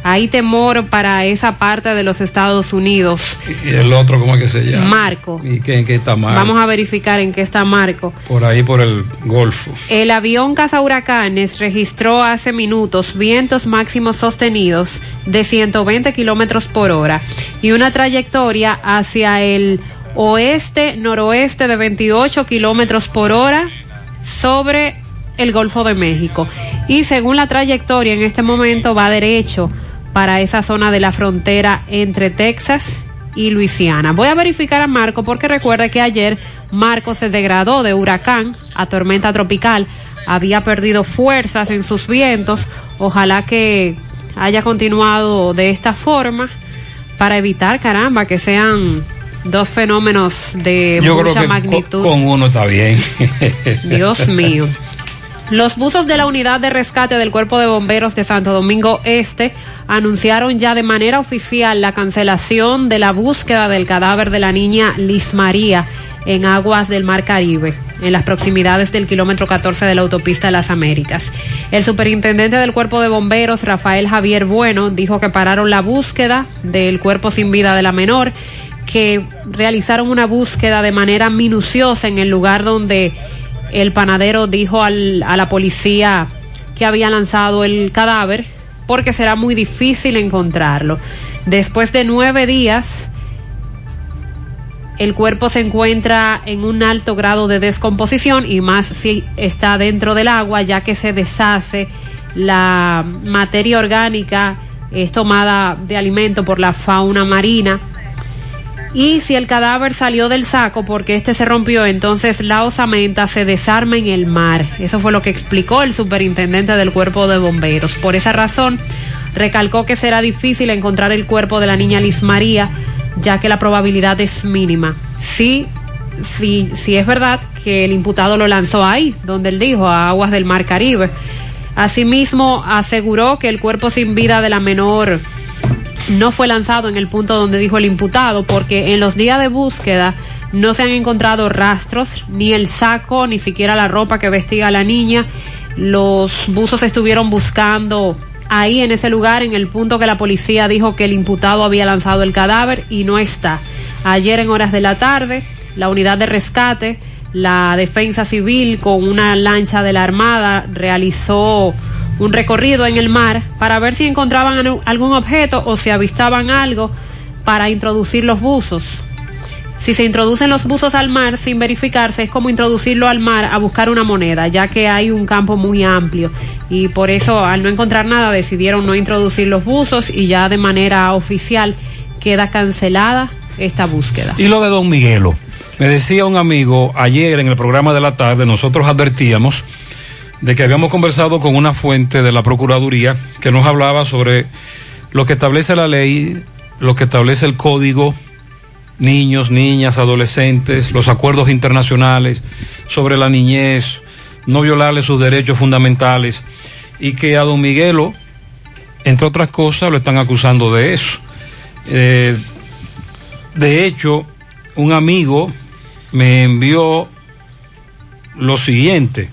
[0.04, 3.20] Hay temor para esa parte de los Estados Unidos.
[3.64, 4.86] ¿Y el otro cómo es que se llama?
[4.86, 5.40] Marco.
[5.44, 6.36] ¿Y qué, en qué está Marco?
[6.36, 8.12] Vamos a verificar en qué está Marco.
[8.28, 9.72] Por ahí, por el Golfo.
[9.88, 17.20] El avión huracanes registró hace minutos vientos máximos sostenidos de 120 kilómetros por hora
[17.60, 19.80] y una trayectoria hacia el
[20.14, 23.68] oeste-noroeste de 28 kilómetros por hora
[24.28, 24.96] sobre
[25.36, 26.46] el Golfo de México.
[26.88, 29.70] Y según la trayectoria, en este momento va derecho
[30.12, 33.00] para esa zona de la frontera entre Texas
[33.34, 34.12] y Luisiana.
[34.12, 36.38] Voy a verificar a Marco porque recuerda que ayer
[36.72, 39.86] Marco se degradó de huracán a tormenta tropical.
[40.26, 42.60] Había perdido fuerzas en sus vientos.
[42.98, 43.96] Ojalá que
[44.36, 46.48] haya continuado de esta forma
[47.16, 49.04] para evitar, caramba, que sean
[49.44, 52.02] dos fenómenos de Yo mucha creo que magnitud.
[52.02, 53.02] Con, con uno está bien.
[53.84, 54.68] Dios mío.
[55.50, 59.54] Los buzos de la unidad de rescate del Cuerpo de Bomberos de Santo Domingo Este
[59.86, 64.92] anunciaron ya de manera oficial la cancelación de la búsqueda del cadáver de la niña
[64.98, 65.86] Liz María
[66.26, 70.52] en aguas del Mar Caribe, en las proximidades del kilómetro 14 de la autopista de
[70.52, 71.32] las Américas.
[71.70, 77.00] El superintendente del Cuerpo de Bomberos, Rafael Javier Bueno, dijo que pararon la búsqueda del
[77.00, 78.32] cuerpo sin vida de la menor,
[78.90, 83.12] que realizaron una búsqueda de manera minuciosa en el lugar donde
[83.70, 86.26] el panadero dijo al- a la policía
[86.74, 88.46] que había lanzado el cadáver
[88.86, 90.98] porque será muy difícil encontrarlo.
[91.44, 93.10] Después de nueve días,
[94.98, 100.14] el cuerpo se encuentra en un alto grado de descomposición y más si está dentro
[100.14, 101.88] del agua ya que se deshace
[102.34, 104.56] la materia orgánica
[104.90, 107.78] es tomada de alimento por la fauna marina
[108.94, 113.44] y si el cadáver salió del saco porque este se rompió, entonces la osamenta se
[113.44, 114.64] desarma en el mar.
[114.78, 117.94] Eso fue lo que explicó el superintendente del cuerpo de bomberos.
[117.96, 118.78] Por esa razón,
[119.34, 122.70] recalcó que será difícil encontrar el cuerpo de la niña Liz María,
[123.20, 124.96] ya que la probabilidad es mínima.
[125.20, 125.66] Sí,
[126.24, 130.30] sí, sí es verdad que el imputado lo lanzó ahí, donde él dijo, a aguas
[130.30, 131.10] del mar Caribe.
[131.76, 135.20] Asimismo, aseguró que el cuerpo sin vida de la menor
[136.08, 139.48] no fue lanzado en el punto donde dijo el imputado, porque en los días de
[139.48, 140.14] búsqueda
[140.52, 144.84] no se han encontrado rastros, ni el saco, ni siquiera la ropa que vestía la
[144.84, 145.26] niña.
[145.76, 148.16] Los buzos estuvieron buscando
[148.48, 151.84] ahí en ese lugar, en el punto que la policía dijo que el imputado había
[151.84, 153.58] lanzado el cadáver y no está.
[154.04, 155.42] Ayer en horas de la tarde,
[155.76, 156.98] la unidad de rescate,
[157.32, 161.74] la defensa civil con una lancha de la Armada realizó
[162.18, 166.90] un recorrido en el mar para ver si encontraban algún objeto o si avistaban algo
[167.44, 169.00] para introducir los buzos.
[169.78, 173.58] Si se introducen los buzos al mar sin verificarse, es como introducirlo al mar a
[173.58, 176.32] buscar una moneda, ya que hay un campo muy amplio.
[176.68, 180.58] Y por eso, al no encontrar nada, decidieron no introducir los buzos y ya de
[180.58, 181.76] manera oficial
[182.18, 184.34] queda cancelada esta búsqueda.
[184.36, 185.36] Y lo de Don Miguelo.
[185.78, 189.62] Me decía un amigo ayer en el programa de la tarde, nosotros advertíamos
[190.40, 194.46] de que habíamos conversado con una fuente de la Procuraduría que nos hablaba sobre
[195.10, 196.42] lo que establece la ley,
[196.80, 198.14] lo que establece el código,
[198.98, 202.42] niños, niñas, adolescentes, los acuerdos internacionales
[202.88, 204.00] sobre la niñez,
[204.46, 206.42] no violarle sus derechos fundamentales
[207.00, 208.14] y que a don Miguelo,
[209.04, 211.18] entre otras cosas, lo están acusando de eso.
[211.86, 212.36] Eh,
[213.54, 214.26] de hecho,
[214.76, 215.52] un amigo
[216.12, 217.08] me envió
[218.36, 219.30] lo siguiente.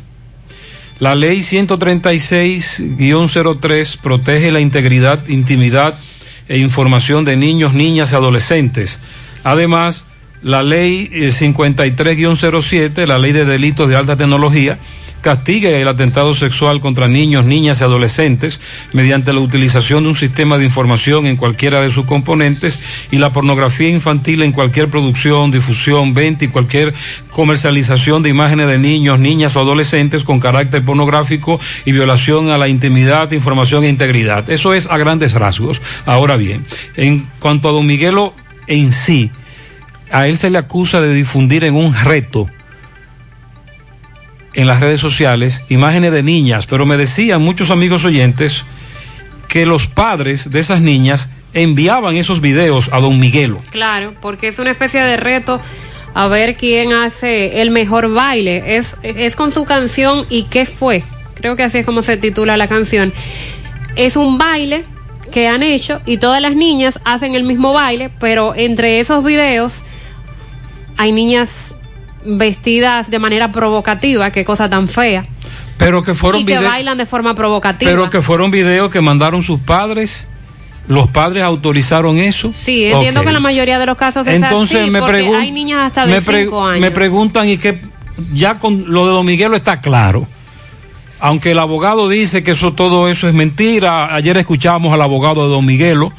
[1.05, 5.93] La ley 136-03 protege la integridad, intimidad
[6.47, 8.99] e información de niños, niñas y adolescentes.
[9.43, 10.07] Además,
[10.41, 14.79] la ley eh, 53-07, la ley de delitos de alta tecnología,
[15.25, 18.59] castiga el atentado sexual contra niños, niñas y adolescentes
[18.93, 22.79] mediante la utilización de un sistema de información en cualquiera de sus componentes
[23.09, 26.93] y la pornografía infantil en cualquier producción, difusión, venta y cualquier
[27.31, 32.67] comercialización de imágenes de niños, niñas o adolescentes con carácter pornográfico y violación a la
[32.67, 34.47] intimidad, información e integridad.
[34.51, 35.81] Eso es a grandes rasgos.
[36.05, 38.35] Ahora bien, en cuanto a don Miguelo
[38.67, 39.31] en sí,
[40.11, 42.47] a él se le acusa de difundir en un reto
[44.55, 48.63] en las redes sociales imágenes de niñas, pero me decían muchos amigos oyentes
[49.47, 53.61] que los padres de esas niñas enviaban esos videos a don Miguelo.
[53.69, 55.61] Claro, porque es una especie de reto
[56.13, 58.77] a ver quién hace el mejor baile.
[58.77, 61.03] Es, es con su canción ¿Y qué fue?
[61.35, 63.13] Creo que así es como se titula la canción.
[63.95, 64.85] Es un baile
[65.31, 69.73] que han hecho y todas las niñas hacen el mismo baile, pero entre esos videos
[70.97, 71.74] hay niñas
[72.25, 75.25] vestidas de manera provocativa, qué cosa tan fea,
[75.77, 77.89] Pero que fueron y que bailan de forma provocativa.
[77.91, 80.27] pero que fueron videos que mandaron sus padres
[80.87, 82.51] ¿Los padres autorizaron eso?
[82.53, 85.51] Sí, entiendo que en la mayoría de los casos es Entonces así, me porque hay
[85.51, 86.81] niñas hasta de me, pre- 5 años.
[86.81, 87.81] me preguntan y que
[88.35, 90.27] ya con lo de Don Miguelo está claro.
[91.19, 95.49] Aunque el abogado dice que eso todo eso es mentira, ayer escuchábamos al abogado de
[95.55, 96.13] Don Miguelo,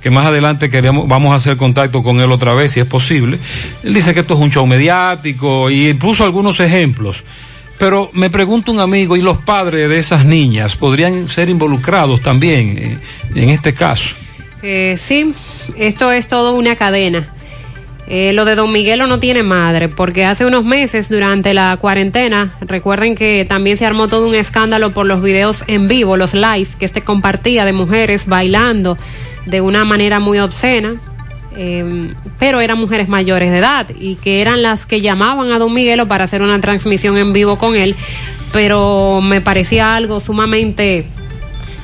[0.00, 3.38] que más adelante queremos, vamos a hacer contacto con él otra vez si es posible.
[3.82, 7.22] Él dice que esto es un show mediático y puso algunos ejemplos.
[7.78, 12.76] Pero me pregunta un amigo, ¿y los padres de esas niñas podrían ser involucrados también
[12.76, 12.98] eh,
[13.34, 14.14] en este caso?
[14.62, 15.32] Eh, sí,
[15.76, 17.32] esto es todo una cadena.
[18.06, 22.54] Eh, lo de Don Miguelo no tiene madre, porque hace unos meses, durante la cuarentena,
[22.60, 26.68] recuerden que también se armó todo un escándalo por los videos en vivo, los live,
[26.78, 28.98] que este compartía de mujeres bailando
[29.46, 31.00] de una manera muy obscena,
[31.56, 35.72] eh, pero eran mujeres mayores de edad y que eran las que llamaban a Don
[35.72, 37.96] Miguelo para hacer una transmisión en vivo con él,
[38.52, 41.06] pero me parecía algo sumamente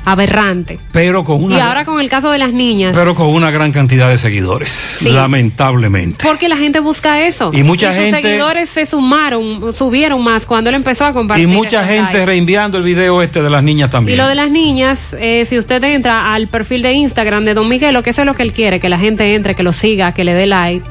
[0.07, 0.79] aberrante.
[0.93, 1.57] Pero con una...
[1.57, 2.95] Y ahora con el caso de las niñas.
[2.97, 5.11] Pero con una gran cantidad de seguidores, Sí.
[5.11, 6.25] lamentablemente.
[6.25, 7.51] Porque la gente busca eso.
[7.53, 11.45] Y mucha sus gente- seguidores se sumaron, subieron más cuando él empezó a compartir.
[11.45, 14.17] Y mucha gente reenviando el video este de las niñas Y también.
[14.19, 18.03] lo de las niñas, eh, si usted entra al perfil de Instagram de Don Miguelo,
[18.03, 20.23] que eso es lo que él quiere, que la gente entre, que lo siga, que
[20.23, 20.87] le dé like,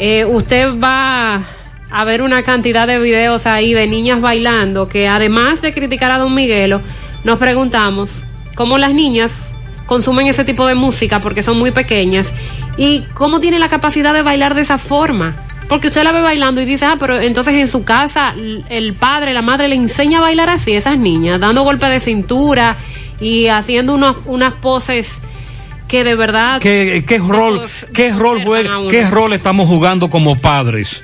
[0.00, 1.42] eh, usted va
[1.90, 6.18] a ver una cantidad de videos ahí de niñas bailando, que además de criticar a
[6.18, 6.80] Don Miguelo,
[7.24, 8.10] nos preguntamos
[8.54, 9.50] cómo las niñas
[9.86, 12.32] consumen ese tipo de música porque son muy pequeñas
[12.76, 15.34] y cómo tienen la capacidad de bailar de esa forma.
[15.68, 18.34] Porque usted la ve bailando y dice, ah, pero entonces en su casa
[18.68, 22.00] el padre, la madre le enseña a bailar así a esas niñas, dando golpes de
[22.00, 22.76] cintura
[23.20, 25.20] y haciendo unos, unas poses
[25.88, 26.60] que de verdad...
[26.60, 27.62] ¿Qué, qué rol,
[27.94, 31.02] qué rol juega- qué rol estamos jugando como padres?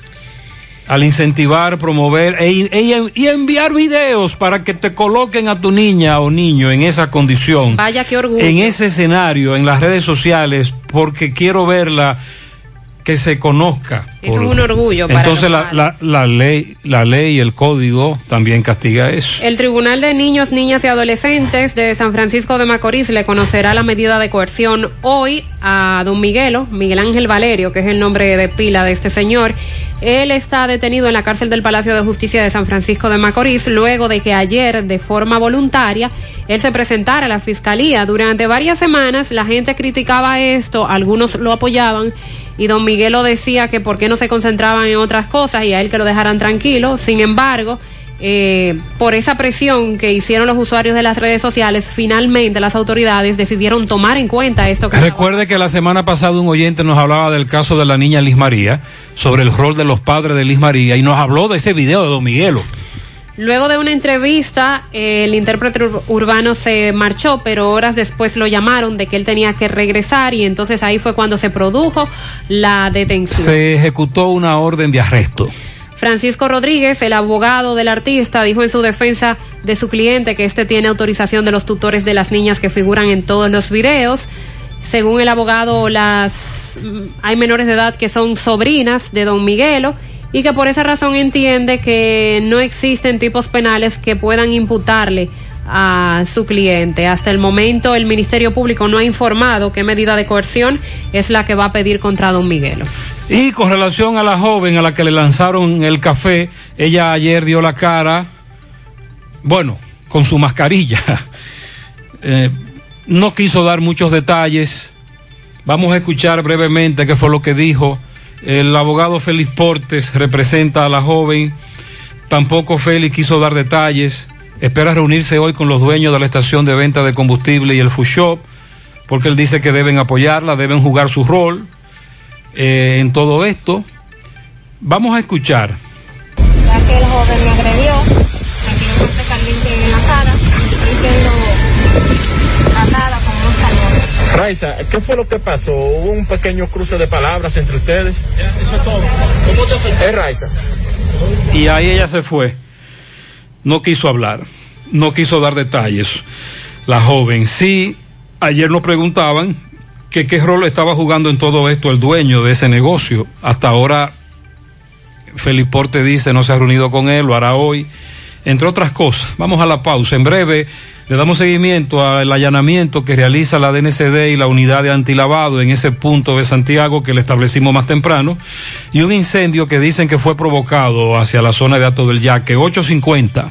[0.91, 6.19] Al incentivar, promover e, e- y enviar videos para que te coloquen a tu niña
[6.19, 7.77] o niño en esa condición.
[7.77, 8.45] Vaya, qué orgullo.
[8.45, 12.19] en ese escenario, en las redes sociales, porque quiero verla
[13.05, 14.19] que se conozca.
[14.23, 17.55] Eso Por- es un orgullo para Entonces la, la, la ley, la ley y el
[17.55, 19.43] código también castiga eso.
[19.43, 23.83] El Tribunal de Niños, Niñas y Adolescentes de San Francisco de Macorís le conocerá la
[23.83, 28.49] medida de coerción hoy a don Miguelo, Miguel Ángel Valerio, que es el nombre de
[28.51, 29.55] pila de este señor.
[30.03, 33.67] Él está detenido en la cárcel del Palacio de Justicia de San Francisco de Macorís
[33.69, 36.11] luego de que ayer, de forma voluntaria,
[36.49, 38.07] él se presentara a la fiscalía.
[38.07, 42.15] Durante varias semanas la gente criticaba esto, algunos lo apoyaban
[42.57, 45.81] y don Miguelo decía que por qué no se concentraban en otras cosas y a
[45.81, 46.99] él que lo dejaran tranquilo.
[46.99, 47.78] Sin embargo,
[48.23, 53.39] eh, por esa presión que hicieron los usuarios de las redes sociales, finalmente las autoridades
[53.39, 57.31] decidieron tomar en cuenta esto que Recuerde que la semana pasada un oyente nos hablaba
[57.31, 58.81] del caso de la niña Liz María,
[59.15, 62.03] sobre el rol de los padres de Liz María, y nos habló de ese video
[62.03, 62.62] de Don Miguelo.
[63.36, 68.97] Luego de una entrevista, el intérprete ur- urbano se marchó, pero horas después lo llamaron
[68.97, 72.09] de que él tenía que regresar y entonces ahí fue cuando se produjo
[72.48, 73.40] la detención.
[73.40, 75.48] Se ejecutó una orden de arresto.
[75.97, 80.65] Francisco Rodríguez, el abogado del artista, dijo en su defensa de su cliente que este
[80.65, 84.23] tiene autorización de los tutores de las niñas que figuran en todos los videos.
[84.82, 89.94] Según el abogado, las mm, hay menores de edad que son sobrinas de don Miguelo
[90.32, 95.28] y que por esa razón entiende que no existen tipos penales que puedan imputarle
[95.66, 97.07] a su cliente.
[97.07, 100.81] Hasta el momento el Ministerio Público no ha informado qué medida de coerción
[101.12, 102.85] es la que va a pedir contra don Miguelo.
[103.28, 107.44] Y con relación a la joven a la que le lanzaron el café, ella ayer
[107.44, 108.27] dio la cara,
[109.43, 109.78] bueno,
[110.09, 111.02] con su mascarilla.
[112.23, 112.51] Eh,
[113.07, 114.93] no quiso dar muchos detalles.
[115.65, 117.98] Vamos a escuchar brevemente qué fue lo que dijo.
[118.43, 121.53] El abogado Félix Portes representa a la joven.
[122.29, 124.29] Tampoco Félix quiso dar detalles.
[124.61, 127.91] Espera reunirse hoy con los dueños de la estación de venta de combustible y el
[127.91, 128.39] food shop,
[129.07, 131.67] porque él dice que deben apoyarla, deben jugar su rol
[132.55, 133.85] eh, en todo esto.
[134.81, 135.77] Vamos a escuchar.
[136.37, 137.93] ya que el joven me agredió,
[138.79, 141.31] tiró un caliente en la cara, estoy siendo
[142.71, 144.19] tratada con unos cañones.
[144.35, 145.74] Raiza, ¿qué fue lo que pasó?
[145.74, 148.19] ¿Hubo un pequeño cruce de palabras entre ustedes?
[148.19, 148.69] Es.
[148.85, 150.07] ¿Cómo te?
[150.09, 150.47] Es Raiza.
[151.52, 152.55] Y ahí ella se fue.
[153.65, 154.40] No quiso hablar,
[154.93, 156.23] no quiso dar detalles.
[156.86, 157.97] La joven, sí,
[158.40, 159.57] ayer nos preguntaban
[160.11, 163.27] que qué rol estaba jugando en todo esto el dueño de ese negocio.
[163.43, 164.12] Hasta ahora,
[165.36, 167.86] Felipe Porte dice no se ha reunido con él, lo hará hoy,
[168.44, 169.31] entre otras cosas.
[169.39, 170.16] Vamos a la pausa.
[170.16, 170.66] En breve
[171.11, 175.70] le damos seguimiento al allanamiento que realiza la DNCD y la unidad de antilavado en
[175.70, 178.39] ese punto de Santiago que le establecimos más temprano
[178.93, 182.55] y un incendio que dicen que fue provocado hacia la zona de Ato del Yaque
[182.55, 183.51] 850.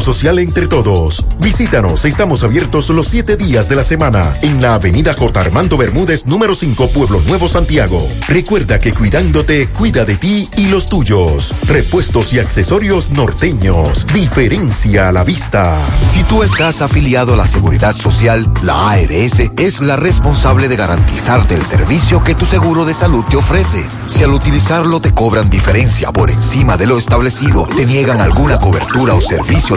[0.00, 1.24] social entre todos.
[1.38, 5.40] Visítanos, estamos abiertos los siete días de la semana en la avenida J.
[5.40, 8.06] Armando Bermúdez, número 5, Pueblo Nuevo, Santiago.
[8.28, 11.54] Recuerda que cuidándote, cuida de ti y los tuyos.
[11.66, 14.06] Repuestos y accesorios norteños.
[14.12, 15.76] Diferencia a la vista.
[16.12, 21.54] Si tú estás afiliado a la Seguridad Social, la ARS es la responsable de garantizarte
[21.54, 23.86] el servicio que tu seguro de salud te ofrece.
[24.06, 29.14] Si al utilizarlo te cobran diferencia por encima de lo establecido, te niegan alguna cobertura
[29.14, 29.76] o servicio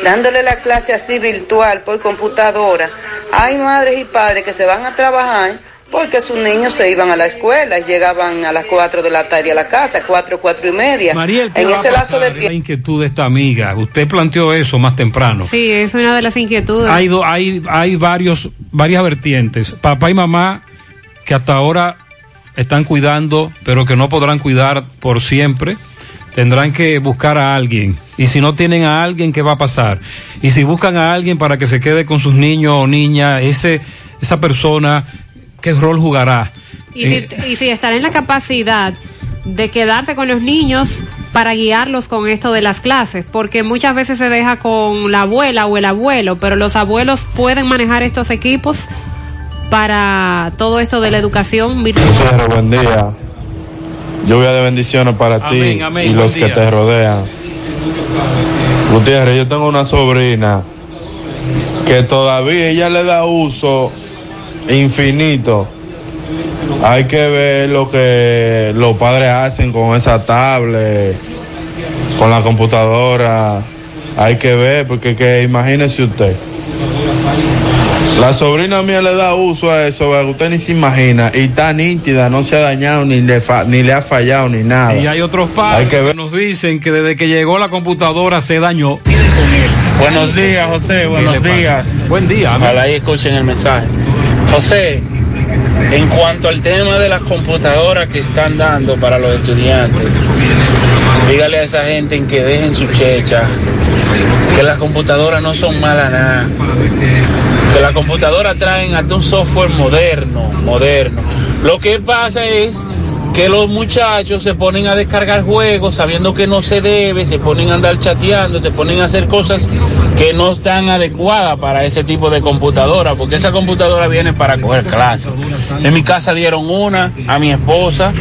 [0.02, 2.88] dándole la clase así virtual por computadora,
[3.30, 5.58] hay madres y padres que se van a trabajar
[5.90, 9.52] porque sus niños se iban a la escuela, llegaban a las 4 de la tarde
[9.52, 11.14] a la casa, 4, 4 y media.
[11.14, 12.48] Mariel, en ese lazo de tiempo.
[12.48, 15.46] La inquietud de esta amiga, usted planteó eso más temprano.
[15.48, 16.90] Sí, es una de las inquietudes.
[16.90, 19.70] Hay, hay, hay varios, varias vertientes.
[19.72, 20.62] Papá y mamá
[21.24, 21.98] que hasta ahora
[22.56, 25.76] están cuidando, pero que no podrán cuidar por siempre.
[26.34, 27.96] Tendrán que buscar a alguien.
[28.18, 30.00] Y si no tienen a alguien, ¿qué va a pasar?
[30.42, 33.80] Y si buscan a alguien para que se quede con sus niños o niñas, ese,
[34.20, 35.06] esa persona
[35.66, 36.52] qué rol jugará.
[36.94, 38.94] Y, si, y si estará en la capacidad
[39.44, 41.00] de quedarse con los niños
[41.32, 45.66] para guiarlos con esto de las clases, porque muchas veces se deja con la abuela
[45.66, 48.86] o el abuelo, pero los abuelos pueden manejar estos equipos
[49.68, 52.06] para todo esto de la educación virtual.
[52.12, 53.10] Gutiérrez, buen día.
[54.28, 56.54] Lluvia de bendiciones para Amén, ti amén, y los que día.
[56.54, 57.24] te rodean.
[58.92, 60.62] Gutiérrez, yo tengo una sobrina
[61.88, 63.90] que todavía ella le da uso
[64.68, 65.68] infinito.
[66.82, 71.16] Hay que ver lo que los padres hacen con esa tablet,
[72.18, 73.60] con la computadora.
[74.16, 76.34] Hay que ver, porque que imagínese usted.
[78.20, 81.30] La sobrina mía le da uso a eso, usted ni se imagina.
[81.34, 84.62] Y está nítida, no se ha dañado, ni le, fa- ni le ha fallado, ni
[84.64, 84.96] nada.
[84.96, 86.16] Y hay otros padres Hay que que, ver.
[86.16, 88.98] nos dicen que desde que llegó la computadora se dañó.
[90.00, 91.06] Buenos días, José.
[91.06, 91.86] Buenos días.
[92.08, 92.54] Buen día.
[92.54, 92.64] amigo.
[92.70, 93.86] Ojalá y escuchen el mensaje.
[94.56, 95.02] José,
[95.92, 100.06] en cuanto al tema de las computadoras que están dando para los estudiantes,
[101.28, 103.42] dígale a esa gente en que dejen su checha,
[104.56, 106.46] que las computadoras no son malas nada,
[107.74, 111.20] que las computadoras traen hasta un software moderno, moderno.
[111.62, 112.78] Lo que pasa es
[113.36, 117.68] que los muchachos se ponen a descargar juegos sabiendo que no se debe, se ponen
[117.68, 119.68] a andar chateando, se ponen a hacer cosas
[120.16, 124.86] que no están adecuadas para ese tipo de computadora, porque esa computadora viene para coger
[124.86, 125.34] clases.
[125.82, 128.14] En mi casa dieron una a mi esposa,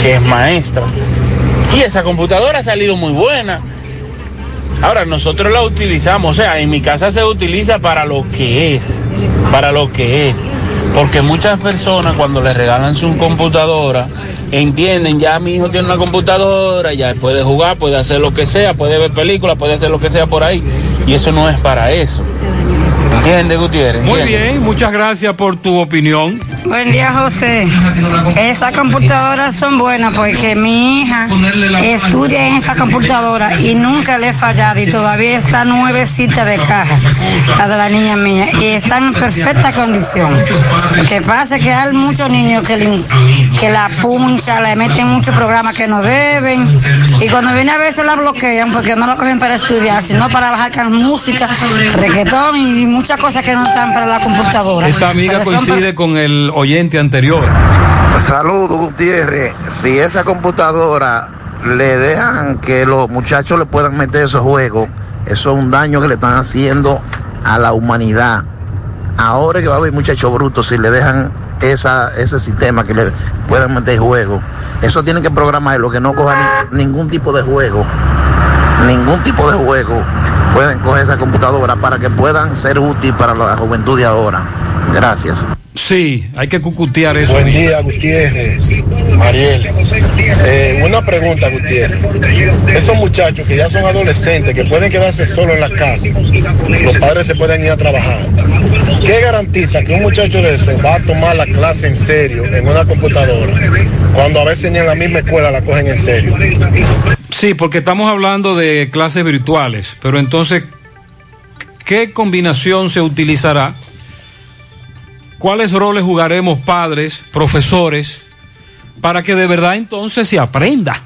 [0.00, 0.84] que es maestra,
[1.76, 3.60] y esa computadora ha salido muy buena.
[4.80, 9.10] Ahora nosotros la utilizamos, o sea, en mi casa se utiliza para lo que es,
[9.50, 10.36] para lo que es.
[10.94, 14.08] Porque muchas personas cuando le regalan su computadora,
[14.50, 18.74] entienden, ya mi hijo tiene una computadora, ya puede jugar, puede hacer lo que sea,
[18.74, 20.62] puede ver películas, puede hacer lo que sea por ahí.
[21.06, 22.22] Y eso no es para eso.
[23.24, 24.02] ¿Entiende, Gutiérrez?
[24.02, 26.40] Muy bien, muchas gracias por tu opinión.
[26.64, 27.68] Buen día, José.
[28.36, 31.28] Estas computadoras son buenas porque mi hija
[31.84, 36.98] estudia en esta computadora y nunca le he fallado y todavía está nuevecita de caja,
[37.58, 40.28] la de la niña mía, y están en perfecta condición.
[40.96, 43.04] Lo que pasa es que hay muchos niños que, le-
[43.60, 46.80] que la punchan, le meten muchos programas que no deben
[47.20, 50.50] y cuando viene a veces la bloquean porque no la cogen para estudiar, sino para
[50.50, 51.48] bajar música,
[51.94, 54.88] reggaetón y muchas cosas que no están para la computadora.
[54.88, 57.42] Esta amiga coincide con el oyente anterior.
[58.16, 59.54] Saludos, Gutiérrez.
[59.68, 61.28] Si esa computadora
[61.64, 64.88] le dejan que los muchachos le puedan meter esos juegos,
[65.26, 67.00] eso es un daño que le están haciendo
[67.44, 68.44] a la humanidad.
[69.16, 71.30] Ahora que va a haber muchachos brutos, si le dejan
[71.60, 73.12] esa, ese sistema que le
[73.48, 74.42] puedan meter juegos,
[74.82, 76.38] eso tienen que programarlo, que no cojan
[76.72, 77.84] ni- ningún tipo de juego,
[78.86, 80.02] ningún tipo de juego.
[80.54, 84.42] Pueden coger esa computadora para que puedan ser útiles para la juventud de ahora.
[84.92, 85.46] Gracias.
[85.74, 87.32] Sí, hay que cucutear eso.
[87.32, 88.84] Buen día, Gutiérrez,
[89.16, 89.70] Mariel.
[90.44, 91.98] Eh, una pregunta, Gutiérrez.
[92.68, 96.08] Esos muchachos que ya son adolescentes, que pueden quedarse solos en la casa,
[96.84, 98.26] los padres se pueden ir a trabajar.
[99.04, 102.68] ¿Qué garantiza que un muchacho de eso va a tomar la clase en serio en
[102.68, 103.52] una computadora,
[104.14, 106.36] cuando a veces ni en la misma escuela la cogen en serio?
[107.42, 110.62] Sí, porque estamos hablando de clases virtuales, pero entonces,
[111.84, 113.74] ¿qué combinación se utilizará?
[115.40, 118.22] ¿Cuáles roles jugaremos padres, profesores,
[119.00, 121.02] para que de verdad entonces se aprenda?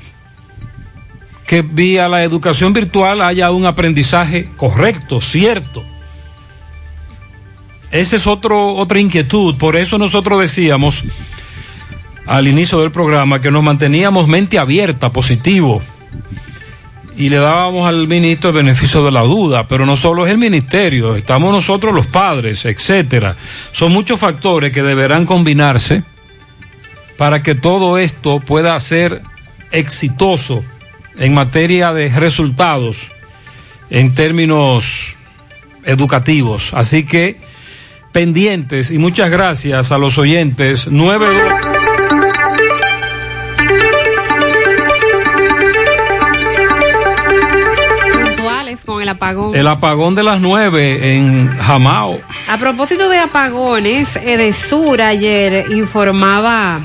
[1.47, 5.83] Que vía la educación virtual haya un aprendizaje correcto, cierto.
[7.91, 11.03] Esa es otro, otra inquietud, por eso nosotros decíamos
[12.27, 15.81] al inicio del programa que nos manteníamos mente abierta, positivo
[17.17, 20.39] y le dábamos al ministro el beneficio de la duda, pero no solo es el
[20.39, 23.37] ministerio, estamos nosotros los padres, etcétera.
[23.73, 26.03] Son muchos factores que deberán combinarse
[27.17, 29.23] para que todo esto pueda ser
[29.73, 30.63] exitoso
[31.17, 33.11] en materia de resultados
[33.89, 35.15] en términos
[35.85, 36.75] educativos.
[36.75, 37.41] Así que
[38.13, 40.87] pendientes y muchas gracias a los oyentes.
[40.91, 41.76] 9
[49.07, 49.55] el apagón.
[49.55, 52.21] El apagón de las nueve en Jamao.
[52.49, 56.81] A propósito de apagones, Edesur ayer informaba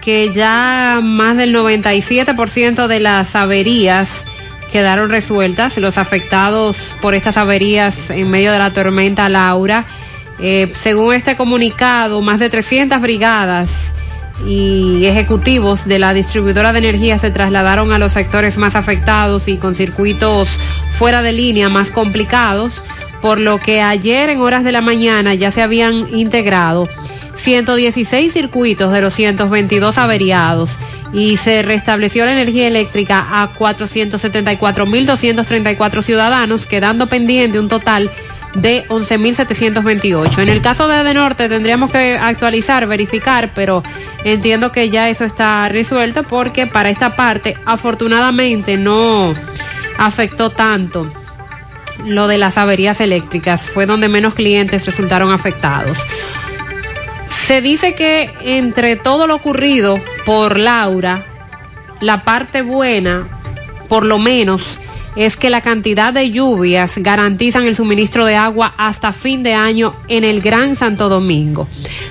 [0.00, 4.24] que ya más del 97% de las averías
[4.70, 5.76] quedaron resueltas.
[5.78, 9.84] Los afectados por estas averías en medio de la tormenta Laura.
[10.40, 13.92] Eh, según este comunicado, más de 300 brigadas
[14.46, 19.56] y ejecutivos de la distribuidora de energía se trasladaron a los sectores más afectados y
[19.56, 20.48] con circuitos
[20.92, 22.84] fuera de línea más complicados,
[23.20, 26.88] por lo que ayer en horas de la mañana ya se habían integrado
[27.36, 30.70] 116 circuitos de los 122 averiados
[31.12, 40.38] y se restableció la energía eléctrica a 474.234 ciudadanos, quedando pendiente un total de 11.728.
[40.38, 43.82] En el caso de De Norte tendríamos que actualizar, verificar, pero
[44.24, 49.34] entiendo que ya eso está resuelto porque para esta parte afortunadamente no
[49.98, 51.10] afectó tanto
[52.04, 55.98] lo de las averías eléctricas, fue donde menos clientes resultaron afectados.
[57.28, 61.24] Se dice que entre todo lo ocurrido por Laura,
[62.00, 63.26] la parte buena,
[63.88, 64.78] por lo menos,
[65.16, 69.94] es que la cantidad de lluvias garantizan el suministro de agua hasta fin de año
[70.08, 71.68] en el Gran Santo Domingo.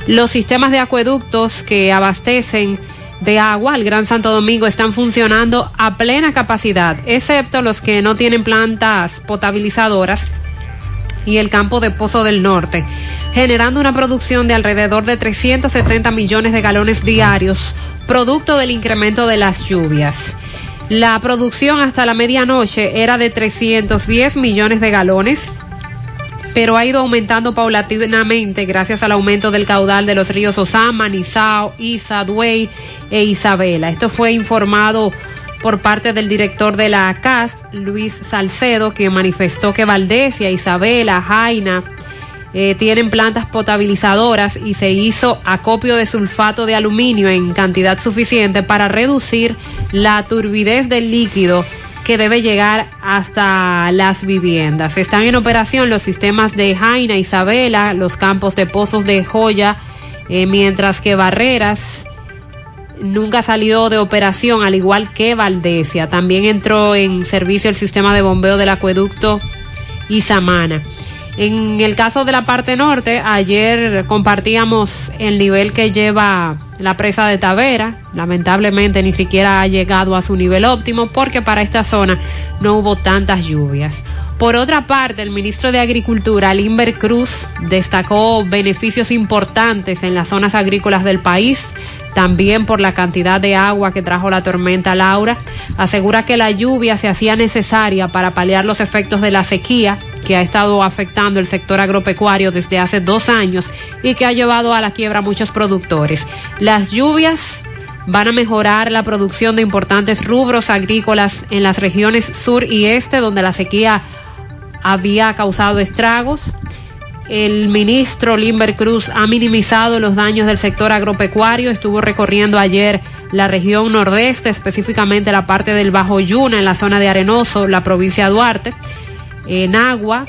[0.07, 2.79] Los sistemas de acueductos que abastecen
[3.21, 8.15] de agua al Gran Santo Domingo están funcionando a plena capacidad, excepto los que no
[8.15, 10.31] tienen plantas potabilizadoras
[11.25, 12.85] y el campo de Pozo del Norte,
[13.33, 17.73] generando una producción de alrededor de 370 millones de galones diarios,
[18.07, 20.37] producto del incremento de las lluvias.
[20.89, 25.51] La producción hasta la medianoche era de 310 millones de galones,
[26.53, 31.73] pero ha ido aumentando paulatinamente gracias al aumento del caudal de los ríos Osama, Nizao,
[31.77, 32.69] Isa, Duey
[33.11, 33.89] e Isabela.
[33.89, 35.11] Esto fue informado
[35.61, 41.83] por parte del director de la CAS, Luis Salcedo, quien manifestó que Valdesia, Isabela, Jaina
[42.53, 48.63] eh, tienen plantas potabilizadoras y se hizo acopio de sulfato de aluminio en cantidad suficiente
[48.63, 49.55] para reducir
[49.91, 51.65] la turbidez del líquido
[52.03, 54.97] que debe llegar hasta las viviendas.
[54.97, 59.75] Están en operación los sistemas de Jaina, Isabela, los campos de pozos de joya,
[60.29, 62.05] eh, mientras que Barreras
[63.01, 66.09] nunca salió de operación, al igual que Valdesia.
[66.09, 69.41] También entró en servicio el sistema de bombeo del acueducto
[70.07, 70.81] Isamana.
[71.37, 77.27] En el caso de la parte norte, ayer compartíamos el nivel que lleva la presa
[77.27, 77.93] de Tavera.
[78.15, 82.17] Lamentablemente ni siquiera ha llegado a su nivel óptimo porque para esta zona
[82.59, 84.03] no hubo tantas lluvias.
[84.39, 90.55] Por otra parte, el ministro de Agricultura, Limber Cruz, destacó beneficios importantes en las zonas
[90.55, 91.67] agrícolas del país
[92.15, 95.37] también por la cantidad de agua que trajo la tormenta Laura.
[95.77, 100.35] Asegura que la lluvia se hacía necesaria para paliar los efectos de la sequía que
[100.35, 103.71] ha estado afectando el sector agropecuario desde hace dos años
[104.03, 106.27] y que ha llevado a la quiebra a muchos productores.
[106.59, 107.63] Las lluvias
[108.07, 113.17] van a mejorar la producción de importantes rubros agrícolas en las regiones sur y este,
[113.17, 114.01] donde la sequía
[114.83, 116.51] había causado estragos.
[117.29, 121.71] El ministro Limber Cruz ha minimizado los daños del sector agropecuario.
[121.71, 122.99] Estuvo recorriendo ayer
[123.31, 127.81] la región nordeste, específicamente la parte del Bajo Yuna, en la zona de Arenoso, la
[127.81, 128.73] provincia de Duarte,
[129.47, 130.25] en Agua,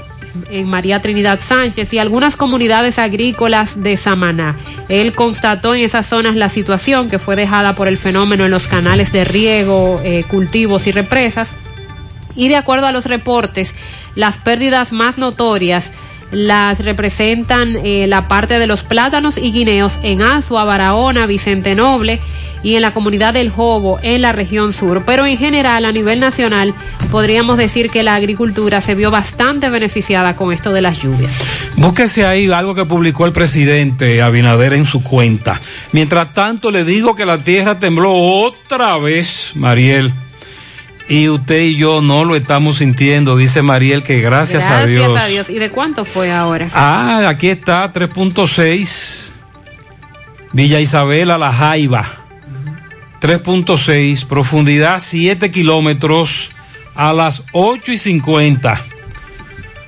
[0.51, 4.57] en María Trinidad Sánchez y algunas comunidades agrícolas de Samaná.
[4.89, 8.67] Él constató en esas zonas la situación que fue dejada por el fenómeno en los
[8.67, 11.55] canales de riego, eh, cultivos y represas.
[12.35, 13.75] Y de acuerdo a los reportes,
[14.15, 15.93] las pérdidas más notorias
[16.31, 22.21] las representan eh, la parte de los plátanos y guineos en Azua, Barahona, Vicente Noble
[22.63, 25.05] y en la comunidad del Jobo en la región sur.
[25.07, 26.75] Pero en general, a nivel nacional,
[27.11, 31.37] podríamos decir que la agricultura se vio bastante beneficiada con esto de las lluvias.
[31.77, 35.61] Búsquese ahí algo que publicó el presidente Abinader en su cuenta.
[35.93, 40.13] Mientras tanto, le digo que la tierra tembló otra vez, Mariel.
[41.09, 45.13] Y usted y yo no lo estamos sintiendo, dice Mariel, que gracias, a Dios.
[45.13, 45.51] Gracias a Dios.
[45.51, 46.71] ¿Y de cuánto fue ahora?
[46.75, 49.31] Ah, aquí está, 3.6.
[50.53, 52.05] Villa Isabela, La Jaiba.
[53.23, 56.51] 3.6, profundidad 7 kilómetros
[56.95, 58.85] a las 8 y 50.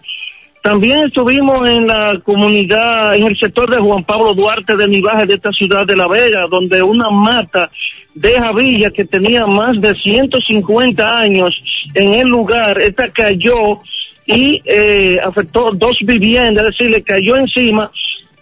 [0.63, 5.35] También estuvimos en la comunidad, en el sector de Juan Pablo Duarte de Nivaje de
[5.35, 7.69] esta ciudad de La Vega, donde una mata
[8.15, 11.61] de Javilla que tenía más de 150 años
[11.95, 13.81] en el lugar, esta cayó
[14.25, 17.91] y eh, afectó dos viviendas, es decir, le cayó encima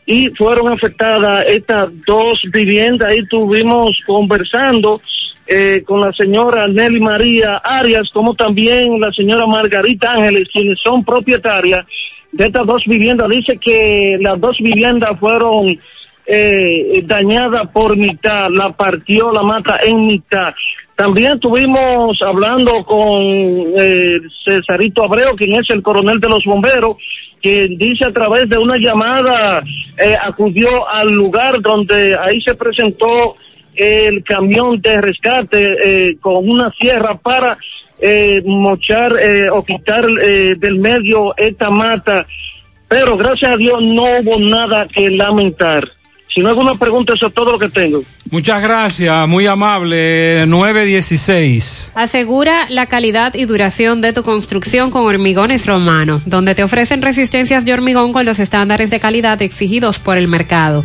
[0.04, 3.08] y fueron afectadas estas dos viviendas.
[3.08, 5.00] Ahí estuvimos conversando
[5.46, 11.02] eh, con la señora Nelly María Arias, como también la señora Margarita Ángeles, quienes son
[11.02, 11.86] propietarias
[12.32, 13.28] de estas dos viviendas.
[13.28, 15.78] Dice que las dos viviendas fueron
[16.26, 20.54] eh, dañadas por mitad, la partió la mata en mitad.
[20.94, 23.22] También estuvimos hablando con
[23.78, 26.96] eh, Cesarito Abreu, quien es el coronel de los bomberos,
[27.40, 29.62] quien dice a través de una llamada,
[29.96, 33.36] eh, acudió al lugar donde ahí se presentó
[33.74, 37.56] el camión de rescate eh, con una sierra para
[38.00, 42.26] eh, mochar eh, o quitar eh, del medio esta mata,
[42.88, 45.88] pero gracias a Dios no hubo nada que lamentar.
[46.32, 48.02] Si no hay alguna pregunta, eso es todo lo que tengo.
[48.30, 50.44] Muchas gracias, muy amable.
[50.46, 51.92] 916.
[51.96, 57.64] Asegura la calidad y duración de tu construcción con Hormigones Romano, donde te ofrecen resistencias
[57.64, 60.84] de hormigón con los estándares de calidad exigidos por el mercado.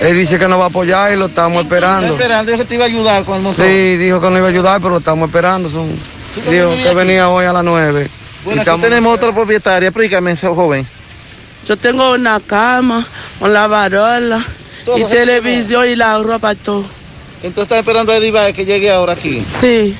[0.00, 2.06] Él dice que nos va a apoyar y lo estamos esperando.
[2.06, 3.66] Está esperando, dijo que te iba a ayudar con el motor.
[3.66, 5.68] Sí, dijo que no iba a ayudar, pero lo estamos esperando.
[5.68, 5.88] Son,
[6.50, 8.10] dijo que venía hoy a las nueve.
[8.44, 10.86] Bueno, aquí tenemos otra propietaria, explícame, ese joven.
[11.66, 13.06] Yo tengo una cama,
[13.40, 14.44] una varola
[14.96, 16.84] y televisión y la ropa todo.
[17.42, 19.42] Entonces está esperando a Baez que llegue ahora aquí.
[19.44, 19.96] Sí.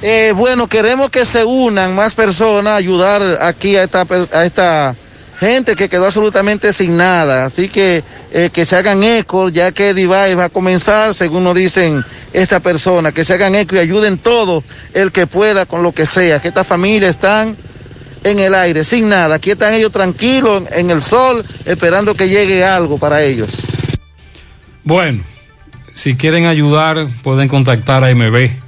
[0.00, 4.94] Eh, bueno, queremos que se unan más personas a ayudar aquí a esta, a esta
[5.38, 7.44] gente que quedó absolutamente sin nada.
[7.44, 8.02] Así que
[8.32, 12.60] eh, que se hagan eco, ya que Divide va a comenzar, según nos dicen esta
[12.60, 14.62] persona, que se hagan eco y ayuden todo
[14.94, 17.56] el que pueda con lo que sea, que estas familias están
[18.24, 19.36] en el aire, sin nada.
[19.36, 23.62] Aquí están ellos tranquilos, en el sol, esperando que llegue algo para ellos.
[24.84, 25.22] Bueno,
[25.94, 28.67] si quieren ayudar, pueden contactar a MB.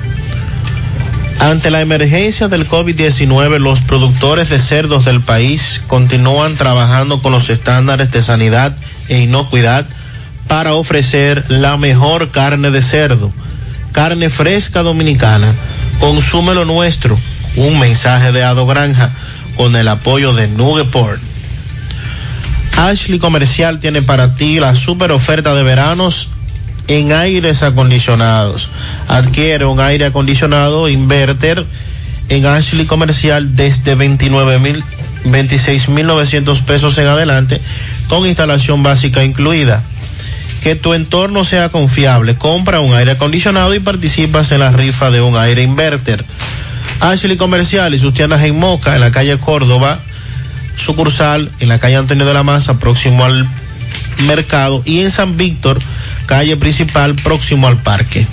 [1.41, 7.49] Ante la emergencia del COVID-19, los productores de cerdos del país continúan trabajando con los
[7.49, 8.75] estándares de sanidad
[9.09, 9.87] e inocuidad
[10.47, 13.31] para ofrecer la mejor carne de cerdo,
[13.91, 15.51] carne fresca dominicana.
[15.99, 17.17] Consume lo nuestro.
[17.55, 19.09] Un mensaje de Ado Granja
[19.57, 21.19] con el apoyo de Nugeport.
[22.77, 26.29] Ashley Comercial tiene para ti la super oferta de veranos
[26.91, 28.69] en aires acondicionados.
[29.07, 31.65] Adquiere un aire acondicionado inverter
[32.29, 34.83] en Ashley Comercial desde 29 mil,
[35.25, 37.61] 26.900 pesos en adelante
[38.07, 39.81] con instalación básica incluida.
[40.63, 42.35] Que tu entorno sea confiable.
[42.35, 46.23] Compra un aire acondicionado y participas en la rifa de un aire inverter.
[46.99, 49.99] Ashley Comercial y sus tiendas en Moca, en la calle Córdoba,
[50.75, 53.47] sucursal en la calle Antonio de la Maza, próximo al
[54.25, 55.79] mercado, y en San Víctor,
[56.25, 58.25] calle principal, próximo al parque.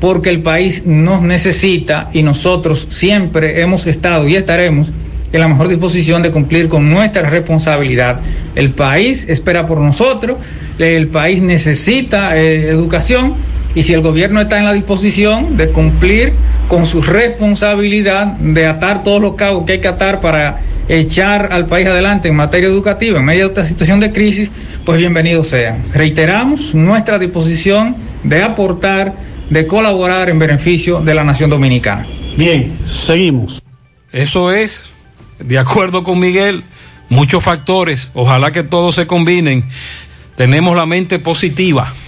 [0.00, 4.92] porque el país nos necesita y nosotros siempre hemos estado y estaremos
[5.32, 8.20] en la mejor disposición de cumplir con nuestra responsabilidad.
[8.54, 10.38] El país espera por nosotros,
[10.78, 13.34] el país necesita eh, educación
[13.74, 16.32] y si el gobierno está en la disposición de cumplir
[16.68, 21.66] con su responsabilidad de atar todos los cabos que hay que atar para echar al
[21.66, 24.50] país adelante en materia educativa en medio de esta situación de crisis,
[24.84, 25.82] pues bienvenidos sean.
[25.92, 29.14] Reiteramos nuestra disposición de aportar,
[29.50, 32.06] de colaborar en beneficio de la nación dominicana.
[32.36, 33.62] Bien, seguimos.
[34.12, 34.88] Eso es,
[35.38, 36.64] de acuerdo con Miguel,
[37.08, 39.64] muchos factores, ojalá que todos se combinen.
[40.36, 41.92] Tenemos la mente positiva.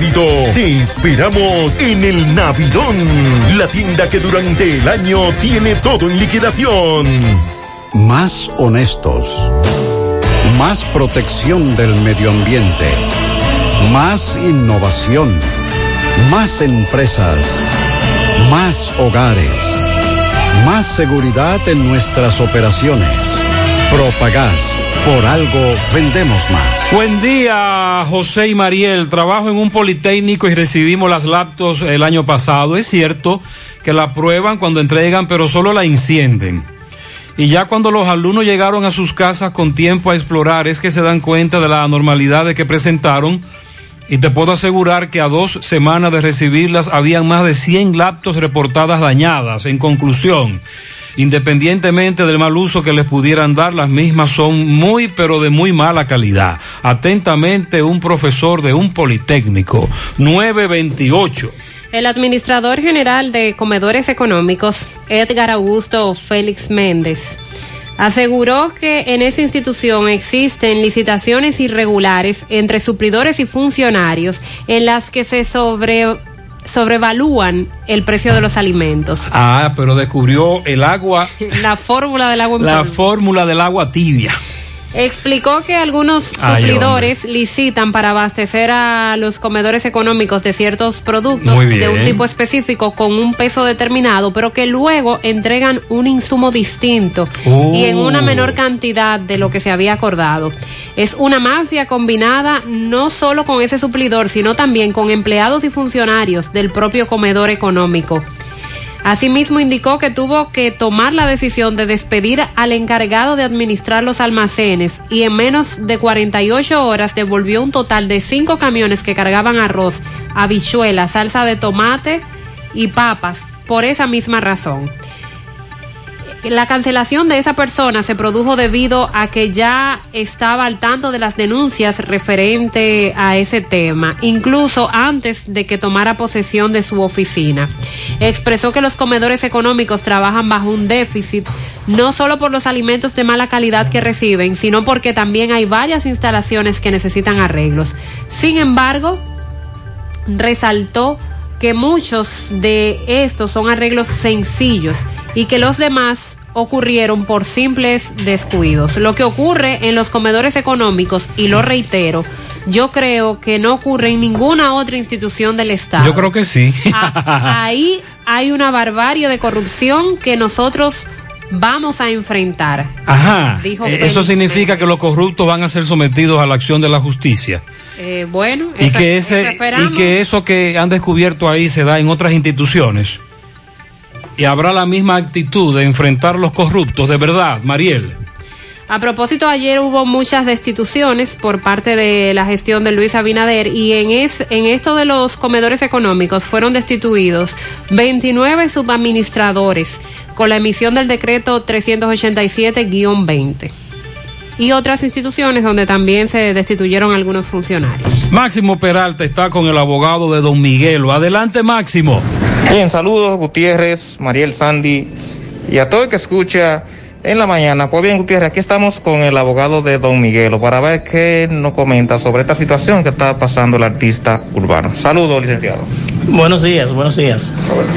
[0.00, 2.96] Te esperamos en el Navidón,
[3.58, 7.06] la tienda que durante el año tiene todo en liquidación.
[7.92, 9.52] Más honestos.
[10.56, 12.88] Más protección del medio ambiente.
[13.92, 15.38] Más innovación.
[16.30, 17.38] Más empresas.
[18.48, 19.50] Más hogares.
[20.64, 23.49] Más seguridad en nuestras operaciones.
[23.90, 24.76] Propagás.
[25.04, 26.92] Por algo vendemos más.
[26.92, 29.08] Buen día, José y Mariel.
[29.08, 32.76] Trabajo en un politécnico y recibimos las laptops el año pasado.
[32.76, 33.42] Es cierto
[33.82, 36.62] que la prueban cuando entregan, pero solo la encienden.
[37.36, 40.92] Y ya cuando los alumnos llegaron a sus casas con tiempo a explorar, es que
[40.92, 43.42] se dan cuenta de la anormalidad que presentaron.
[44.08, 48.36] Y te puedo asegurar que a dos semanas de recibirlas habían más de 100 laptops
[48.36, 49.66] reportadas dañadas.
[49.66, 50.60] En conclusión,
[51.16, 55.72] independientemente del mal uso que les pudieran dar, las mismas son muy, pero de muy
[55.72, 56.58] mala calidad.
[56.82, 61.50] Atentamente, un profesor de un politécnico, 928.
[61.92, 67.36] El administrador general de comedores económicos, Edgar Augusto Félix Méndez,
[67.98, 75.24] aseguró que en esa institución existen licitaciones irregulares entre suplidores y funcionarios en las que
[75.24, 76.16] se sobre
[76.64, 79.20] sobrevalúan el precio de los alimentos.
[79.32, 81.28] Ah, pero descubrió el agua,
[81.62, 82.92] La fórmula del agua en la polvo.
[82.94, 84.32] fórmula del agua tibia.
[84.92, 91.60] Explicó que algunos Ay, suplidores licitan para abastecer a los comedores económicos de ciertos productos
[91.60, 97.28] de un tipo específico con un peso determinado, pero que luego entregan un insumo distinto
[97.72, 100.52] y en una menor cantidad de lo que se había acordado.
[100.96, 106.52] Es una mafia combinada no solo con ese suplidor, sino también con empleados y funcionarios
[106.52, 108.22] del propio comedor económico.
[109.02, 114.20] Asimismo, indicó que tuvo que tomar la decisión de despedir al encargado de administrar los
[114.20, 119.58] almacenes y en menos de 48 horas devolvió un total de cinco camiones que cargaban
[119.58, 120.02] arroz,
[120.34, 122.20] habichuelas, salsa de tomate
[122.74, 124.90] y papas por esa misma razón.
[126.42, 131.18] La cancelación de esa persona se produjo debido a que ya estaba al tanto de
[131.18, 137.68] las denuncias referente a ese tema, incluso antes de que tomara posesión de su oficina.
[138.20, 141.46] Expresó que los comedores económicos trabajan bajo un déficit,
[141.86, 146.06] no solo por los alimentos de mala calidad que reciben, sino porque también hay varias
[146.06, 147.94] instalaciones que necesitan arreglos.
[148.30, 149.18] Sin embargo,
[150.26, 151.18] resaltó
[151.60, 154.96] que muchos de estos son arreglos sencillos
[155.34, 158.96] y que los demás ocurrieron por simples descuidos.
[158.96, 162.24] Lo que ocurre en los comedores económicos, y lo reitero,
[162.66, 166.04] yo creo que no ocurre en ninguna otra institución del Estado.
[166.06, 166.74] Yo creo que sí.
[166.92, 171.06] Ah, Ahí hay una barbarie de corrupción que nosotros
[171.52, 172.86] vamos a enfrentar.
[173.06, 173.60] Ajá.
[173.62, 176.88] Dijo Eh, Eso significa que los corruptos van a ser sometidos a la acción de
[176.88, 177.62] la justicia.
[177.98, 181.98] Eh, bueno, Y esa- que, ese, y que eso que han descubierto ahí se da
[181.98, 183.20] en otras instituciones.
[184.40, 188.14] Y habrá la misma actitud de enfrentar los corruptos, de verdad, Mariel.
[188.88, 193.92] A propósito, ayer hubo muchas destituciones por parte de la gestión de Luis Abinader y
[193.92, 197.54] en, es, en esto de los comedores económicos fueron destituidos
[197.90, 200.00] 29 subadministradores
[200.34, 203.70] con la emisión del decreto 387-20
[204.56, 208.08] y otras instituciones donde también se destituyeron algunos funcionarios.
[208.30, 211.12] Máximo Peralta está con el abogado de Don Miguelo.
[211.12, 212.22] Adelante, Máximo.
[212.72, 215.08] Bien, saludos Gutiérrez, Mariel Sandy
[215.68, 216.84] y a todo el que escucha
[217.24, 217.90] en la mañana.
[217.90, 221.72] Pues bien, Gutiérrez, aquí estamos con el abogado de Don Miguelo para ver qué nos
[221.72, 224.94] comenta sobre esta situación que está pasando el artista urbano.
[224.94, 225.78] Saludos, licenciado.
[226.28, 227.52] Buenos días, buenos días.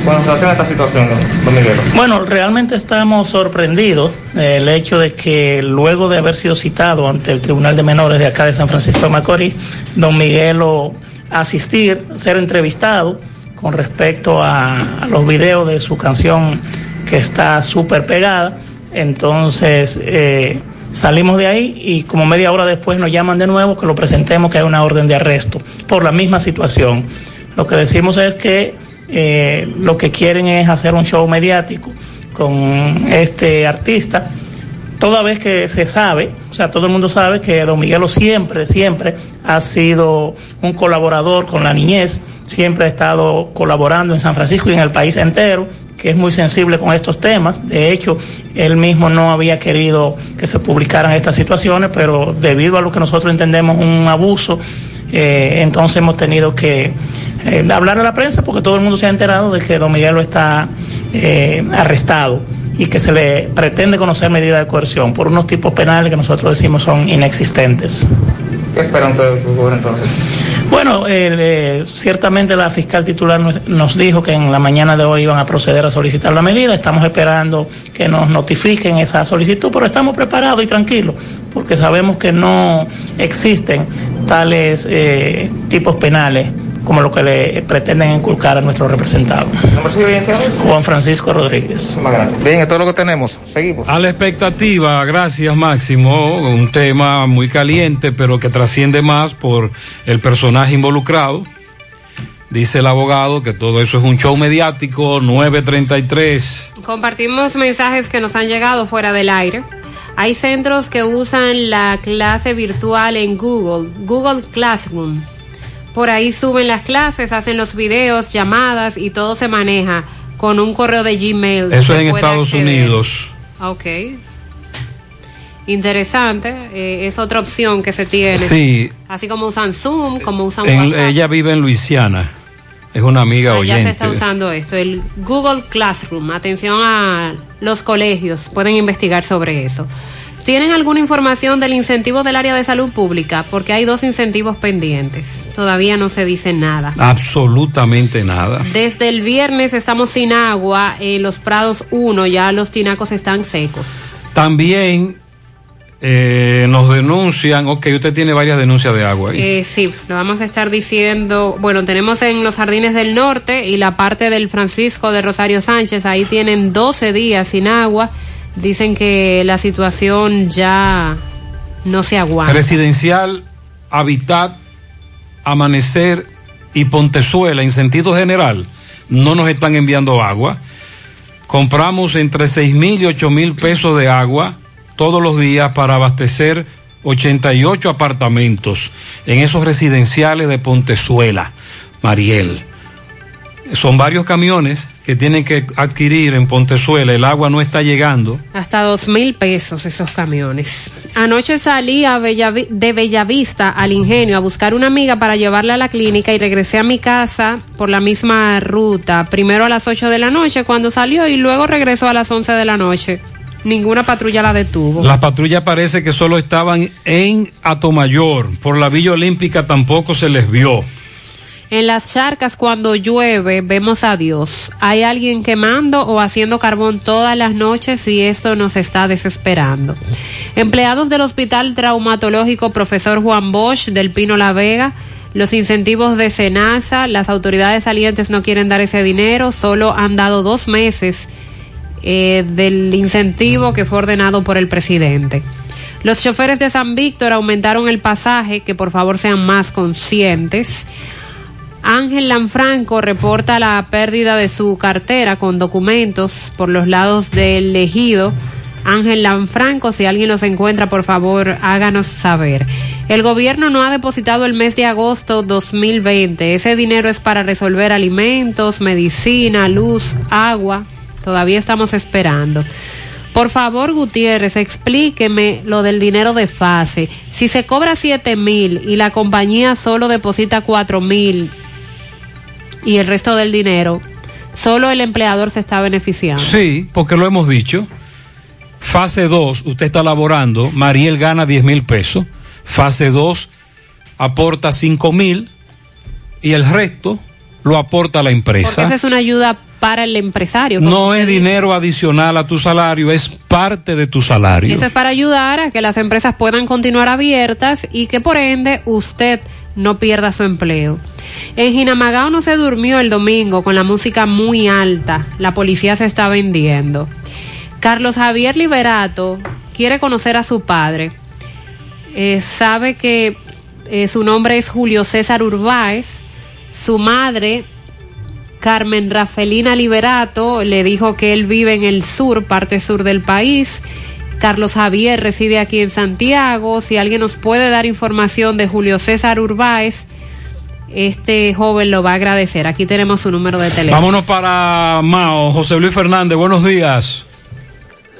[0.05, 1.07] Con relación a esta situación,
[1.45, 1.81] Don Miguelo.
[1.95, 7.41] Bueno, realmente estamos sorprendidos del hecho de que luego de haber sido citado ante el
[7.41, 9.53] Tribunal de Menores de acá de San Francisco de Macorís,
[9.95, 10.93] don Miguelo
[11.29, 13.19] asistir, ser entrevistado
[13.63, 16.59] con respecto a, los videos de su canción
[17.09, 18.57] que está súper pegada.
[18.91, 20.59] Entonces, eh,
[20.91, 24.51] salimos de ahí y como media hora después nos llaman de nuevo que lo presentemos,
[24.51, 27.05] que hay una orden de arresto por la misma situación.
[27.55, 28.75] Lo que decimos es que
[29.07, 31.91] eh, lo que quieren es hacer un show mediático
[32.33, 34.29] con este artista,
[34.99, 38.65] toda vez que se sabe, o sea, todo el mundo sabe que don Miguelo siempre,
[38.65, 44.69] siempre ha sido un colaborador con la niñez, siempre ha estado colaborando en San Francisco
[44.69, 47.67] y en el país entero, que es muy sensible con estos temas.
[47.67, 48.17] De hecho,
[48.55, 52.99] él mismo no había querido que se publicaran estas situaciones, pero debido a lo que
[52.99, 54.59] nosotros entendemos un abuso,
[55.11, 56.91] eh, entonces hemos tenido que
[57.45, 59.91] eh, hablar a la prensa porque todo el mundo se ha enterado de que don
[59.91, 60.67] Miguelo está
[61.13, 62.41] eh, arrestado
[62.77, 66.57] y que se le pretende conocer medida de coerción por unos tipos penales que nosotros
[66.57, 68.05] decimos son inexistentes.
[68.73, 70.09] ¿Qué esperan ustedes entonces?
[70.71, 75.23] Bueno, eh, ciertamente la fiscal titular nos, nos dijo que en la mañana de hoy
[75.23, 76.73] iban a proceder a solicitar la medida.
[76.73, 81.15] Estamos esperando que nos notifiquen esa solicitud, pero estamos preparados y tranquilos
[81.53, 82.87] porque sabemos que no
[83.19, 83.85] existen
[84.25, 86.47] tales eh, tipos penales
[86.83, 89.47] como lo que le pretenden inculcar a nuestro representado.
[90.65, 91.97] Juan Francisco Rodríguez.
[92.01, 92.43] Gracias.
[92.43, 93.39] Bien, esto es lo que tenemos.
[93.45, 93.87] Seguimos.
[93.89, 99.71] A la expectativa, gracias Máximo, un tema muy caliente, pero que trasciende más por
[100.05, 101.43] el personaje involucrado.
[102.49, 106.73] Dice el abogado que todo eso es un show mediático, 933.
[106.85, 109.63] Compartimos mensajes que nos han llegado fuera del aire.
[110.15, 115.23] Hay centros que usan la clase virtual en Google, Google Classroom.
[115.93, 120.03] Por ahí suben las clases, hacen los videos, llamadas y todo se maneja
[120.37, 121.71] con un correo de Gmail.
[121.71, 122.65] Eso Se es en Estados acceder.
[122.65, 123.27] Unidos.
[123.59, 123.85] Ok.
[125.65, 128.37] Interesante, eh, es otra opción que se tiene.
[128.39, 128.91] Sí.
[129.07, 130.99] Así como usan Zoom, como usan En- WhatsApp.
[131.09, 132.31] ella vive en Luisiana.
[132.93, 133.89] Es una amiga Allá se oyente.
[133.91, 136.29] está usando esto, el Google Classroom.
[136.31, 139.87] Atención a los colegios, pueden investigar sobre eso.
[140.43, 143.45] ¿Tienen alguna información del incentivo del área de salud pública?
[143.49, 145.49] Porque hay dos incentivos pendientes.
[145.55, 146.93] Todavía no se dice nada.
[146.97, 148.61] Absolutamente nada.
[148.73, 153.85] Desde el viernes estamos sin agua en los Prados 1, ya los tinacos están secos.
[154.33, 155.15] También
[156.01, 159.41] eh, nos denuncian, ok, usted tiene varias denuncias de agua ahí.
[159.41, 161.55] Eh, sí, lo vamos a estar diciendo.
[161.61, 166.05] Bueno, tenemos en los Jardines del Norte y la parte del Francisco de Rosario Sánchez,
[166.05, 168.09] ahí tienen 12 días sin agua.
[168.55, 171.17] Dicen que la situación ya
[171.85, 172.53] no se aguanta.
[172.53, 173.43] Residencial,
[173.89, 174.55] Habitat,
[175.43, 176.25] Amanecer
[176.73, 178.65] y Pontezuela, en sentido general,
[179.09, 180.57] no nos están enviando agua.
[181.47, 184.55] compramos entre 6 mil y 8 mil pesos de agua
[184.95, 186.65] todos los días para abastecer
[187.03, 188.89] 88 apartamentos
[189.27, 191.51] en esos residenciales de Pontezuela,
[192.01, 192.63] Mariel.
[193.73, 198.39] Son varios camiones que tienen que adquirir en Pontezuela, el agua no está llegando.
[198.53, 200.91] Hasta dos mil pesos esos camiones.
[201.15, 205.77] Anoche salí a Bellavi- de Bellavista al ingenio a buscar una amiga para llevarla a
[205.77, 209.27] la clínica y regresé a mi casa por la misma ruta.
[209.29, 212.51] Primero a las 8 de la noche cuando salió y luego regresó a las 11
[212.51, 213.19] de la noche.
[213.63, 215.03] Ninguna patrulla la detuvo.
[215.05, 220.51] Las patrullas parece que solo estaban en Atomayor, por la Villa Olímpica tampoco se les
[220.51, 220.83] vio.
[221.73, 224.69] En las charcas cuando llueve vemos a Dios.
[224.79, 229.95] Hay alguien quemando o haciendo carbón todas las noches y esto nos está desesperando.
[230.55, 234.93] Empleados del Hospital Traumatológico Profesor Juan Bosch del Pino La Vega,
[235.33, 240.43] los incentivos de Senasa, las autoridades salientes no quieren dar ese dinero, solo han dado
[240.43, 241.27] dos meses
[242.03, 245.41] eh, del incentivo que fue ordenado por el presidente.
[246.03, 250.85] Los choferes de San Víctor aumentaron el pasaje, que por favor sean más conscientes.
[251.83, 258.31] Ángel Lanfranco reporta la pérdida de su cartera con documentos por los lados del ejido.
[258.85, 262.65] Ángel Lanfranco, si alguien los encuentra, por favor, háganos saber.
[263.09, 266.55] El gobierno no ha depositado el mes de agosto 2020.
[266.55, 270.85] Ese dinero es para resolver alimentos, medicina, luz, agua.
[271.21, 272.63] Todavía estamos esperando.
[273.33, 277.09] Por favor, Gutiérrez, explíqueme lo del dinero de fase.
[277.31, 281.49] Si se cobra siete mil y la compañía solo deposita cuatro mil
[282.85, 284.01] y el resto del dinero,
[284.55, 286.43] solo el empleador se está beneficiando.
[286.43, 287.87] Sí, porque lo hemos dicho.
[288.79, 292.25] Fase 2, usted está laborando, Mariel gana 10 mil pesos.
[292.63, 293.49] Fase 2
[294.17, 295.49] aporta 5 mil
[296.41, 297.17] y el resto
[297.63, 298.83] lo aporta la Porque empresa.
[298.83, 300.79] esa es una ayuda para el empresario.
[300.81, 304.73] No es dinero adicional a tu salario, es parte de tu salario.
[304.75, 308.81] Eso es para ayudar a que las empresas puedan continuar abiertas y que por ende
[308.85, 309.39] usted
[309.75, 310.99] no pierda su empleo.
[311.55, 315.27] En Jinamagao no se durmió el domingo con la música muy alta.
[315.39, 317.07] La policía se está vendiendo.
[317.79, 319.37] Carlos Javier Liberato
[319.73, 321.11] quiere conocer a su padre.
[322.15, 323.35] Eh, sabe que
[323.89, 326.21] eh, su nombre es Julio César Urbáez.
[326.85, 327.65] Su madre
[328.59, 333.81] Carmen Rafelina Liberato le dijo que él vive en el sur, parte sur del país.
[334.43, 336.81] Carlos Javier reside aquí en Santiago.
[336.81, 340.05] Si alguien nos puede dar información de Julio César Urbáez,
[340.93, 342.67] este joven lo va a agradecer.
[342.67, 344.01] Aquí tenemos su número de teléfono.
[344.01, 345.53] Vámonos para Mao.
[345.53, 347.25] José Luis Fernández, buenos días.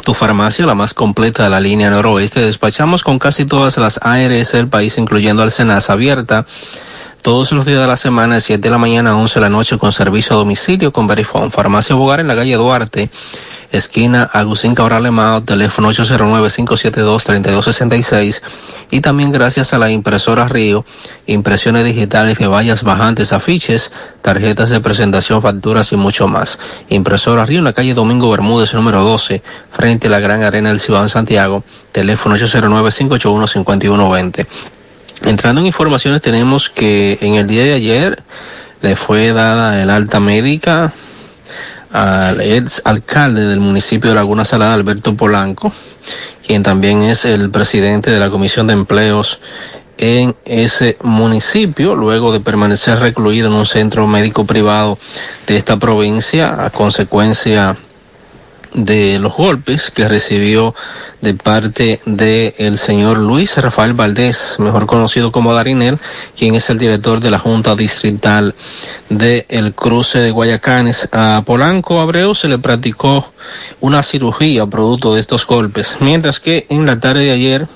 [0.00, 2.40] tu farmacia, la más completa de la línea noroeste.
[2.40, 6.46] Despachamos con casi todas las ARS del país, incluyendo al Senas abierta.
[7.28, 9.50] Todos los días de la semana, de 7 de la mañana a 11 de la
[9.50, 11.50] noche, con servicio a domicilio con Verifone.
[11.50, 13.10] Farmacia Bogar en la calle Duarte,
[13.70, 18.40] esquina Agustín Cabral Lemao, teléfono 809-572-3266.
[18.90, 20.86] Y también gracias a la impresora Río,
[21.26, 23.92] impresiones digitales de vallas bajantes, afiches,
[24.22, 26.58] tarjetas de presentación, facturas y mucho más.
[26.88, 30.80] Impresora Río en la calle Domingo Bermúdez, número 12, frente a la Gran Arena del
[30.80, 34.46] Ciudad Santiago, teléfono 809-581-5120.
[35.24, 38.22] Entrando en informaciones, tenemos que en el día de ayer
[38.82, 40.92] le fue dada el alta médica
[41.92, 45.72] al ex alcalde del municipio de Laguna Salada, Alberto Polanco,
[46.46, 49.40] quien también es el presidente de la Comisión de Empleos
[49.96, 54.98] en ese municipio, luego de permanecer recluido en un centro médico privado
[55.46, 57.87] de esta provincia a consecuencia de
[58.74, 60.74] los golpes que recibió
[61.20, 65.98] de parte del el señor Luis Rafael Valdés, mejor conocido como Darinel,
[66.36, 68.54] quien es el director de la Junta Distrital
[69.08, 71.08] del el cruce de Guayacanes.
[71.12, 73.32] A Polanco Abreu se le practicó
[73.80, 77.68] una cirugía producto de estos golpes, mientras que en la tarde de ayer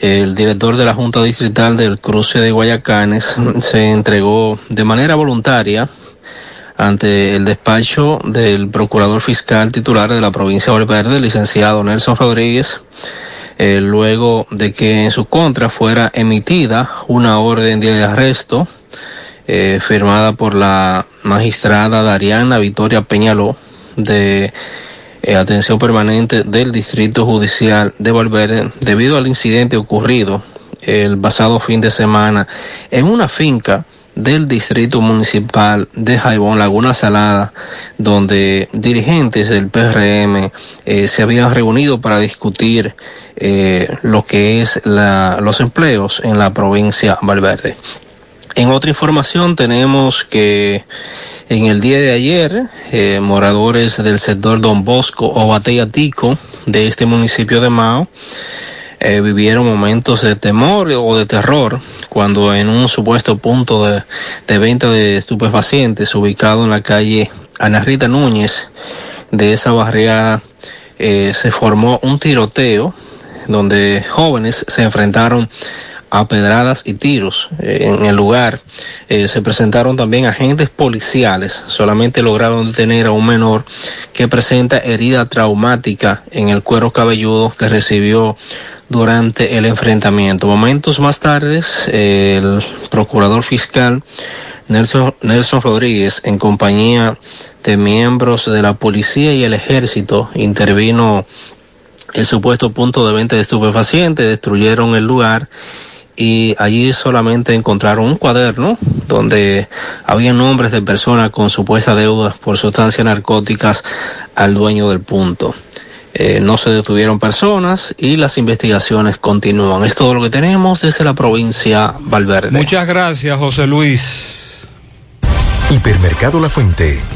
[0.00, 5.88] el director de la Junta Distrital del cruce de Guayacanes se entregó de manera voluntaria
[6.76, 12.80] ante el despacho del procurador fiscal titular de la provincia de Valverde, licenciado Nelson Rodríguez,
[13.58, 18.68] eh, luego de que en su contra fuera emitida una orden de arresto
[19.48, 23.56] eh, firmada por la magistrada Dariana Victoria Peñaló
[23.96, 24.52] de
[25.22, 30.42] eh, atención permanente del Distrito Judicial de Valverde debido al incidente ocurrido
[30.82, 32.46] el pasado fin de semana
[32.90, 37.52] en una finca del Distrito Municipal de Jaibón, Laguna Salada,
[37.98, 40.50] donde dirigentes del PRM
[40.86, 42.96] eh, se habían reunido para discutir
[43.36, 47.76] eh, lo que es los empleos en la provincia Valverde.
[48.56, 50.84] En otra información tenemos que
[51.48, 56.88] en el día de ayer, eh, moradores del sector Don Bosco o Batella Tico de
[56.88, 58.08] este municipio de Mao
[59.00, 64.90] eh, vivieron momentos de temor o de terror cuando en un supuesto punto de, venta
[64.90, 68.70] de estupefacientes ubicado en la calle Ana Rita Núñez
[69.30, 70.40] de esa barriada
[70.98, 72.94] eh, se formó un tiroteo
[73.48, 75.48] donde jóvenes se enfrentaron
[76.10, 77.48] a pedradas y tiros.
[77.60, 78.60] Eh, en el lugar
[79.08, 81.62] eh, se presentaron también agentes policiales.
[81.68, 83.64] Solamente lograron detener a un menor
[84.12, 88.36] que presenta herida traumática en el cuero cabelludo que recibió
[88.88, 90.46] durante el enfrentamiento.
[90.46, 94.02] Momentos más tarde, el procurador fiscal
[94.68, 97.18] Nelson, Nelson Rodríguez, en compañía
[97.62, 101.24] de miembros de la policía y el ejército, intervino
[102.14, 105.48] el supuesto punto de venta de estupefacientes, destruyeron el lugar
[106.16, 109.68] y allí solamente encontraron un cuaderno donde
[110.04, 113.84] había nombres de personas con supuestas deudas por sustancias narcóticas
[114.34, 115.54] al dueño del punto.
[116.18, 119.84] Eh, no se detuvieron personas y las investigaciones continúan.
[119.84, 122.52] Es todo lo que tenemos desde la provincia Valverde.
[122.52, 124.66] Muchas gracias, José Luis.
[125.68, 127.02] Hipermercado La Fuente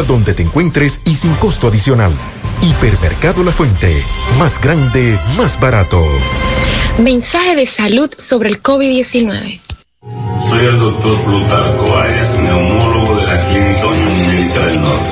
[0.00, 2.12] dónde te encuentres y sin costo adicional.
[2.62, 4.02] Hipermercado La Fuente,
[4.38, 6.02] más grande, más barato.
[6.98, 9.60] Mensaje de salud sobre el COVID-19.
[10.48, 15.11] Soy el doctor Plutarco Arias, neumólogo de la Clínica Unión Médica del Norte.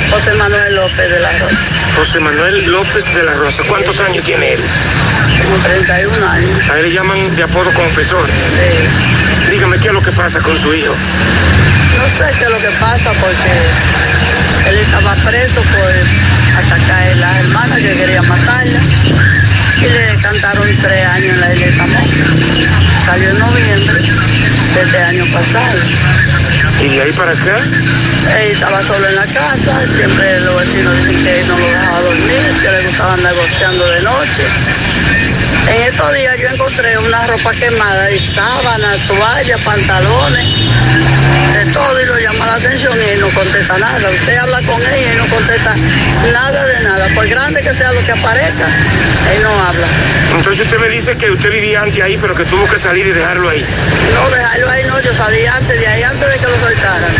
[0.09, 1.57] José Manuel López de la Rosa.
[1.97, 3.63] José Manuel López de la Rosa.
[3.67, 4.61] ¿Cuántos años tiene él?
[5.43, 6.69] Como 31 años.
[6.69, 8.25] A él le llaman de apodo confesor.
[9.49, 10.93] Dígame qué es lo que pasa con su hijo.
[11.97, 15.91] No sé qué es lo que pasa porque él estaba preso por
[16.57, 18.79] atacar a las hermanas que querían matarla.
[19.77, 21.85] Y le cantaron tres años en la iglesia
[23.05, 24.01] Salió en noviembre
[24.75, 25.79] de este año pasado.
[26.81, 27.57] ¿Y de ahí para acá?
[28.39, 32.61] Él estaba solo en la casa, siempre los vecinos dicen que no lo dejaba dormir,
[32.61, 34.43] que le gustaba andar negociando de noche.
[35.67, 40.45] En estos días yo encontré una ropa quemada y sábanas, toallas, pantalones,
[41.53, 44.09] de todo y lo llama la atención y él no contesta nada.
[44.09, 45.75] Usted habla con él y él no contesta
[46.31, 47.07] nada de nada.
[47.15, 48.67] Por grande que sea lo que aparezca,
[49.35, 49.87] él no habla.
[50.35, 53.11] Entonces usted me dice que usted vivía antes ahí, pero que tuvo que salir y
[53.11, 53.65] dejarlo ahí.
[54.13, 57.11] No, dejarlo ahí no, yo salí antes de ahí, antes de que lo soltaran.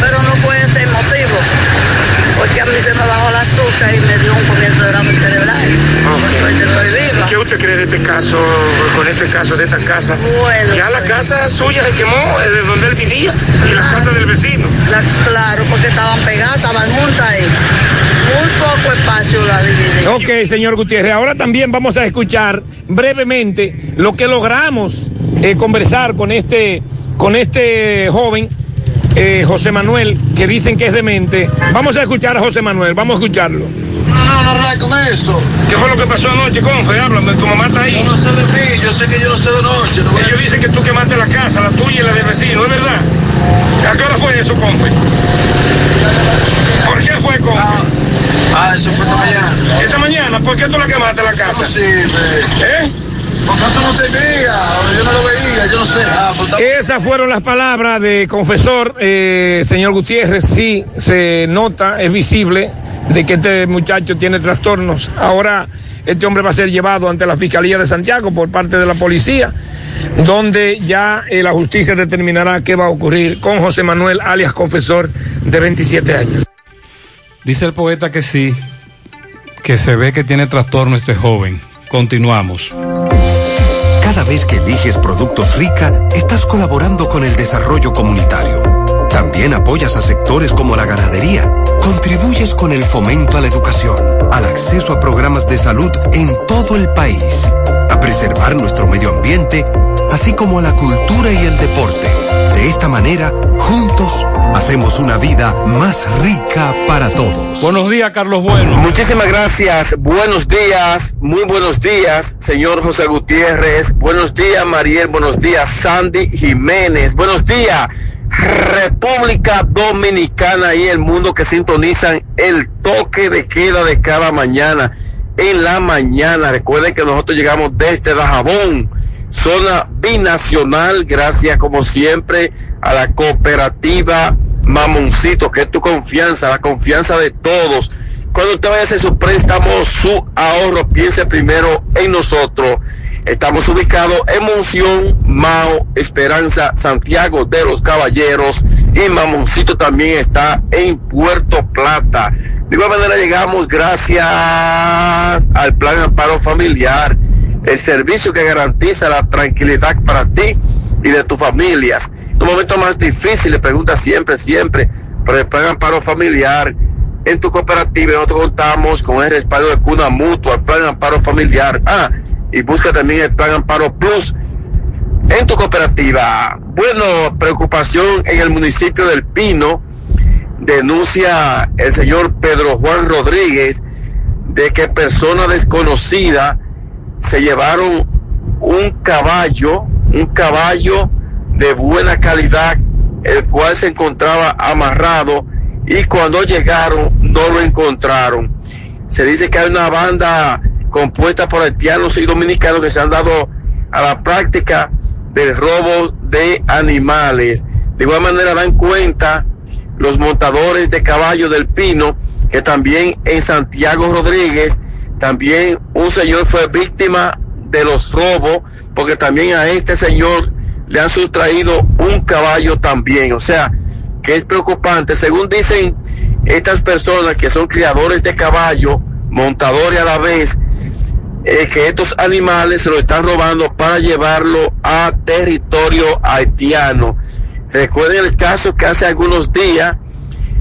[0.00, 1.38] Pero no fue ese el motivo.
[2.44, 5.14] Porque a mí se me bajó el azúcar y me dio un comienzo de derrame
[5.14, 5.56] cerebral.
[6.04, 7.26] Por suerte estoy viva.
[7.26, 8.36] ¿Qué usted cree de este caso,
[8.94, 10.16] con este caso de esta casa?
[10.42, 13.32] Bueno, ya la casa suya se quemó eh, de donde él vivía
[13.70, 14.66] y la casa del vecino.
[14.90, 17.42] La- claro, porque estaban pegadas, estaban juntas ahí.
[17.42, 20.10] Muy poco espacio la.
[20.14, 21.12] Ok, señor Gutiérrez.
[21.14, 25.08] Ahora también vamos a escuchar brevemente lo que logramos
[25.42, 26.82] eh, conversar con este,
[27.16, 28.48] con este joven,
[29.16, 31.48] eh, José Manuel, que dicen que es demente.
[31.72, 33.66] Vamos a escuchar a José Manuel, vamos a escucharlo.
[34.08, 35.40] No, no, no con eso.
[35.68, 36.98] ¿Qué fue lo que pasó anoche, Confe?
[36.98, 37.94] Háblame, mamá está ahí.
[37.94, 40.02] Yo no sé de mí, yo sé que yo no sé de noche.
[40.02, 42.70] No Ellos dicen que tú quemaste la casa, la tuya y la del vecino, ¿es
[42.70, 43.00] verdad?
[43.90, 44.90] ¿A qué hora fue eso, Confe?
[46.86, 47.60] ¿Por qué fue, Confe?
[48.56, 49.82] Ah, eso fue esta mañana.
[49.82, 50.40] ¿Esta mañana?
[50.40, 51.62] ¿Por qué tú la quemaste la casa?
[51.62, 52.04] No sirve.
[52.62, 52.92] ¿Eh?
[53.46, 54.62] Porque eso no servía,
[54.96, 56.02] yo no lo veía, yo no sé.
[56.06, 60.44] Ah, pues Esas fueron las palabras de confesor, eh, señor Gutiérrez.
[60.44, 62.70] Sí, se nota, es visible
[63.08, 65.10] de que este muchacho tiene trastornos.
[65.18, 65.68] Ahora
[66.06, 68.94] este hombre va a ser llevado ante la Fiscalía de Santiago por parte de la
[68.94, 69.52] policía,
[70.24, 75.10] donde ya eh, la justicia determinará qué va a ocurrir con José Manuel, alias confesor,
[75.42, 76.44] de 27 años.
[77.44, 78.54] Dice el poeta que sí,
[79.62, 81.60] que se ve que tiene trastorno este joven.
[81.88, 82.72] Continuamos.
[84.14, 88.62] Cada vez que eliges Productos Rica, estás colaborando con el desarrollo comunitario.
[89.10, 91.52] También apoyas a sectores como la ganadería.
[91.82, 93.96] Contribuyes con el fomento a la educación,
[94.30, 97.24] al acceso a programas de salud en todo el país,
[97.90, 99.66] a preservar nuestro medio ambiente,
[100.12, 102.23] así como a la cultura y el deporte.
[102.54, 104.24] De esta manera, juntos,
[104.54, 107.60] hacemos una vida más rica para todos.
[107.60, 108.76] Buenos días, Carlos Bueno.
[108.76, 109.96] Muchísimas gracias.
[109.98, 113.92] Buenos días, muy buenos días, señor José Gutiérrez.
[113.96, 115.08] Buenos días, Mariel.
[115.08, 117.14] Buenos días, Sandy Jiménez.
[117.14, 117.88] Buenos días,
[118.30, 124.92] República Dominicana y el mundo que sintonizan el toque de queda de cada mañana.
[125.36, 128.88] En la mañana, recuerden que nosotros llegamos desde Dajabón,
[129.34, 137.18] zona binacional, gracias como siempre a la cooperativa Mamoncito, que es tu confianza, la confianza
[137.18, 137.90] de todos.
[138.32, 142.78] Cuando usted vaya a hacer su préstamo, su ahorro, piense primero en nosotros.
[143.26, 148.62] Estamos ubicados en Monción, Mao, Esperanza, Santiago de los Caballeros
[148.94, 152.32] y Mamoncito también está en Puerto Plata.
[152.68, 154.26] De igual manera llegamos gracias
[155.54, 157.16] al Plan Amparo Familiar,
[157.64, 160.56] el servicio que garantiza la tranquilidad para ti
[161.02, 162.10] y de tus familias.
[162.32, 164.88] En momentos más difíciles, pregunta siempre, siempre,
[165.24, 166.74] Plan Amparo Familiar.
[167.24, 171.80] En tu cooperativa nosotros contamos con el respaldo de Cuna Mutua, el Plan Amparo Familiar.
[171.86, 172.10] Ah,
[172.52, 174.34] y busca también el Plan Amparo Plus
[175.30, 176.58] en tu cooperativa.
[176.60, 179.82] Bueno, preocupación en el municipio del Pino.
[180.60, 183.82] Denuncia el señor Pedro Juan Rodríguez
[184.48, 186.58] de que personas desconocidas
[187.28, 188.06] se llevaron
[188.60, 191.10] un caballo, un caballo
[191.50, 192.76] de buena calidad,
[193.22, 195.46] el cual se encontraba amarrado
[195.86, 198.54] y cuando llegaron no lo encontraron.
[199.06, 203.48] Se dice que hay una banda compuesta por haitianos y dominicanos que se han dado
[203.90, 204.90] a la práctica
[205.32, 207.64] del robo de animales.
[207.96, 209.44] De igual manera dan cuenta
[209.98, 212.16] los montadores de caballo del Pino,
[212.50, 214.78] que también en Santiago Rodríguez,
[215.24, 217.38] también un señor fue víctima
[217.70, 218.58] de los robos,
[218.94, 220.52] porque también a este señor
[220.86, 223.32] le han sustraído un caballo también.
[223.32, 223.72] O sea,
[224.22, 225.16] que es preocupante.
[225.16, 225.96] Según dicen
[226.44, 230.58] estas personas que son criadores de caballo, montadores a la vez,
[231.46, 237.16] eh, que estos animales se lo están robando para llevarlo a territorio haitiano.
[237.70, 239.96] Recuerden el caso que hace algunos días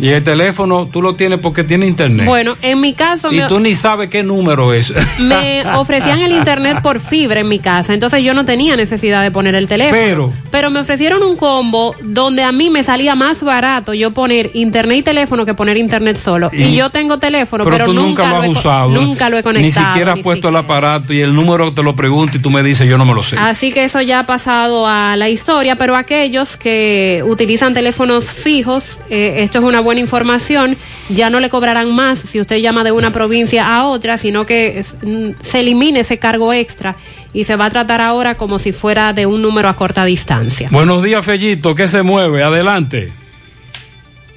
[0.00, 2.26] Y el teléfono tú lo tienes porque tiene internet.
[2.26, 4.92] Bueno, en mi caso y me, tú ni sabes qué número es.
[5.18, 9.30] me ofrecían el internet por fibra en mi casa, entonces yo no tenía necesidad de
[9.30, 9.96] poner el teléfono.
[10.00, 14.50] Pero- Pero me ofrecieron un combo donde a mí me salía más barato yo poner
[14.54, 16.50] internet y teléfono que poner internet solo.
[16.52, 18.88] Y, Y- yo tengo teléfono, pero, pero, tú nunca, lo has usado.
[18.90, 19.86] Nunca lo he conectado.
[19.86, 22.50] Ni siquiera has ni puesto el aparato y el número te lo pregunta y tú
[22.50, 23.36] me dices, yo no me lo sé.
[23.38, 26.81] Así que eso ya ha pasado a la historia, pero aquellos que
[27.26, 30.76] utilizan teléfonos fijos, eh, esto es una buena información,
[31.08, 34.78] ya no le cobrarán más si usted llama de una provincia a otra, sino que
[34.80, 36.96] es- mm, se elimine ese cargo extra
[37.34, 40.68] y se va a tratar ahora como si fuera de un número a corta distancia.
[40.70, 42.42] Buenos días, Fellito, ¿qué se mueve?
[42.42, 43.12] Adelante.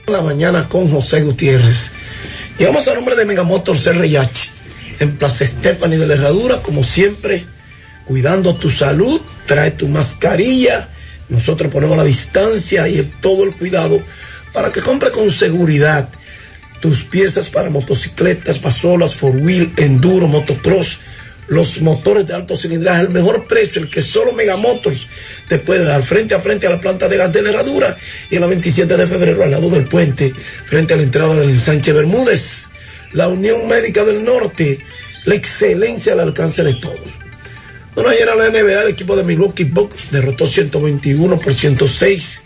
[0.07, 1.91] la mañana con José Gutiérrez.
[2.59, 4.51] Llegamos a nombre de Megamotor CRH
[4.99, 7.43] en Plaza Stephanie de la Herradura, como siempre,
[8.05, 10.89] cuidando tu salud, trae tu mascarilla,
[11.29, 14.01] nosotros ponemos la distancia y todo el cuidado
[14.53, 16.09] para que compre con seguridad
[16.79, 20.99] tus piezas para motocicletas, pasolas, four wheel, enduro, motocross,
[21.47, 25.07] los motores de alto cilindraje, el mejor precio, el que solo Megamotors
[25.47, 27.95] te puede dar frente a frente a la planta de gas de la herradura
[28.29, 30.33] y en la 27 de febrero al lado del puente,
[30.67, 32.69] frente a la entrada del Sánchez Bermúdez.
[33.13, 34.79] La Unión Médica del Norte,
[35.25, 37.24] la excelencia al alcance de todos.
[37.95, 42.43] Bueno, ayer a la NBA el equipo de Milwaukee Bucks derrotó 121 por 106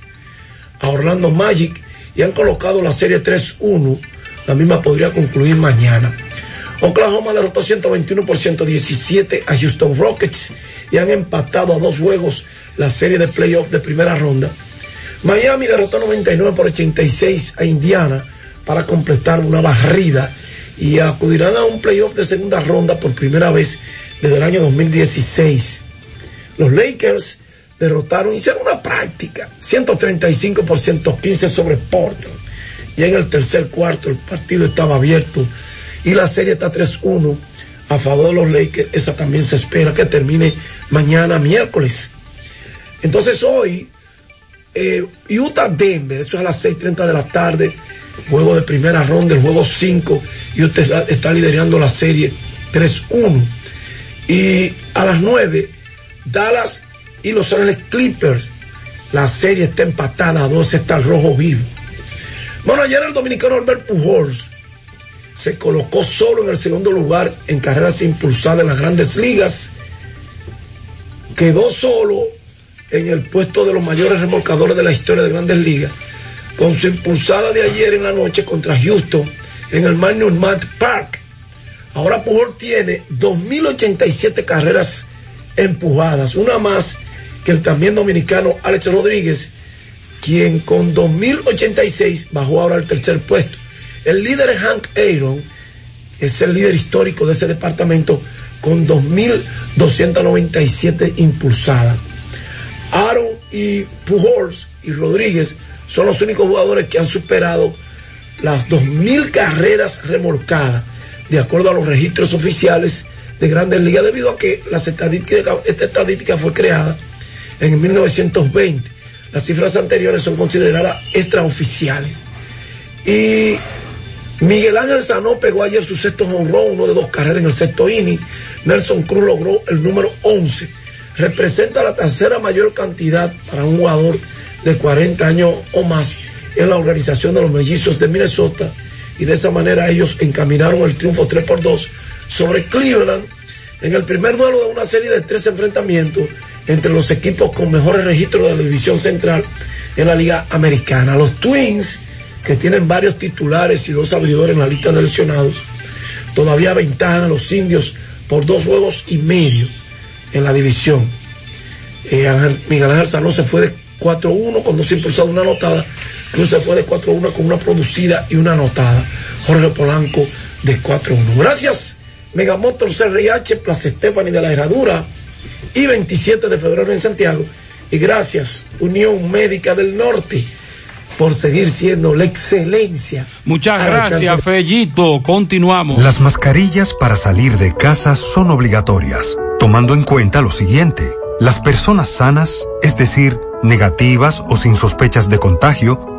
[0.79, 1.81] a Orlando Magic
[2.15, 3.99] y han colocado la serie 3-1.
[4.45, 6.15] La misma podría concluir mañana.
[6.81, 10.53] Oklahoma derrotó 121 por 117 a Houston Rockets
[10.91, 12.45] y han empatado a dos juegos
[12.77, 14.51] la serie de playoffs de primera ronda.
[15.23, 18.23] Miami derrotó 99 por 86 a Indiana
[18.65, 20.31] para completar una barrida
[20.77, 23.79] y acudirán a un playoff de segunda ronda por primera vez
[24.21, 25.81] desde el año 2016.
[26.57, 27.39] Los Lakers
[27.79, 32.35] derrotaron, hicieron una práctica, 135 por 115 sobre Portland.
[32.97, 35.45] Y en el tercer cuarto el partido estaba abierto
[36.03, 37.37] y la serie está 3-1
[37.89, 38.89] a favor de los Lakers.
[38.91, 40.53] Esa también se espera que termine
[40.89, 42.11] mañana miércoles.
[43.01, 43.87] Entonces hoy,
[44.75, 47.73] eh, Utah-Denver, eso es a las 6.30 de la tarde,
[48.29, 50.21] juego de primera ronda, el juego 5,
[50.57, 52.33] Utah está- está liderando la serie
[52.73, 53.41] 3-1.
[54.29, 55.69] Y a las 9,
[56.25, 56.83] Dallas
[57.23, 58.47] y Los Ángeles Clippers,
[59.11, 61.61] la serie está empatada a 2, está el rojo vivo.
[62.63, 64.41] Bueno, ayer el dominicano Albert Pujols
[65.35, 69.71] se colocó solo en el segundo lugar en carreras impulsadas en las grandes ligas.
[71.35, 72.21] Quedó solo
[72.91, 75.91] en el puesto de los mayores remolcadores de la historia de grandes ligas,
[76.55, 79.27] con su impulsada de ayer en la noche contra Houston
[79.71, 81.18] en el Magnum Matt Park.
[81.99, 85.05] Ahora Pujol tiene 2.087 carreras
[85.57, 86.97] empujadas, una más
[87.43, 89.49] que el también dominicano Alex Rodríguez,
[90.21, 93.57] quien con 2.086 bajó ahora al tercer puesto.
[94.05, 95.43] El líder Hank Aaron,
[96.21, 98.21] es el líder histórico de ese departamento
[98.61, 101.97] con 2.297 impulsadas.
[102.93, 105.57] Aaron y Pujols y Rodríguez
[105.89, 107.75] son los únicos jugadores que han superado
[108.41, 110.85] las 2.000 carreras remolcadas,
[111.29, 113.05] de acuerdo a los registros oficiales
[113.39, 116.97] de Grandes Ligas, debido a que esta estadística fue creada
[117.59, 118.89] en 1920.
[119.31, 122.13] Las cifras anteriores son consideradas extraoficiales.
[123.05, 123.57] Y
[124.41, 127.89] Miguel Ángel Sanó pegó ayer su sexto honrón, uno de dos carreras en el sexto
[127.89, 128.19] inning.
[128.65, 130.69] Nelson Cruz logró el número 11.
[131.17, 134.17] Representa la tercera mayor cantidad para un jugador
[134.63, 136.17] de 40 años o más
[136.55, 138.71] en la organización de los mellizos de Minnesota.
[139.19, 141.87] Y de esa manera ellos encaminaron el triunfo 3 por 2
[142.27, 143.25] sobre Cleveland
[143.81, 146.23] en el primer duelo de una serie de tres enfrentamientos
[146.67, 149.43] entre los equipos con mejores registros de la división central
[149.95, 151.15] en la liga americana.
[151.15, 151.99] Los Twins,
[152.43, 155.55] que tienen varios titulares y dos abridores en la lista de lesionados,
[156.35, 157.95] todavía aventajan a los indios
[158.27, 159.67] por dos juegos y medio
[160.33, 161.05] en la división.
[162.11, 162.29] Eh,
[162.69, 165.85] Miguel Ángel Sanó se fue de 4-1 con dos impulsados y una anotada.
[166.31, 169.03] Cruz se fue de 4-1 con una producida y una anotada.
[169.47, 170.25] Jorge Polanco
[170.63, 171.17] de 4-1.
[171.37, 171.95] Gracias,
[172.33, 175.03] Megamotor CRH, Plaza Estefani de la Herradura
[175.73, 177.45] y 27 de febrero en Santiago.
[177.91, 180.43] Y gracias, Unión Médica del Norte,
[181.17, 183.25] por seguir siendo la excelencia.
[183.45, 185.23] Muchas gracias, Fellito.
[185.23, 186.03] Continuamos.
[186.03, 191.11] Las mascarillas para salir de casa son obligatorias, tomando en cuenta lo siguiente.
[191.39, 196.18] Las personas sanas, es decir, negativas o sin sospechas de contagio,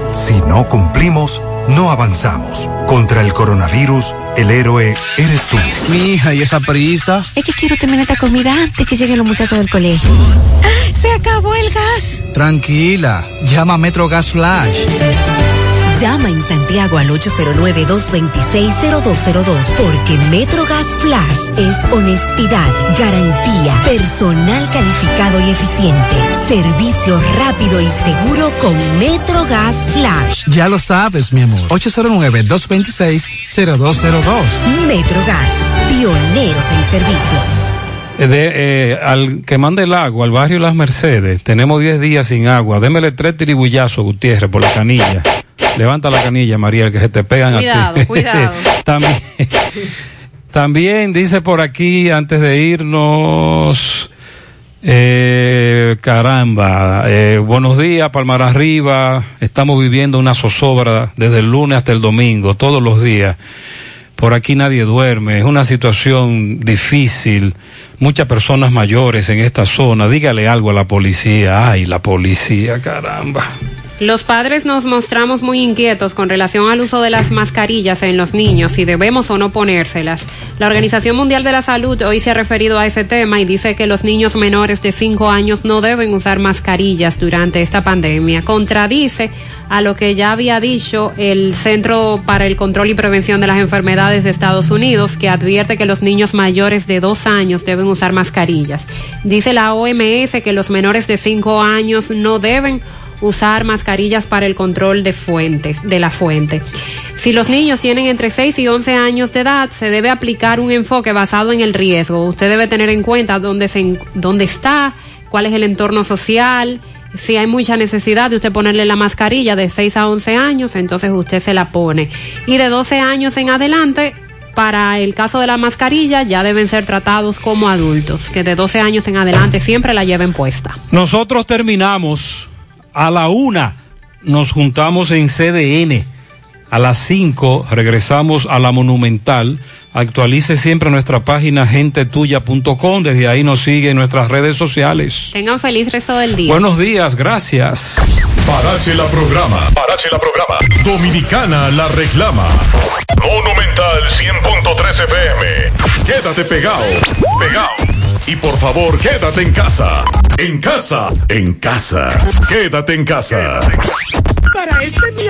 [0.11, 2.69] Si no cumplimos, no avanzamos.
[2.87, 5.57] Contra el coronavirus, el héroe eres tú.
[5.89, 7.23] Mi hija, ¿y esa prisa?
[7.35, 10.09] Es que quiero terminar esta comida antes que lleguen los muchachos del colegio.
[10.63, 10.93] ¡Ah!
[10.93, 12.25] ¡Se acabó el gas!
[12.33, 14.79] Tranquila, llama a Metro Gas Flash.
[16.01, 19.43] Llama en Santiago al 809-226-0202
[19.77, 26.15] porque Metrogas Flash es honestidad, garantía, personal calificado y eficiente,
[26.47, 30.45] servicio rápido y seguro con Metrogas Flash.
[30.47, 31.67] Ya lo sabes, mi amor.
[31.69, 34.23] 809-226-0202.
[34.87, 35.49] Metrogas,
[35.87, 37.39] pioneros en servicio.
[38.17, 42.25] Eh, de, eh, al que mande el agua al barrio Las Mercedes, tenemos 10 días
[42.25, 42.79] sin agua.
[42.79, 45.21] Démele tres tiribullazos, Gutiérrez, por la canilla.
[45.77, 48.05] Levanta la canilla, María, que se te pegan Cuidado, a ti.
[48.07, 48.53] cuidado.
[48.83, 49.21] también,
[50.51, 54.09] también dice por aquí, antes de irnos,
[54.83, 59.23] eh, caramba, eh, buenos días, Palmar Arriba.
[59.39, 63.37] Estamos viviendo una zozobra desde el lunes hasta el domingo, todos los días.
[64.15, 67.55] Por aquí nadie duerme, es una situación difícil.
[67.99, 70.07] Muchas personas mayores en esta zona.
[70.07, 71.69] Dígale algo a la policía.
[71.69, 73.47] Ay, la policía, caramba.
[74.01, 78.33] Los padres nos mostramos muy inquietos con relación al uso de las mascarillas en los
[78.33, 80.25] niños, si debemos o no ponérselas.
[80.57, 83.75] La Organización Mundial de la Salud hoy se ha referido a ese tema y dice
[83.75, 88.41] que los niños menores de 5 años no deben usar mascarillas durante esta pandemia.
[88.41, 89.29] Contradice
[89.69, 93.59] a lo que ya había dicho el Centro para el Control y Prevención de las
[93.59, 98.13] Enfermedades de Estados Unidos, que advierte que los niños mayores de 2 años deben usar
[98.13, 98.87] mascarillas.
[99.23, 102.81] Dice la OMS que los menores de 5 años no deben
[103.21, 106.61] usar mascarillas para el control de fuentes, de la fuente.
[107.15, 110.71] Si los niños tienen entre 6 y 11 años de edad, se debe aplicar un
[110.71, 112.25] enfoque basado en el riesgo.
[112.25, 114.95] Usted debe tener en cuenta dónde, se, dónde está,
[115.29, 116.81] cuál es el entorno social,
[117.15, 121.11] si hay mucha necesidad de usted ponerle la mascarilla de 6 a 11 años, entonces
[121.11, 122.09] usted se la pone.
[122.45, 124.13] Y de 12 años en adelante,
[124.55, 128.79] para el caso de la mascarilla, ya deben ser tratados como adultos, que de 12
[128.79, 130.77] años en adelante siempre la lleven puesta.
[130.91, 132.49] Nosotros terminamos
[132.93, 133.77] a la una,
[134.23, 136.05] nos juntamos en CDN.
[136.69, 139.59] A las 5 regresamos a la Monumental.
[139.93, 143.03] Actualice siempre nuestra página gentetuya.com.
[143.03, 145.31] Desde ahí nos sigue en nuestras redes sociales.
[145.33, 146.51] Tengan feliz resto del día.
[146.51, 147.97] Buenos días, gracias.
[148.45, 149.69] Parache la programa.
[149.73, 150.57] Parache la programa.
[150.83, 152.47] Dominicana la reclama.
[153.21, 155.71] Monumental 100.13 FM.
[156.05, 156.83] Quédate pegado.
[157.39, 157.69] Pegado.
[158.27, 160.03] Y por favor, quédate en casa.
[160.37, 161.07] En casa.
[161.27, 162.09] En casa.
[162.47, 163.59] Quédate en casa.
[164.53, 165.21] Para este miércoles.